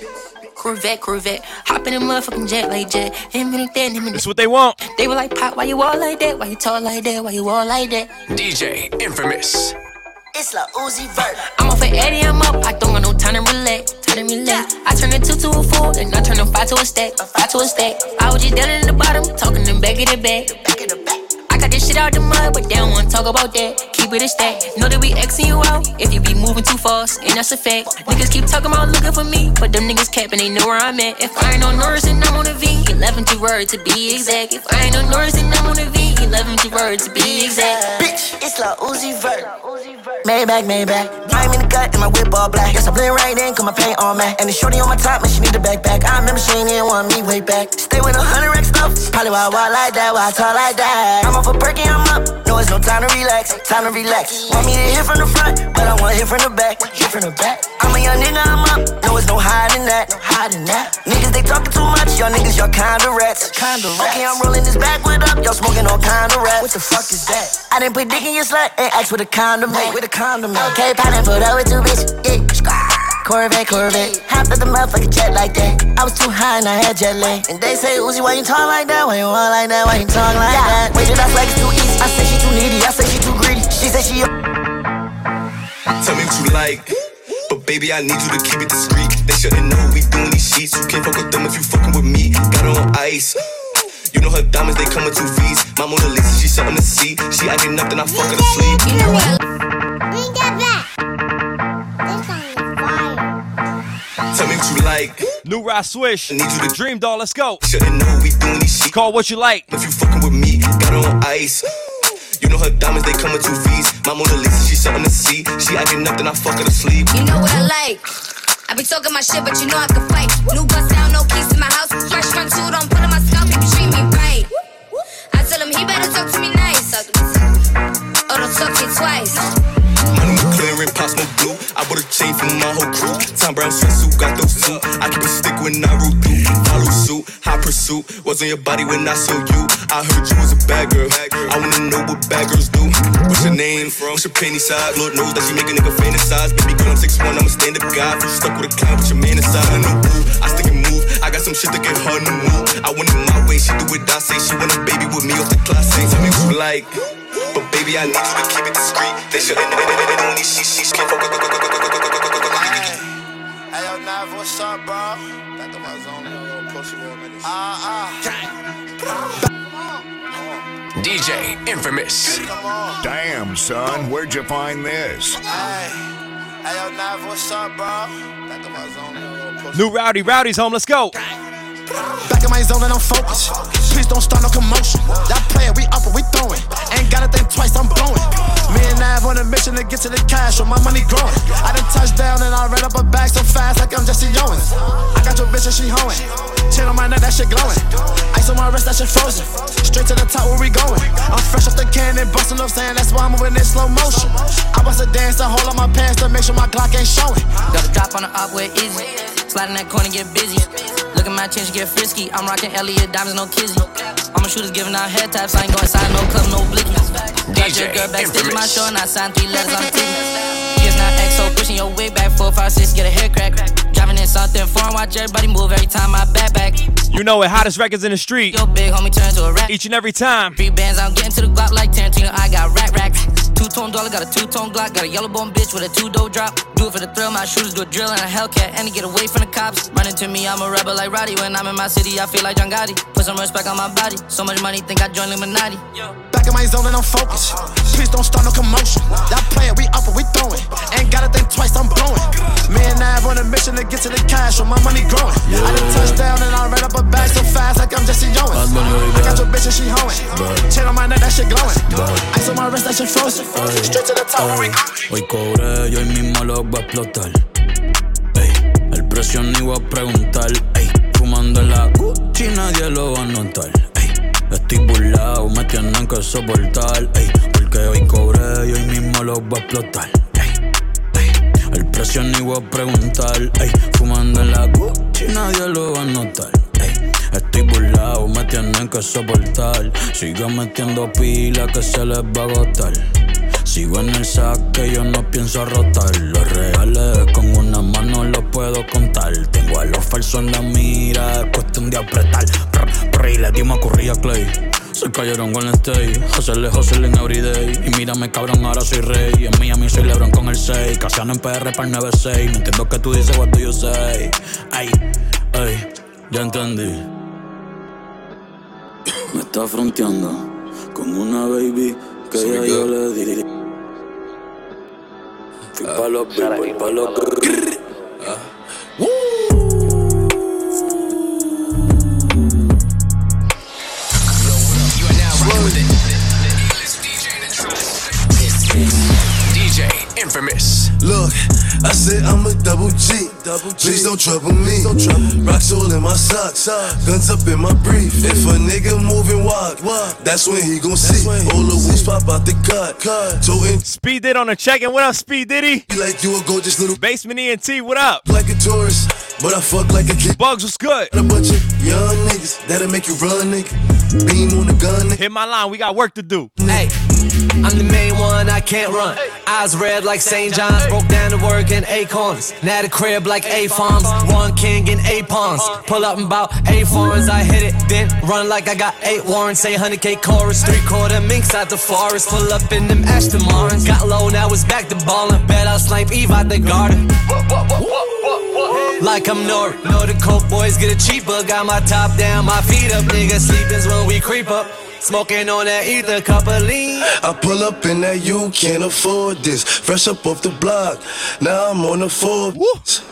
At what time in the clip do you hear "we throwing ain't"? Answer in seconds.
186.15-187.11, 250.17-251.13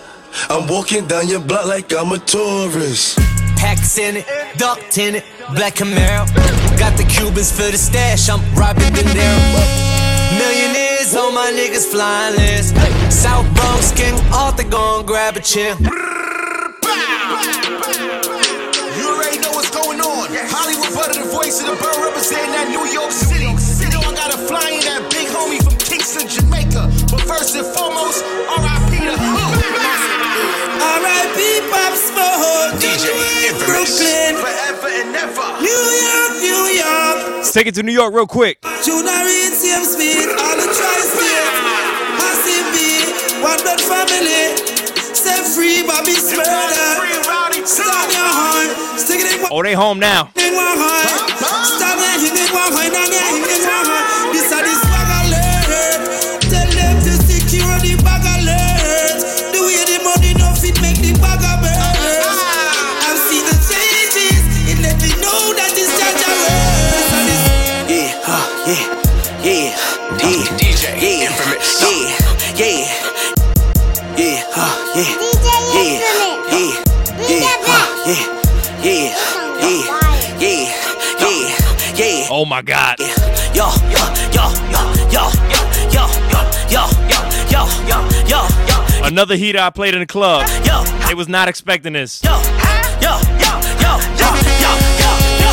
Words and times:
I'm 0.51 0.68
walking 0.68 1.07
down 1.07 1.28
your 1.28 1.41
block 1.41 1.64
like 1.64 1.93
I'm 1.95 2.12
a 2.12 2.18
tourist. 2.18 3.18
Packs 3.57 3.97
in 3.97 4.18
it, 4.18 4.26
ducked 4.59 4.99
in 4.99 5.16
it, 5.16 5.24
black 5.55 5.76
Camaro. 5.76 6.28
Got 6.78 6.97
the 6.99 7.05
Cubans 7.05 7.51
for 7.51 7.70
the 7.72 7.78
stash, 7.78 8.28
I'm 8.28 8.41
robbing 8.55 8.93
De 8.93 9.03
Niro. 9.03 9.99
Millionaires 10.36 11.16
on 11.16 11.34
my 11.34 11.51
niggas 11.51 11.86
flying 11.91 12.36
list. 12.36 12.76
South 13.11 13.47
Bronx 13.55 13.93
King 13.93 14.14
Arthur 14.32 14.68
gon' 14.68 15.07
grab 15.07 15.36
a 15.36 15.41
chair. 15.41 15.74
Butter, 21.49 21.72
of 21.72 21.78
the 21.78 21.80
bird 21.80 21.96
representing 22.05 22.53
that 22.53 22.68
New 22.68 22.84
York 22.92 23.09
City. 23.09 23.49
You 23.49 23.88
know 23.88 24.05
I 24.05 24.12
got 24.12 24.36
a 24.36 24.40
fly 24.44 24.68
in 24.68 24.84
that 24.84 25.09
big 25.09 25.32
homie 25.32 25.57
from 25.57 25.80
Kingston, 25.80 26.28
Jamaica. 26.28 26.92
But 27.09 27.24
first 27.24 27.57
and 27.57 27.64
foremost, 27.72 28.20
R.I.P. 28.53 29.01
to 29.01 29.16
who? 29.16 29.32
R.I.P. 30.76 31.38
Pop 31.72 31.96
Smoke. 31.96 32.76
DJ 32.76 33.16
Infamous. 33.49 33.64
Brooklyn. 33.64 34.36
Forever 34.44 34.92
and 34.92 35.16
ever. 35.16 35.49
New 35.64 35.72
York, 35.72 36.32
New 36.44 36.64
York. 36.84 37.40
Let's 37.40 37.53
take 37.57 37.64
it 37.64 37.74
to 37.80 37.82
New 37.82 37.96
York 37.96 38.12
real 38.12 38.28
quick. 38.28 38.61
Junior 38.84 39.09
Reid, 39.09 39.57
same 39.57 39.88
speed. 39.88 40.28
All 40.28 40.53
the 40.53 40.68
tri-state. 40.68 41.49
Massive 42.20 42.68
B. 42.76 43.09
One 43.40 43.57
blood 43.64 43.80
family. 43.80 44.53
Set 45.16 45.49
free, 45.49 45.80
Bobby's 45.88 46.28
murder. 46.36 47.18
Oh, 49.51 49.62
they 49.62 49.75
home 49.75 49.99
now. 49.99 50.31
My 82.59 82.63
God. 82.63 82.99
Yo, 82.99 83.07
yo, 83.55 83.71
yo, 84.35 84.51
yo, 84.75 84.91
yo, 85.13 85.31
yo, 85.55 85.63
yo, 85.95 86.05
yo, 86.35 86.43
yo, 86.69 86.83
yo, 87.49 87.63
yo, 87.87 88.09
yo, 88.27 88.41
yo. 88.67 89.05
Another 89.07 89.37
heater 89.37 89.61
I 89.61 89.71
played 89.71 89.95
in 89.95 90.01
the 90.01 90.07
club. 90.07 90.49
Yo. 90.65 90.83
They 91.07 91.15
was 91.15 91.29
not 91.29 91.47
expecting 91.47 91.93
this. 91.93 92.21
Yo, 92.25 92.35
yo, 93.01 93.15
yo, 93.39 93.53
yo, 93.79 93.93
yo, 94.19 94.31
yo, 94.59 94.71
yo, 94.99 95.11
yo. 95.39 95.51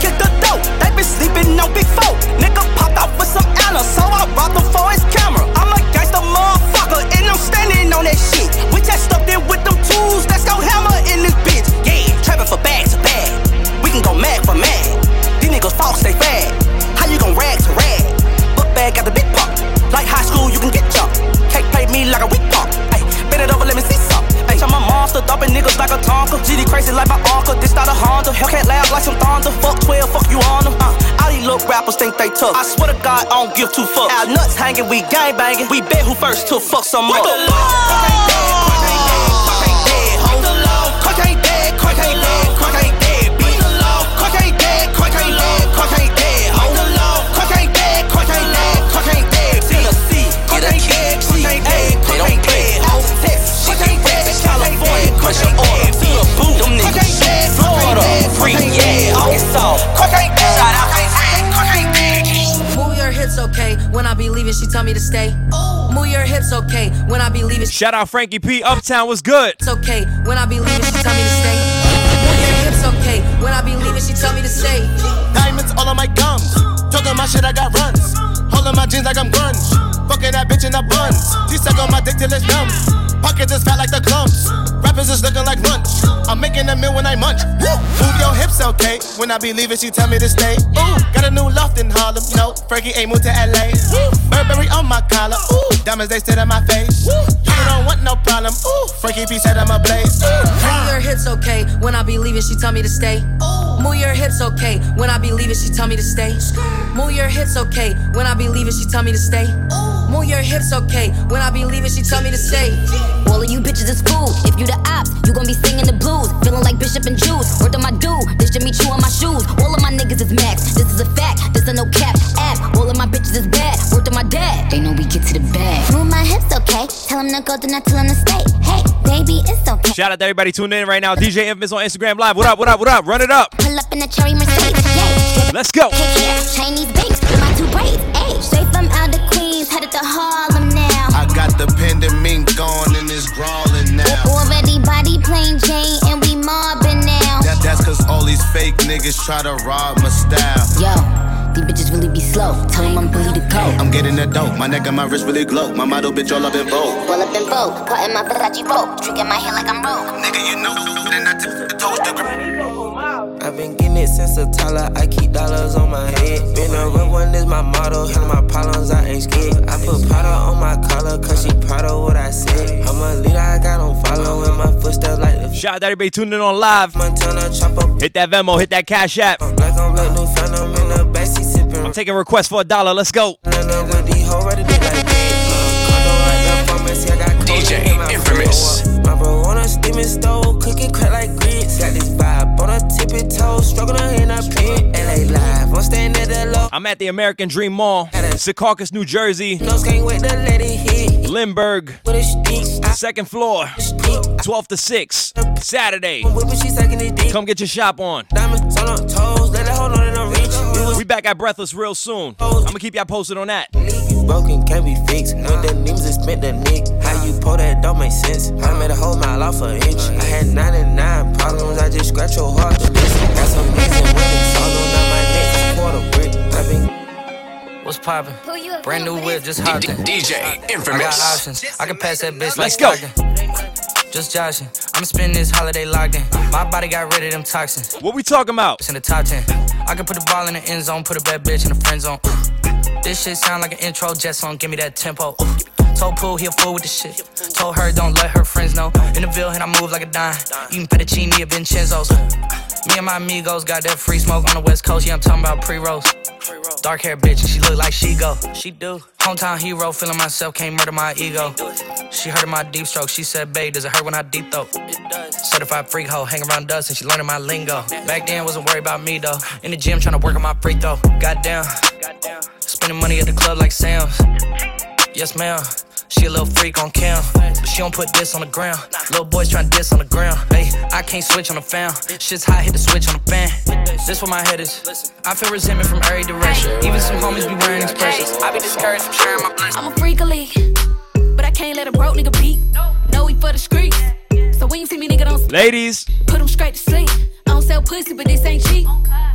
Kick 0.00 0.18
the 0.18 0.28
dough. 0.44 0.60
They 0.80 0.90
been 0.94 1.04
sleeping 1.04 1.58
on 1.58 1.72
big 1.72 1.86
four. 1.86 2.12
Nigga 2.36 2.60
popped 2.76 2.98
off 2.98 3.18
with 3.18 3.28
some 3.28 3.46
Anna, 3.64 3.80
so 3.80 4.02
I 4.04 4.28
robbed 4.36 4.60
him 4.60 4.68
for 4.70 4.90
his 4.92 5.04
camera. 5.16 5.48
I'm 5.56 5.72
a 5.72 5.80
gangster 5.94 6.20
motherfucker, 6.20 7.08
and 7.16 7.24
I'm 7.24 7.38
standing 7.38 7.90
on 7.94 8.04
that 8.04 8.18
shit. 8.18 8.53
A 26.32 26.38
GD 26.38 26.68
crazy 26.70 26.92
like 26.92 27.08
my 27.08 27.20
uncle. 27.34 27.54
This 27.60 27.74
not 27.74 27.88
a 27.88 27.94
Honda. 27.94 28.30
Hellcat 28.30 28.66
labs 28.66 28.90
like 28.90 29.02
some 29.02 29.16
thunder. 29.18 29.50
Fuck 29.60 29.80
12, 29.80 30.10
fuck 30.10 30.30
you 30.30 30.38
on 30.52 30.64
them. 30.64 30.74
Uh, 30.80 30.94
all 31.20 31.30
these 31.30 31.44
little 31.44 31.60
rappers 31.68 31.96
think 31.96 32.16
they 32.16 32.30
tough. 32.30 32.54
I 32.56 32.62
swear 32.62 32.92
to 32.92 32.98
God, 33.02 33.26
I 33.26 33.44
don't 33.44 33.54
give 33.56 33.72
two 33.72 33.84
fucks. 33.84 34.10
Our 34.10 34.26
nuts 34.26 34.56
hanging, 34.56 34.88
we 34.88 35.02
gang 35.12 35.36
banging. 35.36 35.68
We 35.68 35.80
bet 35.80 36.04
who 36.04 36.14
first 36.14 36.48
to 36.48 36.60
fuck 36.60 36.84
some 36.84 37.06
more. 37.06 37.24
Move 62.76 62.96
your 62.98 63.10
hips, 63.10 63.38
okay? 63.38 63.76
When 63.90 64.06
I 64.06 64.14
be 64.14 64.28
leaving, 64.28 64.52
she 64.52 64.66
tell 64.66 64.84
me 64.84 64.92
to 64.92 65.00
stay. 65.00 65.34
Move 65.94 66.08
your 66.08 66.22
hips, 66.22 66.52
okay? 66.52 66.90
When 67.08 67.20
I 67.20 67.28
be 67.30 67.42
leaving, 67.44 67.66
Shout 67.66 67.94
out 67.94 68.10
Frankie 68.10 68.38
P. 68.38 68.62
Uptown 68.62 69.08
was 69.08 69.22
good. 69.22 69.54
it's 69.58 69.68
okay. 69.68 70.04
When 70.26 70.36
I 70.36 70.44
be 70.44 70.60
leaving, 70.60 70.84
she 70.84 70.92
tell 71.02 71.14
me 71.14 71.22
to 71.22 71.34
stay. 71.40 71.56
Move 72.26 72.40
your 72.44 72.56
hips, 72.64 72.84
okay? 72.84 73.20
When 73.42 73.52
I 73.52 73.62
be 73.62 73.76
leaving, 73.76 74.02
she 74.02 74.12
tell 74.12 74.34
me 74.34 74.42
to 74.42 74.48
stay. 74.48 74.80
Diamonds 75.32 75.72
all 75.78 75.88
on 75.88 75.96
my 75.96 76.06
gums. 76.08 76.52
Talking 76.92 77.16
my 77.16 77.26
shit, 77.26 77.44
I 77.44 77.52
got 77.52 77.72
runs. 77.78 78.33
Holding 78.64 78.80
my 78.80 78.86
jeans 78.86 79.04
like 79.04 79.18
I'm 79.18 79.28
grunge. 79.28 79.60
Fucking 80.08 80.32
that 80.32 80.48
bitch 80.48 80.64
in 80.64 80.72
the 80.72 80.80
buns. 80.88 81.36
She 81.52 81.60
suck 81.60 81.76
on 81.76 81.92
my 81.92 82.00
dick 82.00 82.16
till 82.16 82.32
it's 82.32 82.48
numb. 82.48 82.64
Pockets 83.20 83.52
is 83.52 83.60
fat 83.60 83.76
like 83.76 83.92
the 83.92 84.00
clumps. 84.00 84.48
Rappers 84.80 85.12
is 85.12 85.20
looking 85.20 85.44
like 85.44 85.60
lunch. 85.68 85.84
I'm 86.24 86.40
making 86.40 86.72
a 86.72 86.76
meal 86.76 86.96
when 86.96 87.04
I 87.04 87.12
munch. 87.12 87.44
Woo! 87.60 87.76
Move 88.00 88.16
your 88.16 88.32
hips, 88.32 88.64
okay? 88.64 89.04
When 89.20 89.28
I 89.28 89.36
be 89.36 89.52
leaving, 89.52 89.76
she 89.76 89.92
tell 89.92 90.08
me 90.08 90.16
to 90.16 90.28
stay. 90.32 90.56
Ooh, 90.80 90.96
got 91.12 91.28
a 91.28 91.30
new 91.30 91.44
loft 91.44 91.76
in 91.76 91.92
Harlem. 91.92 92.24
No, 92.40 92.56
Frankie 92.64 92.96
ain't 92.96 93.12
moved 93.12 93.28
to 93.28 93.32
LA. 93.36 93.68
Burberry 94.32 94.72
on 94.72 94.88
my 94.88 95.04
collar. 95.12 95.36
Ooh, 95.52 95.68
diamonds 95.84 96.08
they 96.08 96.24
sit 96.24 96.40
on 96.40 96.48
my 96.48 96.64
face. 96.64 97.04
You 97.04 97.60
don't 97.68 97.84
want 97.84 98.00
no 98.00 98.16
problem. 98.24 98.56
Ooh, 98.64 98.88
Frankie 99.04 99.28
P 99.28 99.36
said 99.36 99.60
I'm 99.60 99.68
a 99.68 99.76
blaze. 99.76 100.24
Move 100.24 100.88
your 100.88 101.04
hips, 101.04 101.28
okay? 101.28 101.68
When 101.84 101.94
I 101.94 102.02
be 102.02 102.16
leaving, 102.16 102.40
she 102.40 102.56
tell 102.56 102.72
me 102.72 102.80
to 102.80 102.88
stay. 102.88 103.20
Move 103.80 103.96
your 103.96 104.16
hips, 104.16 104.40
okay? 104.40 104.78
When 104.96 105.10
I 105.10 105.18
be 105.18 105.32
leaving, 105.32 105.54
she 105.54 105.68
tell 105.68 105.86
me 105.86 105.96
to 105.96 106.02
stay. 106.02 106.32
Move 106.94 107.12
your 107.12 107.28
hips, 107.28 107.56
okay? 107.56 107.92
When 108.12 108.26
I 108.26 108.34
be 108.34 108.48
leaving, 108.54 108.72
she 108.72 108.86
tell 108.86 109.02
me 109.02 109.10
to 109.10 109.18
stay. 109.18 109.50
Move 110.08 110.24
your 110.30 110.38
hips, 110.38 110.72
okay? 110.72 111.10
When 111.26 111.42
I 111.42 111.50
be 111.50 111.64
leaving, 111.64 111.90
she 111.90 112.02
tell 112.02 112.22
me 112.22 112.30
to 112.30 112.38
stay. 112.38 112.70
All 113.26 113.42
of 113.42 113.50
you 113.50 113.58
bitches 113.58 113.90
is 113.90 114.00
fool. 114.02 114.30
If 114.46 114.54
you 114.58 114.64
the 114.64 114.78
ops, 114.86 115.10
you 115.26 115.34
gon' 115.34 115.46
be 115.46 115.54
singing 115.54 115.84
the 115.84 115.92
blues. 115.92 116.30
Feeling 116.46 116.62
like 116.62 116.78
Bishop 116.78 117.04
and 117.10 117.18
Juice. 117.18 117.58
Word 117.60 117.74
on 117.74 117.82
my 117.82 117.90
dude. 117.90 118.38
This 118.38 118.50
Jimmy 118.54 118.70
Choo 118.70 118.94
on 118.94 119.02
my 119.02 119.10
shoes. 119.10 119.42
All 119.58 119.74
of 119.74 119.82
my 119.82 119.90
niggas 119.90 120.22
is 120.22 120.32
max. 120.32 120.78
This 120.78 120.86
is 120.86 121.00
a 121.02 121.08
fact. 121.18 121.42
This 121.52 121.66
a 121.66 121.74
no 121.74 121.84
cap 121.90 122.14
app. 122.38 122.78
All 122.78 122.88
of 122.88 122.96
my 122.96 123.06
bitches 123.06 123.34
is 123.34 123.48
bad. 123.50 123.74
Word 123.90 124.06
on 124.06 124.14
my 124.14 124.22
dad. 124.22 124.70
They 124.70 124.78
know 124.78 124.92
we 124.92 125.04
get 125.04 125.26
to 125.26 125.34
the 125.34 125.44
bag. 125.50 125.92
Move 125.92 126.06
my 126.06 126.22
hips, 126.22 126.54
okay? 126.54 126.86
Tell 127.10 127.18
him 127.18 127.34
to 127.34 127.42
go, 127.42 127.58
do 127.58 127.66
not 127.66 127.84
tell 127.84 127.98
him 127.98 128.06
to 128.06 128.14
stay. 128.14 128.42
Hey, 128.62 128.86
baby, 129.02 129.42
it's 129.50 129.66
okay. 129.66 129.92
Shout 129.92 130.12
out 130.12 130.22
to 130.22 130.24
everybody 130.24 130.52
tuning 130.52 130.78
in 130.78 130.86
right 130.86 131.02
now. 131.02 131.16
DJ 131.18 131.50
Infamous 131.50 131.72
on 131.72 131.82
Instagram 131.82 132.18
Live. 132.18 132.36
What 132.36 132.46
up, 132.46 132.58
what 132.58 132.68
up, 132.68 132.78
what 132.78 132.88
up? 132.88 133.02
Run 133.06 133.20
it 133.20 133.32
up. 133.32 133.50
Pull 133.58 133.74
up 133.74 133.90
in 133.90 133.98
a 134.02 134.06
cherry 134.06 134.34
Mercedes. 134.34 134.78
Yeah. 134.94 135.50
Let's 135.52 135.72
go. 135.72 135.90
Hey, 135.90 136.06
here, 136.22 136.38
Chinese 136.54 136.92
banks 136.92 137.24
my 137.40 137.52
two 137.58 137.66
braids. 137.70 138.13
Straight 138.44 138.68
from 138.76 138.86
out 138.92 139.08
of 139.16 139.22
Queens, 139.32 139.70
headed 139.72 139.90
to 139.92 140.02
Harlem 140.02 140.68
now. 140.68 141.08
I 141.16 141.24
got 141.34 141.56
the 141.56 141.64
pandemic 141.80 142.44
gone 142.60 142.92
and 142.92 143.08
it's 143.08 143.24
crawling 143.32 143.96
now. 143.96 144.28
Already 144.28 144.76
body 144.84 145.16
plain 145.24 145.56
Jane 145.64 145.96
and 146.12 146.20
we 146.20 146.36
mobbing 146.36 147.00
now. 147.08 147.40
That, 147.40 147.64
that's 147.64 147.80
cause 147.84 148.04
all 148.06 148.24
these 148.24 148.44
fake 148.52 148.76
niggas 148.84 149.16
try 149.24 149.40
to 149.42 149.56
rob 149.64 149.96
my 150.04 150.12
style. 150.12 150.60
Yo, 150.76 150.92
these 151.56 151.64
bitches 151.64 151.88
really 151.88 152.12
be 152.12 152.20
slow. 152.20 152.52
Tell 152.68 152.84
them 152.84 152.98
I'm 152.98 153.08
Billy 153.08 153.32
the 153.32 153.44
Coat. 153.48 153.80
I'm 153.80 153.90
getting 153.90 154.16
the 154.16 154.26
dope, 154.26 154.58
my 154.58 154.66
neck 154.66 154.86
and 154.86 154.96
my 154.96 155.06
wrist 155.08 155.24
really 155.24 155.46
glow. 155.46 155.72
My 155.72 155.86
model 155.86 156.12
bitch 156.12 156.28
all 156.28 156.44
up 156.44 156.54
in 156.54 156.68
vogue. 156.68 157.06
Pull 157.08 157.16
up 157.24 157.32
in 157.32 157.48
Vogue, 157.48 157.88
caught 157.88 158.04
in 158.04 158.12
my 158.12 158.28
Versace 158.28 158.60
robe. 158.68 159.00
Tricking 159.00 159.24
my 159.26 159.40
hair 159.40 159.56
like 159.56 159.68
I'm 159.72 159.80
broke. 159.80 160.20
Nigga, 160.20 160.40
you 160.52 160.60
know, 160.60 160.76
I've 163.54 163.60
been 163.60 163.76
getting 163.76 163.96
it 163.98 164.08
since 164.08 164.36
a 164.36 164.50
toddler. 164.50 164.90
I 164.96 165.06
keep 165.06 165.30
dollars 165.30 165.76
on 165.76 165.88
my 165.88 166.10
head. 166.18 166.56
Been 166.56 166.74
a 166.74 166.88
run 166.88 167.08
one 167.12 167.32
is 167.36 167.46
my 167.46 167.62
motto. 167.62 168.04
Handle 168.08 168.26
my 168.26 168.42
problems, 168.48 168.90
I 168.90 169.06
ain't 169.06 169.22
scared. 169.22 169.68
I 169.68 169.78
put 169.78 170.04
Prada 170.08 170.26
on 170.26 170.58
my 170.58 170.74
collar, 170.88 171.22
cause 171.22 171.44
she 171.44 171.52
proud 171.60 171.84
of 171.84 172.02
what 172.02 172.16
I 172.16 172.30
said. 172.30 172.82
I'm 172.84 172.96
a 172.96 173.14
leader, 173.22 173.38
I 173.38 173.60
got 173.60 173.78
on 173.78 174.02
follow 174.02 174.42
in 174.42 174.58
my 174.58 174.72
footsteps 174.80 175.20
like 175.20 175.36
the 175.36 175.54
Shout 175.54 175.76
out 175.76 175.80
to 175.82 175.86
everybody 175.86 176.10
tuning 176.10 176.32
in 176.32 176.40
on 176.40 176.58
live. 176.58 176.96
Montana 176.96 177.48
chopper. 177.54 177.86
Hit 178.00 178.14
that 178.14 178.28
Venmo, 178.28 178.58
hit 178.58 178.70
that 178.70 178.88
Cash 178.88 179.18
App. 179.18 179.38
Black 179.38 179.78
on 179.78 179.94
black, 179.94 180.10
new 180.16 180.26
phantom 180.34 180.70
in 180.74 180.88
the 180.88 181.08
backseat 181.16 181.44
sipping. 181.44 181.86
I'm 181.86 181.92
taking 181.92 182.14
requests 182.14 182.48
for 182.48 182.62
a 182.62 182.64
dollar. 182.64 182.92
Let's 182.92 183.12
go. 183.12 183.36
None 183.44 183.86
with 183.86 184.06
these 184.06 184.26
hoes 184.26 184.46
ready 184.46 184.64
to 184.64 184.68
uh, 184.68 184.78
do 184.78 184.84
like 184.84 185.06
that. 185.06 185.86
Condo 185.86 186.10
like 186.26 186.66
the 186.66 186.72
pharmacy, 186.72 187.12
I 187.12 187.18
got 187.18 187.46
DJ 187.46 187.84
codeine 187.84 187.98
my 187.98 188.12
Infamous. 188.12 188.94
Fridge. 189.92 190.16
My 190.16 190.20
bro 190.20 190.32
on 190.34 190.44
a 190.44 190.54
steaming 190.54 190.58
stove, 190.58 190.60
cooking 190.62 190.92
crack 190.92 191.12
like 191.12 191.30
grits. 191.40 191.78
Got 191.78 191.92
this 191.94 192.08
vibe 192.10 192.60
on 192.60 192.70
a 192.70 192.80
tippy 192.96 193.28
toe, 193.28 193.60
struggling 193.60 194.22
in 194.22 194.30
a 194.30 194.42
pit. 194.42 194.84
LA 194.94 195.32
live, 195.32 195.74
I'm 195.74 195.82
staying 195.82 196.16
at 196.16 196.28
the 196.28 196.46
low. 196.52 196.68
I'm 196.72 196.86
at 196.86 196.98
the 196.98 197.08
American 197.08 197.48
Dream 197.48 197.72
Mall, 197.72 198.08
Secaucus, 198.12 198.92
New 198.92 199.04
Jersey. 199.04 199.56
No 199.58 199.80
can't 199.82 200.04
wait 200.04 200.20
to 200.20 200.28
let 200.28 200.60
it 200.60 200.78
hit. 200.78 201.28
Lindbergh, 201.30 201.92
With 202.04 202.16
a 202.16 202.22
stick, 202.22 202.84
second 202.94 203.28
floor, 203.28 203.66
12 204.42 204.68
to 204.68 204.76
6, 204.76 205.32
Saturday. 205.60 206.22
whipping, 206.22 206.50
she 206.60 206.68
sucking 206.70 207.00
it 207.00 207.16
deep. 207.16 207.32
Come 207.32 207.44
get 207.44 207.60
your 207.60 207.66
shop 207.66 208.00
on. 208.00 208.24
Diamonds 208.30 208.76
on 208.76 208.88
her 208.88 208.96
toes, 209.08 209.50
let 209.50 209.66
it 209.66 209.72
hold 209.72 209.92
on 209.92 210.06
and 210.06 210.16
I'm 210.16 210.30
reach. 210.30 210.50
We 210.74 210.80
was 210.86 210.96
We 210.98 211.04
back 211.04 211.26
at 211.26 211.36
Breathless 211.38 211.74
real 211.74 211.94
soon. 211.94 212.36
I'm 212.40 212.64
gonna 212.64 212.78
keep 212.78 212.94
y'all 212.94 213.04
posted 213.04 213.36
on 213.36 213.48
that. 213.48 213.68
Broken, 214.26 214.64
can't 214.64 214.84
be 214.84 214.94
fixed. 215.06 215.34
When 215.34 215.60
the 215.62 215.74
names 215.74 216.04
is 216.04 216.16
spent 216.16 216.40
the 216.40 216.52
nick. 216.52 216.88
How 217.02 217.24
you 217.24 217.38
pull 217.40 217.56
that 217.56 217.82
don't 217.82 217.98
make 217.98 218.12
sense. 218.12 218.50
I 218.62 218.78
made 218.78 218.90
a 218.90 218.96
whole 218.96 219.16
mile 219.16 219.42
off 219.42 219.60
an 219.62 219.76
inch. 219.76 220.00
I 220.20 220.24
had 220.24 220.46
99 220.46 221.34
problems, 221.36 221.78
I 221.78 221.90
just 221.90 222.08
scratch 222.08 222.36
your 222.36 222.50
heart 222.52 222.78
to 222.80 222.92
listen. 222.92 223.28
Got 223.34 223.48
some 223.48 223.66
missing 223.76 224.08
winnings, 224.16 224.56
all 224.60 224.72
on 224.80 225.06
my 225.12 225.22
neck, 225.34 225.76
quarter 225.78 226.02
brick. 226.12 226.32
I 226.54 226.62
been 226.68 227.84
What's 227.84 227.98
poppin'? 227.98 228.34
Brand 228.82 229.04
new 229.04 229.20
whip, 229.20 229.42
just 229.42 229.60
hopped 229.60 229.88
in. 229.88 229.96
DJ 229.96 230.34
I 230.34 230.98
got 230.98 231.20
options. 231.20 231.64
I 231.78 231.86
can 231.86 231.96
pass 231.96 232.20
that 232.20 232.34
bitch 232.34 232.56
Let's 232.56 232.80
like 232.80 232.80
go. 232.80 232.94
Just 234.10 234.32
joshing. 234.32 234.68
I'm 234.94 235.04
spending 235.04 235.34
this 235.36 235.50
holiday 235.50 235.84
locked 235.84 236.14
in. 236.14 236.22
My 236.50 236.68
body 236.70 236.88
got 236.88 237.12
rid 237.12 237.24
of 237.24 237.32
them 237.32 237.42
toxins. 237.42 237.94
What 238.00 238.14
we 238.14 238.22
talking 238.22 238.54
about? 238.54 238.80
It's 238.80 238.88
in 238.88 238.94
the 238.94 239.00
top 239.00 239.26
10. 239.26 239.42
I 239.86 239.94
can 239.94 240.06
put 240.06 240.16
the 240.16 240.24
ball 240.26 240.46
in 240.46 240.54
the 240.54 240.64
end 240.64 240.84
zone, 240.84 241.02
put 241.04 241.16
a 241.16 241.20
bad 241.20 241.44
bitch 241.44 241.64
in 241.66 241.76
the 241.76 241.84
friend 241.84 242.00
zone. 242.00 242.20
This 243.04 243.22
shit 243.22 243.36
sound 243.36 243.60
like 243.60 243.72
an 243.72 243.78
intro 243.80 244.14
jet 244.14 244.34
song, 244.34 244.56
give 244.56 244.70
me 244.70 244.76
that 244.76 244.96
tempo. 244.96 245.36
Told 245.94 246.16
Pooh 246.16 246.36
he 246.36 246.46
a 246.46 246.50
fool 246.50 246.72
with 246.72 246.84
the 246.84 246.88
shit. 246.88 247.22
Told 247.52 247.76
her 247.76 247.92
don't 247.92 248.14
let 248.14 248.30
her 248.30 248.44
friends 248.44 248.74
know. 248.74 248.90
In 249.14 249.20
the 249.20 249.30
Ville 249.30 249.50
and 249.50 249.62
I 249.62 249.66
move 249.78 249.92
like 249.92 250.00
a 250.02 250.06
dime. 250.06 250.34
Eating 250.70 250.86
fettuccine 250.86 251.38
at 251.38 251.50
Vincenzo's. 251.50 252.10
Me 252.88 252.96
and 252.96 253.04
my 253.04 253.18
amigos 253.18 253.62
got 253.62 253.82
that 253.82 253.98
free 253.98 254.18
smoke 254.18 254.48
on 254.48 254.54
the 254.54 254.60
west 254.60 254.84
coast. 254.84 255.06
Yeah, 255.06 255.12
I'm 255.12 255.20
talking 255.20 255.44
about 255.44 255.60
pre-rolls. 255.62 256.04
Dark 256.80 257.02
hair 257.02 257.16
bitch, 257.18 257.40
and 257.40 257.48
she 257.50 257.60
look 257.60 257.76
like 257.76 257.92
she 257.92 258.14
go. 258.14 258.36
She 258.54 258.70
do. 258.70 259.00
Hometown 259.18 259.58
hero, 259.58 259.92
feeling 259.92 260.16
myself, 260.16 260.54
can't 260.54 260.74
murder 260.74 260.92
my 260.92 261.12
ego. 261.18 261.54
She 262.10 262.30
heard 262.30 262.42
of 262.42 262.48
my 262.48 262.62
deep 262.62 262.86
stroke. 262.86 263.10
She 263.10 263.22
said, 263.22 263.52
babe, 263.52 263.74
does 263.74 263.84
it 263.84 263.94
hurt 263.94 264.04
when 264.04 264.14
I 264.14 264.22
deep 264.22 264.50
does. 264.50 264.68
Certified 265.50 265.90
freak 265.90 266.08
hoe, 266.08 266.24
hang 266.24 266.42
around 266.48 266.68
dust, 266.68 266.88
and 266.88 266.96
she 266.96 267.04
learning 267.04 267.26
my 267.26 267.38
lingo. 267.38 267.82
Back 268.06 268.26
then, 268.26 268.44
wasn't 268.44 268.66
worried 268.66 268.80
about 268.80 269.02
me 269.02 269.18
though. 269.18 269.38
In 269.62 269.72
the 269.72 269.76
gym, 269.76 270.00
trying 270.00 270.18
to 270.18 270.24
work 270.24 270.36
on 270.36 270.42
my 270.42 270.54
free 270.54 270.74
throw. 270.74 270.96
Goddamn. 271.20 271.66
Spending 272.84 273.00
money 273.00 273.18
at 273.18 273.24
the 273.24 273.32
club 273.32 273.56
like 273.56 273.72
Sam's. 273.72 274.20
Yes, 275.14 275.34
ma'am. 275.34 275.58
She 276.08 276.26
a 276.26 276.30
little 276.30 276.44
freak 276.44 276.78
on 276.82 276.90
cam, 276.90 277.24
but 277.32 277.66
she 277.66 277.78
don't 277.78 277.94
put 277.94 278.12
this 278.12 278.34
on 278.34 278.42
the 278.42 278.46
ground. 278.46 278.78
Little 279.10 279.24
boys 279.24 279.48
tryna 279.48 279.70
diss 279.70 279.90
on 279.94 280.00
the 280.00 280.04
ground. 280.04 280.38
Hey, 280.52 280.70
I 280.92 281.00
can't 281.00 281.24
switch 281.24 281.48
on 281.48 281.56
the 281.56 281.62
fan. 281.62 281.94
Shit's 282.20 282.44
hot, 282.44 282.62
hit 282.62 282.74
the 282.74 282.78
switch 282.78 283.08
on 283.08 283.14
the 283.14 283.30
fan. 283.30 283.48
This 284.06 284.20
where 284.20 284.28
my 284.28 284.46
head 284.46 284.60
is. 284.60 285.12
I 285.24 285.34
feel 285.34 285.50
resentment 285.50 285.88
from 285.88 286.02
every 286.02 286.24
direction. 286.24 286.72
Even 286.84 287.00
some 287.00 287.16
homies 287.16 287.48
be 287.48 287.54
wearing 287.54 287.80
expressions. 287.80 288.36
I 288.42 288.52
be 288.52 288.58
discouraged 288.58 289.04
from 289.04 289.14
sharing 289.14 289.42
my 289.42 289.54
blessings. 289.54 289.76
I'm 289.76 289.90
a 289.90 289.96
freak 289.96 290.20
of 290.20 290.28
league, 290.28 290.52
but 291.36 291.46
I 291.46 291.52
can't 291.52 291.78
let 291.78 291.88
a 291.88 291.92
broke 291.92 292.16
nigga 292.16 292.38
beat. 292.38 292.58
No, 293.14 293.26
he 293.28 293.34
for 293.36 293.50
the 293.50 293.58
streets. 293.58 293.96
So 294.58 294.66
when 294.66 294.80
you 294.80 294.86
see 294.86 294.98
me, 294.98 295.08
nigga, 295.08 295.24
don't 295.24 295.50
Ladies, 295.50 296.04
put 296.26 296.38
him 296.38 296.48
straight 296.48 296.74
to 296.74 296.80
sleep. 296.80 297.08
I 297.46 297.50
don't 297.50 297.62
sell 297.62 297.82
pussy, 297.82 298.14
but 298.14 298.26
this 298.26 298.44
ain't 298.44 298.64
cheap. 298.64 298.86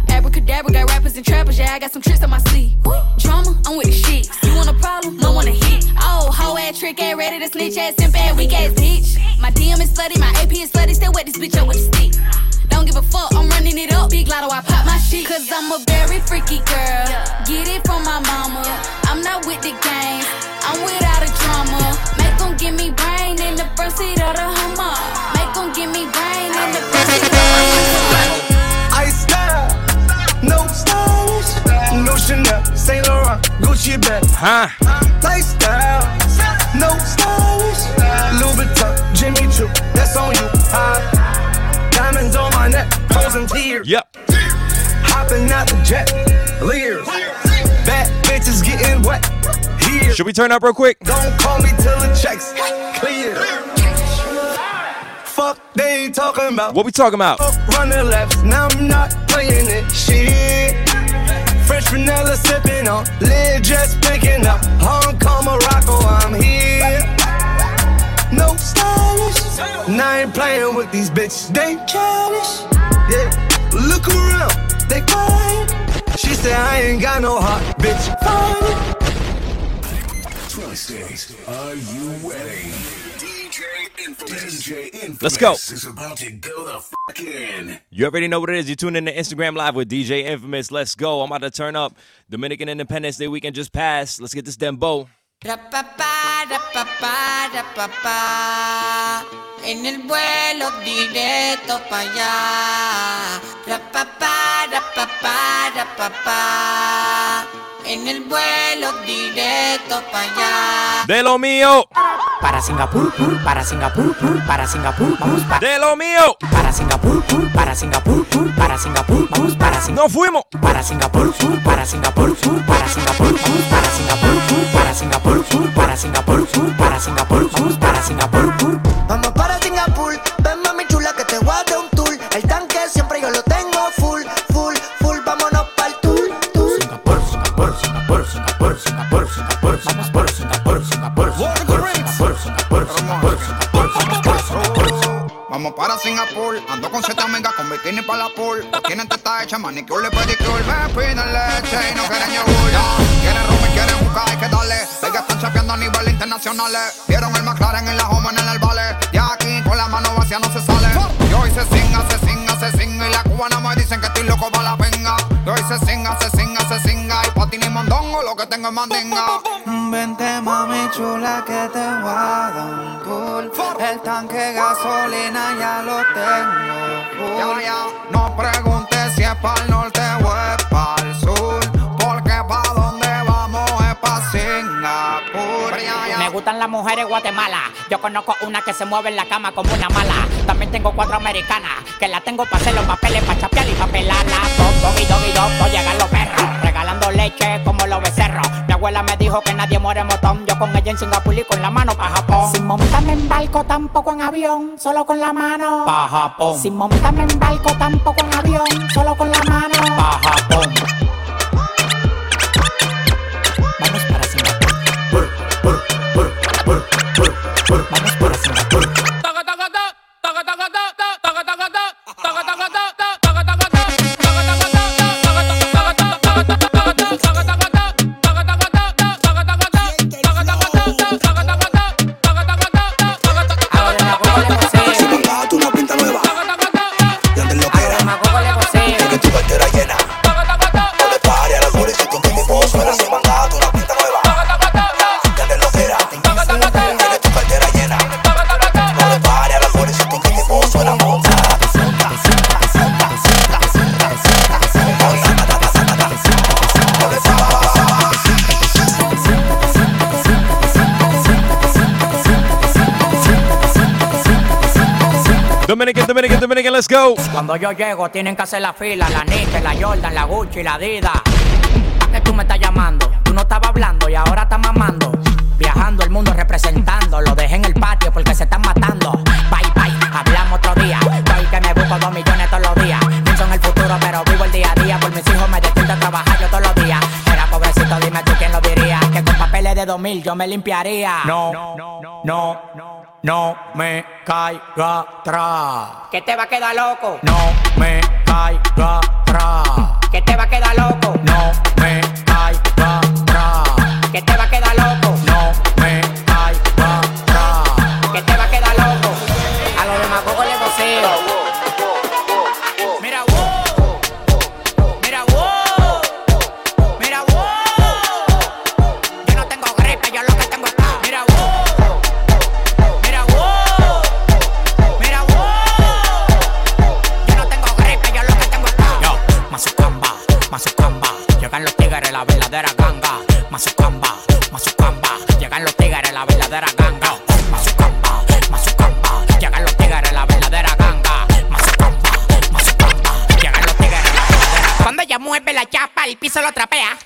Abracadabra 0.10 0.72
got 0.72 0.90
rappers 0.90 1.16
and 1.16 1.26
trappers, 1.26 1.58
yeah, 1.58 1.74
I 1.74 1.80
got 1.80 1.92
some 1.92 2.02
tricks 2.02 2.24
on 2.24 2.30
my 2.30 2.40
sleeve. 2.40 2.72
Drama, 3.18 3.60
I'm 3.66 3.78
with 3.78 3.88
the 3.88 3.92
shit. 3.94 4.30
You 4.44 4.56
want 4.56 4.70
a 4.70 4.74
problem? 4.74 5.18
No 5.18 5.32
one 5.32 5.46
to 5.46 5.52
hit. 5.52 5.86
Oh, 5.98 6.30
hoe 6.32 6.58
ass 6.58 6.80
trick 6.80 7.02
ass, 7.02 7.16
ready 7.16 7.40
to 7.40 7.48
snitch 7.48 7.78
ass, 7.78 7.96
simp 7.98 8.18
ass, 8.20 8.36
weak 8.38 8.54
ass 8.54 8.74
bitch. 8.74 9.40
My 9.40 9.52
DM 9.52 9.82
is 9.82 9.92
slutty, 9.92 10.20
my 10.20 10.32
AP 10.42 10.52
is 10.54 10.72
slutty, 10.72 10.96
still 10.96 11.12
wet 11.14 11.26
this 11.26 11.38
bitch 11.38 11.58
up 11.58 11.68
with 11.68 11.78
a 11.78 11.80
stick. 11.80 12.22
Don't 12.70 12.86
give 12.86 12.96
a 12.96 13.02
fuck, 13.02 13.34
I'm 13.34 13.50
running 13.50 13.78
it 13.78 13.94
up. 13.94 14.10
Big 14.10 14.28
lotto, 14.28 14.50
I 14.50 14.62
pop 14.62 14.86
my 14.86 14.98
shit. 14.98 15.28
Cause 15.28 15.50
I'm 15.52 15.72
a 15.72 15.84
very 15.88 16.20
freaky 16.22 16.60
girl. 16.66 17.08
Get 17.46 17.68
it 17.68 17.86
from 17.86 18.04
my 18.04 18.20
mama. 18.20 18.64
I'm 19.04 19.22
not 19.22 19.46
with 19.46 19.62
the 19.62 19.72
games, 19.72 20.28
I'm 20.64 20.82
without 20.84 21.24
a 21.24 21.32
drama. 21.44 21.84
Make 22.18 22.38
them 22.38 22.58
give 22.58 22.76
me 22.76 22.92
brain 22.92 23.40
in 23.42 23.56
the 23.56 23.66
front 23.76 23.94
seat 23.94 24.22
of 24.22 24.36
the 24.36 24.42
Hummer. 24.42 25.19
Bag. 34.10 34.24
Huh? 34.30 34.70
Lifestyle, 35.22 36.02
no 36.74 36.90
stylish, 36.98 37.86
Louis 38.42 38.66
Vuitton, 38.66 39.16
Jimmy 39.16 39.46
Choo, 39.54 39.68
that's 39.94 40.18
on 40.18 40.34
you. 40.34 40.50
High. 40.74 41.92
Diamonds 41.92 42.36
on 42.36 42.52
my 42.54 42.70
neck, 42.70 42.92
frozen 43.12 43.46
tears. 43.46 43.88
Yep. 43.88 44.18
Hopping 45.06 45.52
out 45.52 45.68
the 45.68 45.80
jet, 45.84 46.12
leers. 46.60 47.06
Bad 47.86 48.10
bitches 48.26 48.66
getting 48.66 49.04
wet. 49.04 49.24
Here. 49.84 50.12
Should 50.16 50.26
we 50.26 50.34
turn 50.34 50.52
up 50.52 50.64
real 50.64 50.74
quick? 50.74 50.98
Don't 51.02 51.40
call 51.40 51.60
me 51.60 51.70
till 51.78 52.00
the 52.00 52.20
checks 52.20 52.54
clear. 53.00 53.36
Fuck, 55.24 55.60
they 55.76 56.06
ain't 56.06 56.16
talking 56.16 56.52
about. 56.52 56.74
What 56.74 56.84
we 56.84 56.92
talking 56.92 57.14
about? 57.14 57.40
Running 57.78 58.08
laps, 58.08 58.42
now 58.42 58.70
I'm 58.72 58.88
not 58.88 59.12
playing 59.28 59.68
it. 59.68 59.92
Shit. 59.92 60.89
Vanilla 61.90 62.36
sipping 62.38 62.88
on, 62.88 63.04
lid 63.20 63.64
just 63.64 64.00
picking 64.02 64.46
up. 64.46 64.64
Hong 64.80 65.18
Kong, 65.18 65.44
Morocco, 65.46 65.98
I'm 66.06 66.40
here. 66.40 67.02
No 68.32 68.56
stylish. 68.56 69.58
Now 69.88 70.10
I 70.10 70.22
ain't 70.22 70.34
playing 70.34 70.76
with 70.76 70.92
these 70.92 71.10
bitches. 71.10 71.52
They 71.52 71.78
childish. 71.88 72.62
Yeah. 73.10 73.30
Look 73.74 74.08
around, 74.08 74.54
they 74.88 75.02
quiet. 75.02 75.74
She 76.16 76.36
said 76.36 76.54
I 76.54 76.82
ain't 76.82 77.02
got 77.02 77.24
no 77.24 77.40
heart, 77.42 77.64
bitch. 77.80 78.06
Find 78.24 78.66
it. 78.72 78.78
Tri-State, 80.50 81.36
are 81.48 81.74
you 81.74 82.12
ready? 82.30 82.99
DJ 84.00 84.08
Infamous. 84.08 84.64
DJ 84.64 84.94
Infamous 84.94 85.22
Let's 85.22 85.38
go. 85.38 85.54
is 85.54 85.86
about 85.86 86.18
to 86.18 86.32
go 86.32 86.66
the 86.66 86.80
fuck 86.80 87.20
in. 87.20 87.80
You 87.90 88.06
already 88.06 88.28
know 88.28 88.40
what 88.40 88.50
it 88.50 88.56
is. 88.56 88.70
You 88.70 88.76
tune 88.76 88.96
in 88.96 89.06
to 89.06 89.14
Instagram 89.14 89.56
Live 89.56 89.76
with 89.76 89.90
DJ 89.90 90.24
Infamous. 90.24 90.72
Let's 90.72 90.96
go. 90.96 91.22
I'm 91.22 91.32
about 91.32 91.42
to 91.42 91.52
turn 91.52 91.76
up. 91.76 91.96
Dominican 92.30 92.70
Independence 92.70 93.18
Day 93.18 93.28
weekend 93.28 93.56
just 93.56 93.74
passed. 93.74 94.22
Let's 94.22 94.34
get 94.34 94.46
this 94.46 94.56
dembow. 94.58 95.08
Rapapá, 95.44 96.46
rapapá, 96.50 97.50
rapapá. 97.54 99.26
En 99.66 99.86
el 99.86 100.02
vuelo 100.04 100.72
directo 100.84 101.80
para 101.90 102.10
allá. 102.10 103.40
En 107.90 108.08
el 108.08 108.22
vuelo 108.26 108.94
directo 109.04 110.00
para 110.12 110.24
allá. 110.24 111.06
De 111.08 111.24
lo 111.24 111.40
mío. 111.40 111.90
Para 112.40 112.62
Singapur, 112.62 113.12
pur, 113.16 113.44
para 113.44 113.64
Singapur, 113.64 114.16
pur, 114.16 114.46
para 114.46 114.68
Singapur, 114.68 115.18
vamos 115.18 115.42
para. 115.46 115.60
De 115.60 115.80
lo 115.80 115.96
mío. 115.96 116.38
Para 116.52 116.72
Singapur, 116.72 117.24
pur, 117.24 117.52
para 117.52 117.74
Singapur, 117.74 118.24
pur, 118.28 118.56
para 118.56 118.78
Singapur, 118.78 119.28
vamos 119.32 119.56
para 119.56 119.82
Singapur. 119.82 120.04
No 120.04 120.08
fuimos. 120.08 120.44
Para 120.62 120.84
Singapur, 120.84 121.34
pur, 121.34 121.64
para 121.64 121.84
Singapur, 121.84 122.36
pur, 122.38 122.64
para 122.68 122.88
Singapur, 122.88 123.34
pur, 123.34 123.70
para 123.72 123.90
Singapur, 123.92 124.44
pur, 124.46 124.72
para 124.72 124.94
Singapur, 124.94 125.46
pur, 125.46 125.74
para 125.74 125.98
Singapur, 125.98 126.46
pur, 126.46 126.78
para 126.78 127.00
Singapur, 127.00 127.50
pur, 127.50 127.80
para 127.80 128.04
Singapur, 128.04 128.58
pur. 128.58 128.80
Vamos 129.08 129.32
para 129.32 129.60
Singapur, 129.64 130.22
ven 130.44 130.62
mami 130.62 130.86
chula 130.90 131.12
que 131.14 131.26
te 131.26 131.40
voy 131.40 131.56
a 131.56 131.64
dar 131.64 131.80
un 131.80 131.90
tour. 131.90 132.16
El 132.36 132.44
tanque 132.44 132.78
siempre 132.88 133.20
yo 133.20 133.32
lo 133.32 133.42
tengo 133.42 133.59
Vamos 145.50 145.74
para 145.74 145.98
Singapur, 145.98 146.56
ando 146.70 146.90
con 146.90 147.04
siete 147.04 147.22
amigas 147.22 147.54
con 147.54 147.70
bikini 147.70 148.02
para 148.02 148.24
la 148.24 148.30
pool. 148.36 148.66
Tienen 148.88 149.08
teta 149.10 149.44
hecha, 149.44 149.58
manicure 149.60 150.08
y 150.08 150.10
pedicure. 150.10 150.64
Me 150.64 150.90
piden 150.90 151.18
leche 151.18 151.92
y 151.92 151.96
no 151.96 152.04
quieren 152.08 152.32
yogur. 152.34 152.72
Ya. 152.72 152.82
Quieren 153.22 153.48
rum 153.48 153.60
y 153.68 153.74
quieren 153.74 153.98
jugar, 154.00 154.30
hay 154.30 154.38
que 154.38 154.48
darle. 154.48 154.76
Ellas 154.76 155.22
están 155.22 155.40
chapeando 155.42 155.74
a 155.74 155.78
nivel 155.78 156.10
internacional. 156.10 156.72
Vieron 157.08 157.36
el 157.36 157.44
McLaren 157.44 157.88
en 157.88 157.98
la 157.98 158.10
home 158.10 158.30
en 158.30 158.48
el 158.48 158.60
vale. 158.60 158.96
Y 159.12 159.18
aquí 159.18 159.62
con 159.68 159.76
la 159.78 159.88
mano 159.88 160.16
vacía 160.16 160.40
no 160.40 160.52
se 160.54 160.66
sale. 160.66 160.88
Y 161.30 161.34
hoy 161.34 161.52
se 161.52 161.64
singa, 161.66 162.06
se 162.10 162.20
singa, 162.26 162.60
se 162.60 162.78
singa. 162.78 163.08
Y 163.08 163.12
la 163.12 163.24
cubana 163.24 163.60
me 163.60 163.76
dicen 163.76 164.00
que 164.00 164.08
estoy 164.08 164.24
loco 164.24 164.50
para 164.52 164.64
la 164.64 164.76
venga. 164.78 165.18
Y 165.46 165.50
hoy 165.50 165.62
se 165.68 165.78
singa, 165.86 166.18
se 166.20 166.30
singa, 166.38 166.62
se 166.70 166.80
singa. 166.88 167.09
Y 168.30 168.32
lo 168.32 168.36
que 168.36 168.46
tengo 168.46 168.68
es 168.68 168.74
mandinga. 168.74 169.42
Vente 169.90 170.42
mami 170.42 170.88
chula 170.92 171.44
que 171.48 171.68
te 171.74 171.80
voy 171.80 172.14
a 172.16 172.52
dar 172.54 172.68
un 172.68 173.52
tour 173.52 173.82
El 173.82 174.00
tanque 174.02 174.38
de 174.38 174.54
gasolina 174.54 175.56
ya 175.58 175.82
lo 175.82 175.98
tengo 176.14 176.80
full 177.18 177.60
Ya, 177.60 177.62
ya, 177.64 177.88
no 178.12 178.36
preguntes 178.38 179.16
si 179.16 179.24
es 179.24 179.36
para 179.36 179.60
el 179.64 179.72
norte 179.72 180.02
o 180.24 180.36
es 180.36 180.64
para 180.66 181.08
el 181.08 181.16
sur. 181.20 181.60
Porque 181.98 182.34
pa' 182.48 182.74
donde 182.76 183.08
vamos 183.28 183.72
es 183.82 183.96
pa' 183.96 184.22
Singapur. 184.32 185.80
Ya, 185.82 186.10
ya. 186.10 186.18
Me 186.20 186.30
gustan 186.30 186.60
las 186.60 186.70
mujeres 186.70 187.08
Guatemala. 187.08 187.72
Yo 187.90 188.00
conozco 188.00 188.36
una 188.42 188.62
que 188.62 188.74
se 188.74 188.86
mueve 188.86 189.10
en 189.10 189.16
la 189.16 189.26
cama 189.26 189.54
como 189.54 189.74
una 189.74 189.90
mala. 189.90 190.28
También 190.46 190.72
tengo 190.72 190.92
cuatro 190.92 191.16
americanas 191.16 191.84
que 191.98 192.08
la 192.08 192.22
tengo 192.22 192.46
para 192.46 192.58
hacer 192.58 192.76
los 192.76 192.86
papeles, 192.86 193.24
para 193.24 193.40
chapear 193.40 193.68
y 193.68 193.74
papelarla. 193.74 194.38
Dog, 194.58 194.82
doggy, 194.82 195.06
doggy, 195.06 195.32
dog, 195.32 195.52
no 195.58 195.68
llegan 195.68 195.98
los 195.98 196.08
perros. 196.10 196.62
Regalando 196.62 197.10
leche 197.10 197.62
como. 197.66 197.80
Mi 197.98 198.09
abuela 198.80 199.04
me 199.04 199.18
dijo 199.18 199.42
que 199.42 199.54
nadie 199.54 199.78
muere 199.78 200.00
en 200.00 200.08
motón. 200.08 200.46
Yo 200.48 200.58
con 200.58 200.76
ella 200.76 200.92
en 200.92 200.98
Singapur 200.98 201.38
y 201.38 201.44
con 201.44 201.62
la 201.62 201.70
mano 201.70 201.94
para 201.96 202.16
Japón. 202.16 202.52
Sin 202.54 202.66
montarme 202.66 203.14
en 203.14 203.28
barco, 203.28 203.64
tampoco 203.66 204.14
en 204.14 204.22
avión, 204.22 204.76
solo 204.80 205.06
con 205.06 205.20
la 205.20 205.34
mano. 205.34 205.84
Pa' 205.86 206.08
Japón. 206.08 206.58
Sin 206.58 206.78
montarme 206.78 207.24
en 207.24 207.40
barco, 207.40 207.72
tampoco 207.78 208.22
en 208.26 208.34
avión, 208.34 208.90
solo 208.94 209.16
con 209.18 209.30
la 209.30 209.44
mano. 209.44 209.76
Pa' 209.98 210.20
Japón. 210.24 210.74
Vamos 213.80 214.04
para 214.10 214.24
Singapur. 214.24 215.30
Vamos 217.92 218.09
Dominican, 266.20 266.42
Dominican, 266.42 266.74
let's 266.74 266.88
go. 266.90 267.16
Cuando 267.32 267.56
yo 267.56 267.72
llego 267.72 268.12
tienen 268.12 268.36
que 268.36 268.42
hacer 268.42 268.62
la 268.62 268.74
fila, 268.74 269.08
la 269.10 269.24
Nike, 269.24 269.62
la 269.62 269.74
Jordan, 269.74 270.14
la 270.14 270.26
Gucci, 270.26 270.62
la 270.62 270.74
Adidas. 270.74 271.16
¿A 271.16 272.12
qué 272.12 272.20
tú 272.20 272.34
me 272.34 272.44
estás 272.44 272.60
llamando? 272.60 273.10
Tú 273.24 273.34
no 273.34 273.40
estabas 273.40 273.70
hablando 273.70 274.10
y 274.10 274.16
ahora 274.16 274.42
estás 274.42 274.60
mamando. 274.60 275.14
Viajando 275.58 276.04
el 276.04 276.10
mundo 276.10 276.34
representando, 276.34 277.22
lo 277.22 277.34
dejé 277.36 277.56
en 277.56 277.64
el 277.64 277.74
patio 277.74 278.12
porque 278.12 278.36
se 278.36 278.44
están 278.44 278.60
matando. 278.60 279.14
Bye 279.50 279.72
bye, 279.74 279.94
hablamos 280.12 280.60
otro 280.60 280.76
día. 280.84 281.00
Estoy 281.00 281.46
que 281.46 281.62
me 281.62 281.74
busco 281.74 281.98
dos 281.98 282.12
millones 282.12 282.50
todos 282.50 282.64
los 282.64 282.84
días. 282.84 283.00
Pienso 283.24 283.46
en 283.46 283.54
el 283.54 283.60
futuro, 283.62 283.98
pero 284.02 284.22
vivo 284.26 284.44
el 284.44 284.52
día 284.52 284.74
a 284.76 284.84
día. 284.84 285.00
Por 285.00 285.16
mis 285.16 285.26
hijos 285.26 285.50
me 285.50 285.62
despierto 285.62 285.94
a 285.94 285.96
trabajar 285.96 286.38
yo 286.42 286.48
todos 286.48 286.64
los 286.64 286.76
días. 286.84 287.00
Era 287.32 287.46
pobrecito, 287.46 287.98
dime 288.02 288.22
tú 288.26 288.34
quién 288.38 288.52
lo 288.52 288.60
diría. 288.60 289.00
Que 289.14 289.24
con 289.24 289.38
papeles 289.38 289.74
de 289.74 289.86
2000 289.86 290.24
yo 290.24 290.36
me 290.36 290.48
limpiaría. 290.48 291.22
No, 291.24 291.54
no, 291.54 292.22
no 292.26 292.62
me 293.76 294.06
caiga 294.26 295.00
atrás. 295.00 295.90
Que 296.12 296.22
te 296.22 296.36
va 296.36 296.44
a 296.44 296.48
quedar 296.48 296.76
loco. 296.76 297.20
No 297.22 297.38
me 297.78 298.02
caiga 298.26 299.00
atrás. 299.00 299.64
Que 300.12 300.22
te 300.22 300.36
va 300.36 300.44
a 300.44 300.50
quedar 300.50 300.76
loco. 300.76 301.16
No 301.24 301.69
ya 345.80 345.88
pa'l 345.88 346.18
piso 346.18 346.42
lo 346.42 346.52
trapea. 346.52 346.98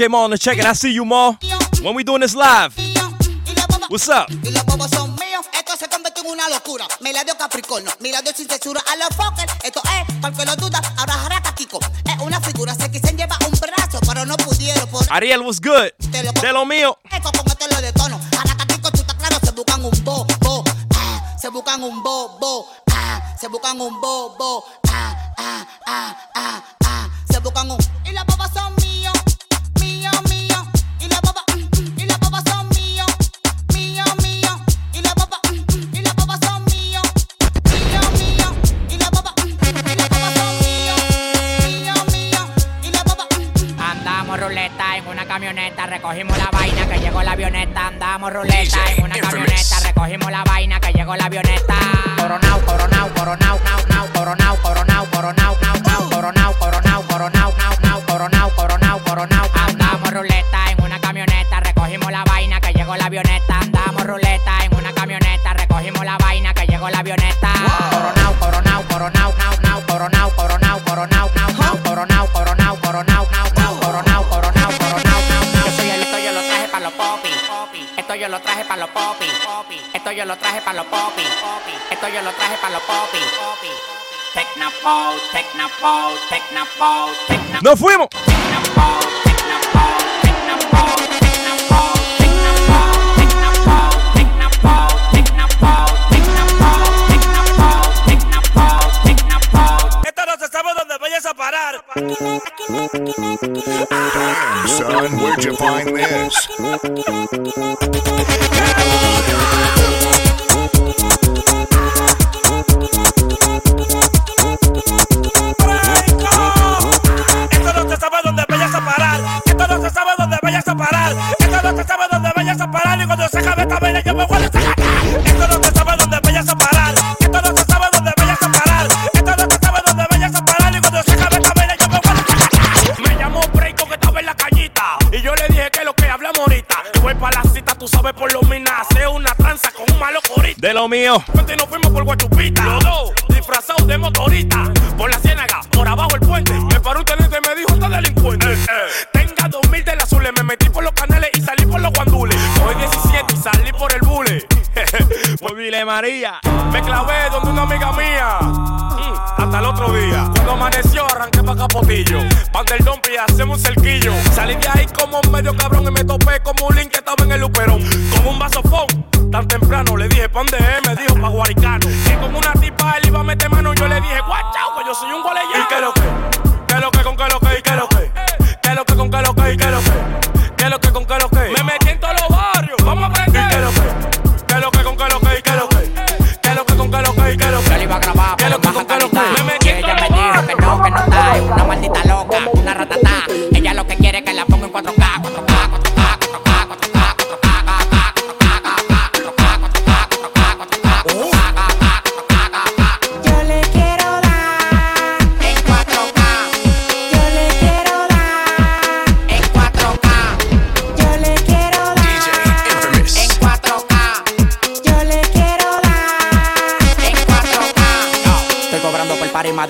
DJ 0.00 0.08
Maul 0.08 0.24
on 0.24 0.30
the 0.30 0.38
check, 0.38 0.56
and 0.56 0.66
I 0.66 0.72
see 0.72 0.94
you, 0.94 1.04
Maul. 1.04 1.36
When 1.82 1.94
we 1.94 2.02
doing 2.04 2.22
this 2.22 2.34
live. 2.34 2.72
What's 3.90 4.08
up? 4.08 4.30
Se 4.30 5.88
convirtió 5.88 6.22
en 6.24 6.30
una 6.30 6.48
locura. 6.48 6.86
Me 7.00 7.12
la 7.12 7.22
dio 7.22 7.36
Capricornio, 7.36 7.90
dio 8.22 8.32
sin 8.34 8.48
censura 8.48 8.80
a 8.90 8.96
los 8.96 9.08
fuckers. 9.14 9.52
Esto 9.62 9.82
es, 9.84 10.46
lo 10.46 10.52
ahora 10.96 11.12
jaraca 11.12 11.54
Kiko. 11.54 11.80
Es 12.04 12.18
una 12.22 12.40
figura, 12.40 12.74
se 12.74 12.84
un 12.84 13.60
brazo, 13.60 14.00
pero 14.06 14.24
no 14.24 14.36
pudieron. 14.38 14.88
Por 14.88 15.04
Ariel, 15.10 15.40
what's 15.40 15.60
good? 15.60 15.90
De 16.10 16.52
lo 16.52 16.64
mío. 16.64 16.98
eco 17.12 17.30
lo. 18.08 18.18
Jaraca 18.18 18.66
Kiko, 18.66 18.90
claro, 19.18 19.36
se 19.42 19.50
buscan 19.52 19.84
un 19.84 20.04
bo. 20.04 20.26
Ah, 20.96 21.36
se 21.38 21.48
buscan 21.50 21.82
un 21.82 22.02
bo. 22.02 22.66
Ah, 22.90 23.36
se 23.38 23.48
buscan 23.48 23.78
un 23.78 24.00
bo. 24.00 24.64
Ah, 24.88 25.34
ah, 25.36 25.66
ah, 25.86 26.16
ah, 26.36 26.64
ah. 26.84 27.08
Se 27.30 27.38
buscan 27.40 27.70
un. 27.70 27.78
Y 28.04 28.12
camioneta, 45.30 45.86
recogimos 45.86 46.36
la 46.36 46.50
vaina 46.50 46.88
que 46.88 46.98
llegó 46.98 47.22
la 47.22 47.32
avioneta. 47.32 47.86
Andamos 47.86 48.32
ruleta 48.32 48.78
en 48.90 49.04
una 49.04 49.14
camioneta, 49.16 49.78
recogimos 49.86 50.28
la 50.28 50.42
vaina 50.42 50.80
que 50.80 50.92
llegó 50.92 51.14
la 51.14 51.26
avioneta. 51.26 51.76
Coronao, 52.16 52.60
coronao, 52.66 53.08
coronao, 53.14 53.60
nao, 53.64 53.86
nao, 53.88 54.06
coronao, 54.12 54.56
coronao, 54.60 55.06
coronao, 55.06 55.56
nao, 55.62 55.76
nao, 55.86 56.10
coronao, 56.10 56.54
coronao, 56.58 57.02
coronao, 57.06 57.54
nao, 57.56 57.76
nao, 57.80 58.02
coronao, 58.06 58.50
coronao, 58.56 58.98
coronao. 59.04 59.49
los. 78.88 79.80
Esto 79.92 80.12
yo 80.12 80.24
lo 80.24 80.36
traje 80.36 80.60
para 80.62 80.78
los 80.78 80.86
popis. 80.86 81.26
Esto 81.90 82.08
yo 82.08 82.22
lo 82.22 82.32
traje 82.32 82.56
para 82.58 82.74
los 82.74 82.82
popis. 82.82 83.20
¡Nos 87.62 87.78
fuimos! 87.78 88.08
Damn, 103.90 104.68
son, 104.68 105.18
where'd 105.20 105.44
you 105.44 105.56
find 105.56 105.96
this? 105.96 106.50
mío. 140.90 141.22
Antes 141.38 141.56
nos 141.56 141.66
fuimos 141.66 141.90
por 141.90 142.04
Guachupita. 142.04 142.79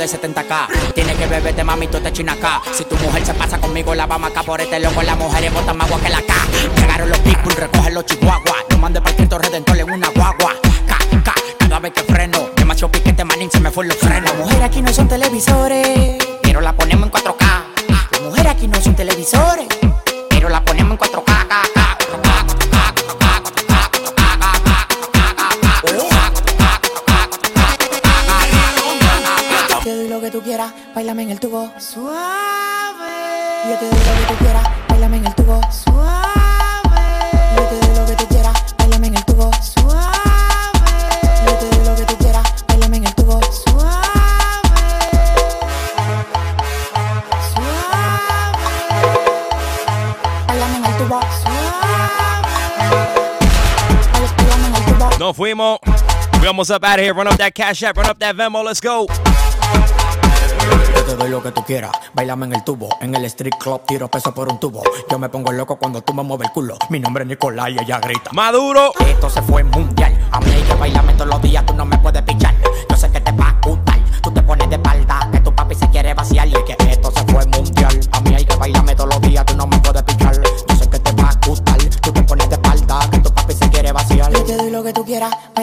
De 0.00 0.06
70k. 0.06 0.92
Tiene 0.94 1.14
que 1.14 1.26
beberte, 1.26 1.62
mami, 1.62 1.86
tú 1.86 2.00
te 2.00 2.10
china 2.12 2.32
acá. 2.32 2.62
Si 2.72 2.84
tu 2.84 2.96
mujer 2.96 3.24
se 3.24 3.34
pasa 3.34 3.58
conmigo, 3.60 3.94
la 3.94 4.06
vamos 4.06 4.30
acá 4.30 4.42
por 4.42 4.60
este 4.60 4.80
loco. 4.80 5.02
Las 5.02 5.16
mujeres 5.18 5.52
botan 5.52 5.76
más 5.76 5.86
agua 5.86 6.00
que 6.00 6.08
la 6.08 6.22
K. 6.22 6.34
Llegaron 6.76 7.10
los 7.10 7.18
pitbull, 7.18 7.54
recogen 7.54 7.94
los 7.94 8.06
chihuahuas. 8.06 8.64
No 8.70 8.78
mande 8.78 9.00
para 9.00 9.16
Cristo 9.16 9.38
Redentor 9.38 9.69
almost 56.50 56.70
up 56.70 56.84
out 56.84 56.98
of 56.98 57.04
here. 57.04 57.14
Run 57.14 57.28
up 57.28 57.38
that 57.38 57.54
cash 57.54 57.82
app. 57.82 57.96
Run 57.96 58.06
up 58.06 58.18
that 58.18 58.36
Venmo. 58.36 58.64
Let's 58.64 58.80
go. 58.80 59.06
Yo 60.94 61.04
te 61.04 61.16
doy 61.16 61.30
lo 61.30 61.42
que 61.42 61.50
tú 61.52 61.64
quieras, 61.64 61.90
bailame 62.12 62.46
en 62.46 62.54
el 62.54 62.64
tubo, 62.64 62.88
en 63.00 63.14
el 63.14 63.24
street 63.24 63.54
club 63.58 63.82
tiro 63.86 64.08
peso 64.08 64.32
por 64.34 64.48
un 64.48 64.60
tubo. 64.60 64.82
Yo 65.10 65.18
me 65.18 65.28
pongo 65.28 65.50
loco 65.52 65.76
cuando 65.76 66.02
tú 66.02 66.12
me 66.12 66.22
mueves 66.22 66.48
el 66.48 66.52
culo. 66.52 66.76
Mi 66.90 67.00
nombre 67.00 67.24
es 67.24 67.28
Nicolai 67.28 67.74
y 67.74 67.78
ella 67.78 67.98
grita. 67.98 68.30
Maduro. 68.32 68.92
Esto 69.00 69.30
se 69.30 69.42
fue 69.42 69.64
mundial. 69.64 70.16
A 70.30 70.40
mí 70.40 70.50
hay 70.52 70.62
que 70.62 70.74
bailarme 70.74 71.14
todos 71.14 71.28
los 71.28 71.42
días, 71.42 71.64
tú 71.66 71.74
no 71.74 71.84
me 71.84 71.98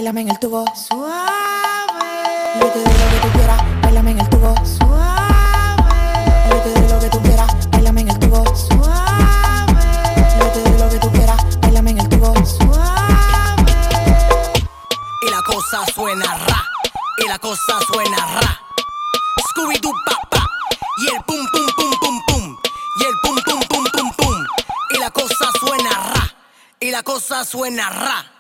bailame 0.07 0.21
en 0.21 0.29
el 0.29 0.39
tubo. 0.39 0.63
Suave. 0.73 1.19
Yo 2.61 2.67
te 2.67 2.79
doy 2.79 2.93
lo 2.93 3.09
que 3.09 3.19
tú 3.19 3.29
quieras, 3.33 3.61
bailame 3.81 4.11
en 4.11 4.19
el 4.21 4.29
tubo. 4.29 4.55
Suave. 4.65 5.83
Yo 6.49 6.57
te 6.61 6.69
doy 6.79 6.89
lo 6.89 6.99
que 6.99 7.09
tú 7.09 7.21
quieras, 7.23 7.69
bailame 7.71 8.01
en 8.01 8.09
el 8.09 8.19
tubo. 8.19 8.55
Suave. 8.55 9.75
Yo 10.39 10.47
te 10.47 10.61
doy 10.61 10.79
lo 10.79 10.89
que 10.89 10.99
tú 10.99 11.11
quieras, 11.11 11.59
bailame 11.59 11.91
en 11.91 11.99
el 11.99 12.09
tubo. 12.09 12.33
Suave. 12.45 13.65
Y 15.23 15.29
la 15.29 15.41
cosa 15.41 15.85
suena 15.93 16.35
ra, 16.35 16.63
y 17.17 17.27
la 17.27 17.39
cosa 17.39 17.79
suena 17.91 18.17
ra. 18.17 18.61
Scooby 19.49 19.77
Doo 19.79 19.91
pa 20.05 20.15
pa, 20.29 20.47
y 20.99 21.07
el 21.15 21.21
pum 21.23 21.45
pum 21.51 21.67
pum 21.75 21.91
pum 21.99 22.21
pum, 22.27 22.57
y 22.99 23.03
el 23.03 23.15
pum 23.23 23.35
pum 23.43 23.59
pum 23.67 23.83
pum 23.91 24.11
pum. 24.15 24.45
Y 24.91 24.99
la 24.99 25.11
cosa 25.11 25.51
suena 25.59 25.89
ra, 25.89 26.33
y 26.79 26.91
la 26.91 27.03
cosa 27.03 27.43
suena 27.43 27.89
ra. 27.89 28.36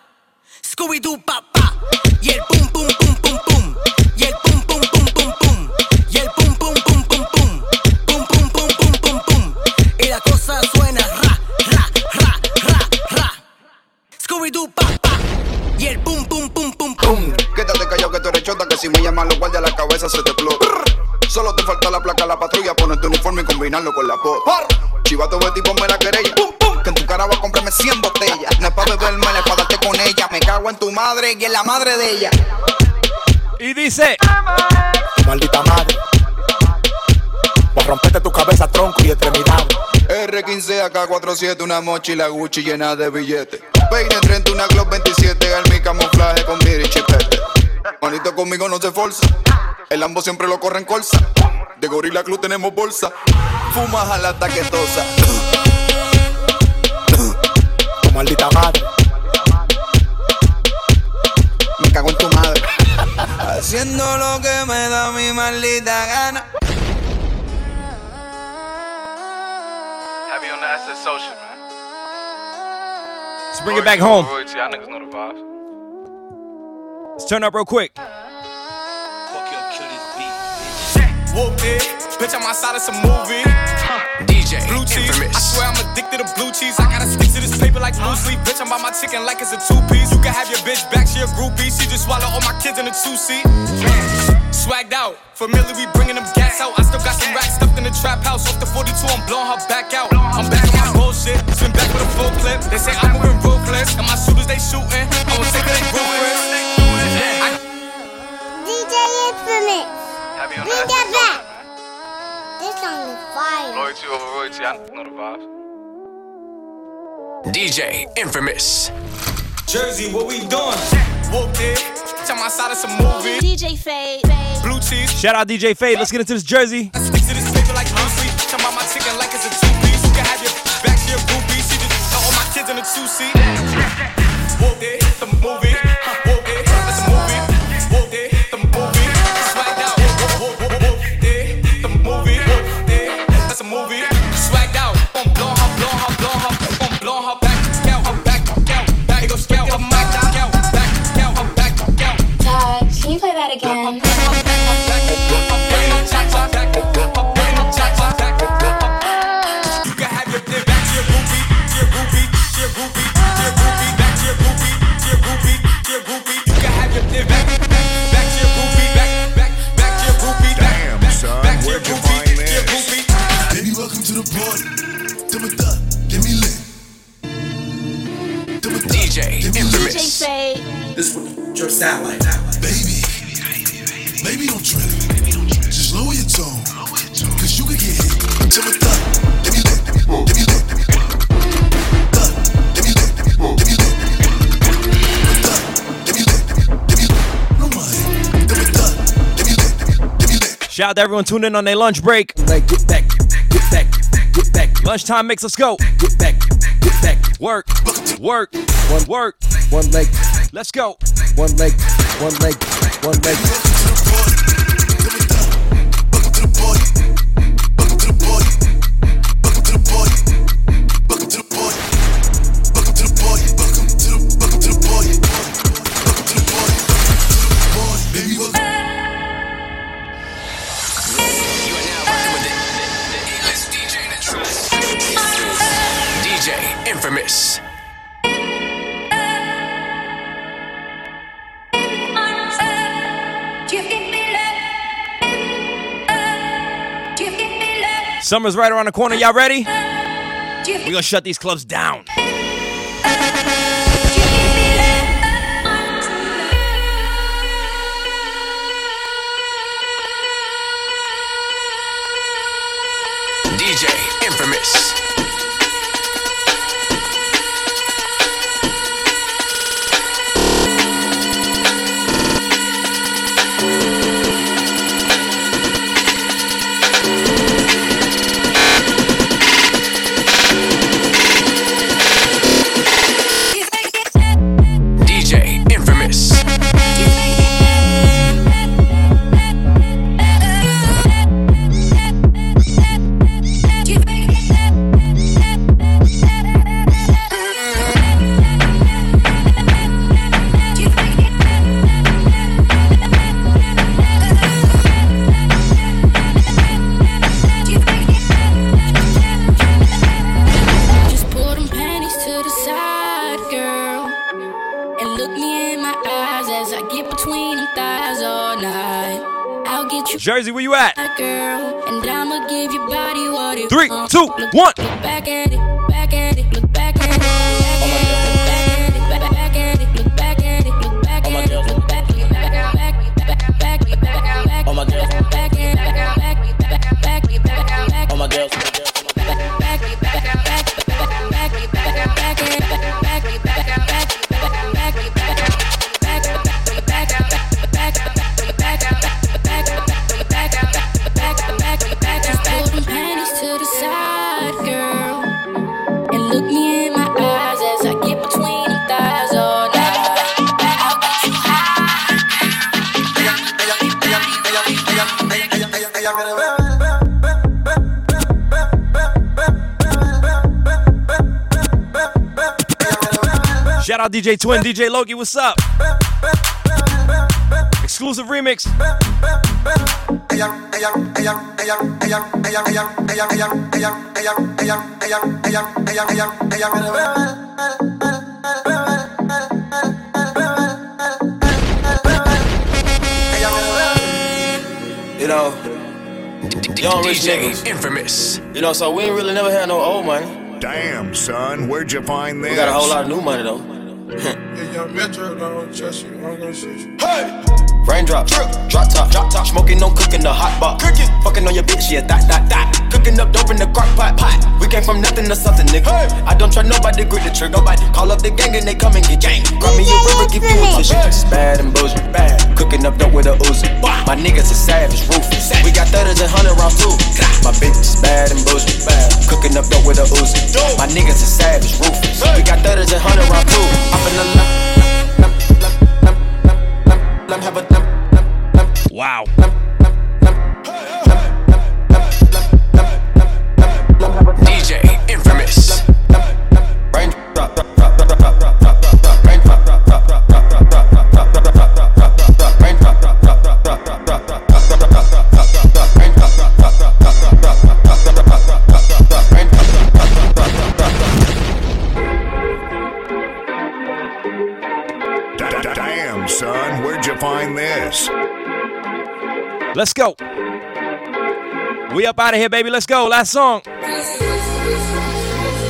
Combinarlo 23.67 23.93
con 23.93 24.07
la 24.07 24.15
pop. 24.15 24.47
Chivato 25.03 25.37
Betty, 25.39 25.61
ponme 25.61 25.87
la 25.89 25.97
querella. 25.97 26.33
Que 26.83 26.89
en 26.89 26.95
tu 26.95 27.05
cara 27.05 27.25
va 27.25 27.35
a 27.35 27.41
comprarme 27.41 27.69
100 27.69 28.01
botellas. 28.01 28.59
No 28.61 28.67
es 28.67 28.73
pa' 28.73 28.85
beberme, 28.85 29.25
es 29.25 29.43
pa' 29.43 29.55
darte 29.57 29.77
con 29.77 29.99
ella. 29.99 30.29
Me 30.31 30.39
cago 30.39 30.69
en 30.69 30.77
tu 30.77 30.89
madre 30.91 31.35
y 31.37 31.43
en 31.43 31.51
la 31.51 31.63
madre 31.63 31.97
de 31.97 32.11
ella. 32.11 32.29
Y 33.59 33.73
dice: 33.73 34.15
Maldita 35.25 35.63
madre. 35.63 35.97
A 37.75 37.83
romperte 37.83 38.21
tu 38.21 38.31
cabeza, 38.31 38.69
tronco 38.69 39.03
y 39.03 39.11
extremidad. 39.11 39.65
R15 40.07 40.89
AK47, 40.89 41.61
una 41.61 41.81
mochila 41.81 42.27
Gucci 42.27 42.63
llena 42.63 42.95
de 42.95 43.09
billetes. 43.09 43.59
Peine 43.91 44.15
30, 44.21 44.51
una 44.53 44.67
Glock 44.67 44.89
27, 44.91 45.53
al 45.55 45.69
mi 45.69 45.81
camuflaje 45.81 46.45
con 46.45 46.57
mira 46.59 46.83
y 46.83 46.89
chipete. 46.89 47.39
Manito 48.01 48.33
conmigo 48.33 48.69
no 48.69 48.77
se 48.77 48.91
forza. 48.91 49.27
El 49.89 50.01
Lambo 50.01 50.21
siempre 50.21 50.47
lo 50.49 50.59
corre 50.59 50.79
en 50.79 50.85
colza. 50.85 51.17
De 51.79 51.87
Gorilla 51.87 52.21
Club 52.21 52.41
tenemos 52.41 52.73
bolsa. 52.73 53.09
Fumas 53.73 54.09
a 54.09 54.17
la 54.17 54.37
taquetosa. 54.37 55.05
Tu 58.01 58.11
maldita 58.11 58.49
madre. 58.51 58.83
Me 61.79 61.91
cago 61.93 62.09
en 62.09 62.17
tu 62.17 62.29
madre. 62.31 62.61
Haciendo 63.39 64.17
lo 64.17 64.41
que 64.41 64.65
me 64.67 64.89
da 64.89 65.11
mi 65.11 65.31
maldita 65.31 66.05
gana. 66.07 66.43
Heavy 70.29 70.49
on 70.51 70.59
the 70.59 70.67
SS 70.67 71.01
social, 71.01 71.33
man. 71.39 71.57
Let's 73.47 73.61
bring 73.61 73.77
it 73.77 73.85
back 73.85 73.99
home. 73.99 74.27
Let's 77.13 77.25
turn 77.25 77.45
up 77.45 77.55
real 77.55 77.65
quick. 77.65 77.97
Whoopty. 81.37 81.77
Bitch, 82.17 82.33
I'm 82.33 82.41
outside 82.41 82.73
of 82.73 82.81
some 82.81 82.97
movie. 83.05 83.45
DJ 84.25 84.57
Blue 84.73 84.81
cheese. 84.89 85.05
Infamous. 85.13 85.37
I 85.37 85.41
swear 85.53 85.65
I'm 85.69 85.77
addicted 85.85 86.17
to 86.17 86.27
blue 86.33 86.49
cheese. 86.49 86.73
I 86.81 86.89
gotta 86.89 87.05
stick 87.05 87.29
to 87.29 87.39
this 87.45 87.53
paper 87.61 87.77
like 87.77 87.93
blue 87.93 88.17
sleep. 88.17 88.41
Bitch, 88.41 88.57
I'm 88.57 88.65
by 88.73 88.81
my 88.81 88.89
chicken 88.89 89.21
like 89.21 89.37
it's 89.37 89.53
a 89.53 89.61
two 89.61 89.77
piece. 89.85 90.09
You 90.09 90.17
can 90.17 90.33
have 90.33 90.49
your 90.49 90.57
bitch 90.65 90.81
back, 90.89 91.05
she 91.05 91.21
a 91.21 91.29
groupie. 91.37 91.69
She 91.69 91.85
just 91.85 92.09
swallow 92.09 92.25
all 92.25 92.41
my 92.41 92.57
kids 92.57 92.81
in 92.81 92.89
a 92.89 92.95
two 93.05 93.13
seat. 93.13 93.45
Swagged 94.49 94.97
out. 94.97 95.13
Familiar, 95.37 95.77
we 95.77 95.85
bringing 95.93 96.17
them 96.17 96.25
gas 96.33 96.57
out. 96.57 96.73
I 96.73 96.81
still 96.81 97.05
got 97.05 97.13
some 97.21 97.29
racks 97.37 97.61
stuffed 97.61 97.77
in 97.77 97.85
the 97.85 97.93
trap 98.01 98.25
house. 98.25 98.49
Off 98.49 98.57
the 98.57 98.65
42, 98.65 98.89
I'm 99.05 99.21
blowing 99.29 99.45
her 99.45 99.61
back 99.69 99.93
out. 99.93 100.09
I'm 100.09 100.49
back 100.49 100.65
on 100.73 100.89
my 100.89 100.89
bullshit. 100.97 101.37
Spin 101.53 101.69
back 101.77 101.85
with 101.93 102.01
a 102.01 102.09
full 102.17 102.33
clip. 102.41 102.65
They 102.73 102.81
say 102.81 102.97
I'm 102.97 103.13
moving 103.13 103.37
ruthless. 103.45 103.93
And 103.93 104.09
my 104.09 104.17
shooters, 104.17 104.49
they 104.49 104.57
shooting. 104.57 105.05
I 105.05 105.37
was 105.37 105.53
sick 105.53 105.61
of 105.61 105.69
they 105.69 105.85
ruthless. 105.93 106.41
I- 107.45 107.61
DJ 108.65 108.93
Infamous. 109.29 109.93
Heavy 110.41 110.57
on 110.57 110.65
Bring 110.65 110.81
the 110.81 110.89
that 110.89 111.05
SS 111.05 111.13
back. 111.13 111.26
Loyalty 113.77 114.07
over 114.07 114.25
royalty, 114.33 114.63
y'all 114.63 114.81
know 114.89 115.03
the 115.05 115.11
vibes. 115.13 115.45
DJ 117.53 118.05
Infamous. 118.17 118.89
Jersey, 119.67 120.11
what 120.11 120.25
we 120.25 120.39
doing? 120.49 120.81
Whoopty. 121.29 121.77
Bitch, 121.77 122.31
I'm 122.31 122.39
outside 122.39 122.71
of 122.71 122.77
some 122.77 122.97
movie. 122.97 123.37
DJ 123.37 123.77
Fade. 123.77 124.23
Blue 124.63 124.79
cheese. 124.79 125.13
Shout 125.13 125.35
out 125.35 125.47
DJ 125.47 125.77
Fade. 125.77 125.99
Let's 125.99 126.11
get 126.11 126.21
into 126.21 126.33
this 126.33 126.41
jersey. 126.41 126.89
Stick 126.89 127.21
to 127.21 127.33
this 127.37 127.53
paper 127.53 127.73
like 127.77 127.85
blue 127.93 128.09
sleep. 128.17 128.33
Bitch, 128.41 128.57
I'm 128.57 128.65
my 128.73 128.81
chicken 128.89 129.15
like 129.19 129.29
it's 129.29 129.45
a 129.45 129.49
two 129.53 129.69
piece. 129.85 130.01
You 130.01 130.09
can 130.09 130.25
have 130.25 130.41
your 130.41 130.53
back, 130.81 130.97
she 130.97 131.13
a 131.13 131.17
groupie. 131.29 131.61
She 131.61 131.77
just 131.77 132.17
all 132.17 132.33
my 132.33 132.49
kids 132.57 132.73
in 132.73 132.77
a 132.79 132.81
two 132.81 133.05
seat. 133.05 133.36
To 200.97 201.03
everyone 201.03 201.23
tuning 201.23 201.47
in 201.47 201.55
on 201.55 201.63
their 201.63 201.75
lunch 201.75 202.03
break. 202.03 202.33
Like, 202.47 202.67
get 202.67 202.87
back, 202.87 203.07
get 203.49 203.71
back, 203.71 203.85
get 204.33 204.51
back, 204.53 204.83
Lunchtime 204.83 205.27
makes 205.27 205.43
us 205.43 205.55
go. 205.55 205.77
get 205.99 206.17
back, 206.17 206.35
get 206.81 207.01
back. 207.01 207.39
Work, 207.39 207.67
work, 208.19 208.53
One, 208.89 209.05
work. 209.07 209.35
one 209.69 209.89
leg, 209.91 210.07
Let's 210.51 210.71
go. 210.71 210.97
one 211.35 211.55
leg, 211.57 211.73
one 212.19 212.33
leg, 212.39 212.55
one 213.03 213.19
leg. 213.21 214.56
Summer's 248.27 248.57
right 248.57 248.73
around 248.73 248.87
the 248.87 248.91
corner. 248.91 249.15
Y'all 249.15 249.31
ready? 249.31 249.63
We're 249.63 250.91
gonna 250.91 251.01
shut 251.01 251.23
these 251.23 251.37
clubs 251.37 251.63
down. 251.63 252.03
Jersey, 320.27 320.51
where 320.51 320.61
you 320.61 320.73
at? 320.73 320.93
girl. 321.17 321.87
And 321.87 322.09
I'ma 322.09 322.49
give 322.49 322.73
your 322.73 322.85
body 322.85 323.29
what 323.29 323.57
it 323.57 323.69
Three, 323.69 323.87
two, 324.09 324.27
one. 324.51 324.73
Shout 373.97 374.05
out 374.05 374.11
DJ 374.11 374.39
Twin, 374.39 374.61
DJ 374.61 374.91
Loki, 374.91 375.15
what's 375.15 375.35
up? 375.35 375.57
Exclusive 377.83 378.27
remix. 378.27 378.67
You 395.19 395.27
know, 395.27 395.49
young 396.77 397.03
rich 397.03 397.21
DJ 397.21 397.39
niggas. 397.39 397.65
Infamous. 397.65 398.37
You 398.53 398.61
know, 398.61 398.73
so 398.73 398.91
we 398.91 399.05
ain't 399.05 399.15
really 399.15 399.33
never 399.33 399.49
had 399.49 399.69
no 399.69 399.81
old 399.81 400.05
money. 400.05 400.59
Damn, 400.59 401.15
son, 401.15 401.67
where'd 401.67 401.91
you 401.91 402.03
find 402.03 402.43
this? 402.43 402.51
We 402.51 402.55
got 402.55 402.69
a 402.69 402.73
whole 402.73 402.89
lot 402.89 403.05
of 403.05 403.09
new 403.09 403.21
money 403.21 403.41
though. 403.41 403.76
Hey! 406.99 407.76
Raindrop, 407.87 408.27
drop 408.27 408.51
drop 408.67 408.91
top, 408.91 409.09
drop 409.09 409.31
top, 409.31 409.47
smoking 409.47 409.79
no 409.79 409.89
cooking 409.89 410.21
the 410.21 410.31
hot 410.31 410.53
pot. 410.59 410.83
Cooking, 410.83 411.07
fucking 411.23 411.47
on 411.47 411.55
your 411.55 411.63
bitch, 411.63 411.87
yeah, 411.89 412.03
that, 412.03 412.27
that, 412.27 412.45
that. 412.51 412.67
Cooking 412.91 413.15
up 413.19 413.31
dope 413.31 413.49
in 413.49 413.57
the 413.57 413.67
crock 413.71 413.87
pot, 413.95 414.19
pot. 414.19 414.37
We 414.59 414.67
came 414.67 414.83
from 414.83 414.99
nothing 414.99 415.25
to 415.31 415.35
something, 415.35 415.65
nigga. 415.71 415.87
I 416.27 416.35
don't 416.35 416.51
try 416.51 416.67
nobody, 416.67 417.07
grip 417.07 417.23
the 417.23 417.31
trigger. 417.31 417.57
Nobody 417.57 417.87
call 417.95 418.11
up 418.11 418.21
the 418.21 418.29
gang 418.29 418.53
and 418.59 418.67
they 418.67 418.75
come 418.75 418.93
and 418.99 419.07
get 419.07 419.23
gang. 419.23 419.41
Grab 419.57 419.73
me 419.79 419.87
a 419.87 419.97
river, 420.03 420.27
give 420.27 420.43
you 420.43 420.51
a 420.51 420.67
tissue. 420.75 420.99
It's 421.07 421.23
bad 421.31 421.63
and 421.63 421.71
bullshit, 421.73 422.11
bad. 422.11 422.35
Cooking 422.59 422.83
up 422.85 422.99
dope 422.99 423.15
with 423.15 423.25
a 423.25 423.39
Uzi. 423.47 423.71
My 423.81 424.19
niggas 424.19 424.51
are 424.51 424.61
savage, 424.67 425.07
ruthless. 425.07 425.47
We 425.63 425.71
got 425.71 425.87
thudders 425.87 426.19
and 426.19 426.29
hundred 426.29 426.59
rounds 426.59 426.75
too. 426.75 426.91
My 427.47 427.55
bitch 427.55 427.79
is 427.79 427.97
bad 428.03 428.35
and 428.35 428.43
bullshit, 428.43 428.83
bad. 428.83 429.09
Cooking 429.31 429.55
up 429.55 429.65
dope 429.71 429.87
with 429.87 430.03
a 430.03 430.07
Uzi. 430.11 430.43
My 430.77 430.87
niggas 430.91 431.23
are 431.23 431.33
savage, 431.39 431.73
ruthless. 431.79 432.19
We 432.35 432.43
got 432.43 432.59
thudders 432.61 432.91
and 432.91 433.01
hundred 433.01 433.31
rounds 433.31 433.47
too. 433.47 433.63
I'm 433.95 434.03
in 434.11 434.13
the 434.19 434.25
lamp, 434.35 434.86
Wow. 438.91 439.25
Damn, 466.27 466.35
son, 466.35 466.83
where'd 466.83 467.05
you 467.05 467.15
find 467.17 467.57
this? 467.57 468.09
Let's 469.75 469.93
go. 469.93 470.13
We 471.95 472.05
up 472.05 472.19
out 472.19 472.33
of 472.33 472.39
here, 472.39 472.49
baby. 472.49 472.69
Let's 472.69 472.85
go. 472.85 473.07
Last 473.07 473.31
song. 473.31 473.61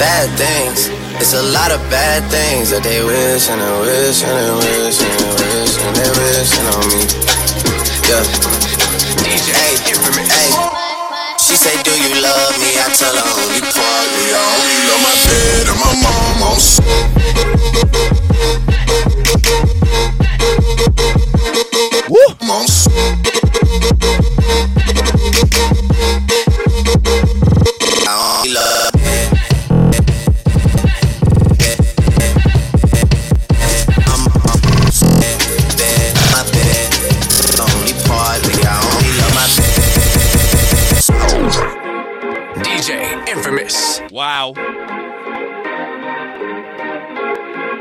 Bad 0.02 0.34
things. 0.34 0.90
It's 1.22 1.34
a 1.34 1.44
lot 1.54 1.70
of 1.72 1.78
bad 1.94 2.26
things 2.32 2.72
that 2.72 2.82
they 2.82 3.06
wish 3.06 3.50
and 3.54 3.62
they 3.62 3.70
wish 3.86 4.24
and 4.26 4.34
they 4.34 4.50
wish 4.58 4.98
and 4.98 5.14
they 5.14 5.30
wish 5.46 5.78
and 5.78 5.94
they 5.94 6.10
wishing 6.18 6.66
on 6.74 6.90
me. 6.90 7.06
Yeah. 8.10 8.26
DJ 9.22 9.54
hey, 9.54 9.78
infamous. 9.94 10.26
Hey. 10.26 10.50
She 11.38 11.54
say, 11.54 11.78
Do 11.86 11.94
you 11.94 12.18
love 12.18 12.58
me? 12.58 12.82
I 12.82 12.90
tell 12.98 13.14
her 13.14 13.30
only 13.46 13.62
partly. 13.62 14.26
I 14.34 14.42
only 14.58 14.78
love 14.90 15.06
my 15.06 15.14
bed 15.22 15.70
and 15.70 15.78
my 15.86 15.94
mom 16.02 16.50
on 16.50 16.58
Woo! 19.38 19.77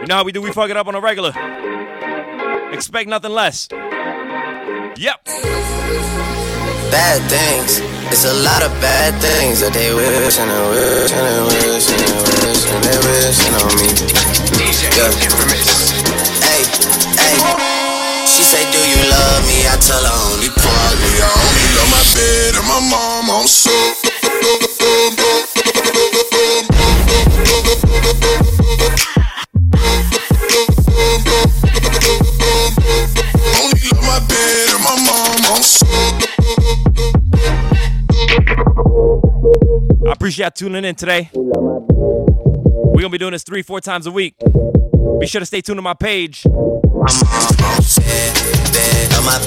You 0.07 0.11
know 0.11 0.19
how 0.19 0.25
we 0.25 0.31
do? 0.31 0.41
We 0.41 0.53
fuck 0.53 0.71
it 0.71 0.77
up 0.77 0.87
on 0.87 0.95
a 0.95 1.01
regular. 1.01 1.33
Expect 2.73 3.09
nothing 3.09 3.33
less. 3.33 3.69
Yep. 4.97 5.29
Bad 6.89 7.21
things. 7.29 7.85
It's 8.09 8.25
a 8.25 8.33
lot 8.33 8.65
of 8.65 8.73
bad 8.81 9.13
things 9.21 9.61
that 9.61 9.77
they 9.77 9.93
wish 9.93 10.41
and 10.41 10.49
they 10.49 10.65
wish 10.73 11.13
and 11.13 11.21
they 11.21 11.41
wish 11.53 11.85
and 11.93 12.01
they 12.01 12.17
wish 12.17 12.65
and 12.65 12.81
they 12.81 12.97
wishing 13.05 13.55
on 13.61 13.77
me. 13.77 13.93
DJ 14.57 14.89
Hey, 16.41 16.65
hey. 17.13 17.37
She 18.25 18.41
say, 18.41 18.65
Do 18.73 18.81
you 18.81 18.97
love 19.13 19.45
me? 19.45 19.69
I 19.69 19.77
tell 19.85 20.01
her 20.01 20.17
only 20.33 20.49
partly. 20.49 21.13
I 21.21 21.29
only 21.29 21.67
love 21.77 21.93
my 21.93 22.05
bed 22.17 22.57
and 22.57 22.65
my 22.65 22.81
mom 22.89 23.29
on 23.29 23.45
Only 23.45 23.96
I 40.09 40.13
appreciate 40.13 40.45
y'all 40.45 40.51
tuning 40.53 40.85
in 40.85 40.95
today. 40.95 41.31
We're 41.35 43.01
gonna 43.01 43.09
be 43.09 43.19
doing 43.19 43.33
this 43.33 43.43
three, 43.43 43.63
four 43.63 43.81
times 43.81 44.07
a 44.07 44.13
week. 44.13 44.37
Be 45.19 45.27
sure 45.27 45.41
to 45.41 45.47
stay 45.47 45.61
tuned 45.61 45.79
to 45.79 45.83
my 45.83 45.95
page. 45.95 46.45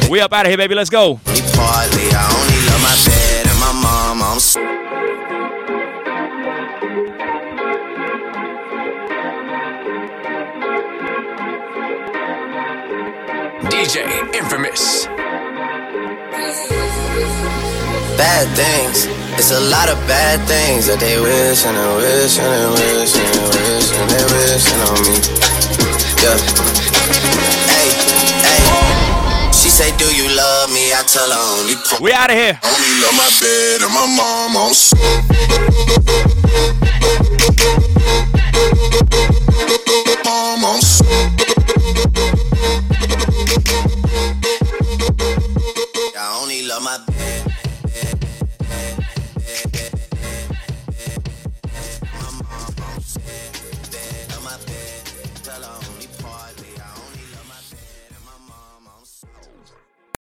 We 0.09 0.19
up 0.19 0.33
out 0.33 0.45
of 0.45 0.49
here, 0.49 0.57
baby. 0.57 0.75
Let's 0.75 0.89
go. 0.89 1.15
DJ 13.69 14.03
I 14.33 15.18
bad 18.19 18.51
things. 18.51 19.07
It's 19.39 19.51
a 19.51 19.59
lot 19.71 19.87
of 19.87 19.95
bad 20.03 20.43
things 20.43 20.87
that 20.91 20.99
they 20.99 21.15
wish 21.15 21.63
and 21.63 21.79
they 21.79 21.87
wish 22.03 22.35
and 22.35 22.51
they 22.51 22.67
wish 22.75 23.15
and 23.15 23.31
they 23.31 23.47
wish 23.55 23.89
and 23.95 24.07
they 24.11 24.25
wish 24.35 24.67
on 24.75 24.99
me. 25.07 25.15
Yeah. 26.19 26.35
Hey, 27.71 27.87
hey. 28.43 28.63
She 29.55 29.71
say, 29.71 29.95
Do 29.95 30.11
you 30.11 30.27
love 30.35 30.67
me? 30.75 30.91
I 30.91 31.01
tell 31.07 31.31
her 31.31 31.43
only. 31.63 31.79
Pro- 31.87 32.03
we 32.03 32.11
out 32.11 32.29
of 32.29 32.35
here. 32.35 32.59
Only 32.59 32.91
love 32.99 33.15
my 33.15 33.31
bed 33.39 33.87
and 33.87 33.93
my 33.95 34.03
mom 34.19 34.59
on 34.59 34.75
Mom 40.25 40.65
on 40.65 40.81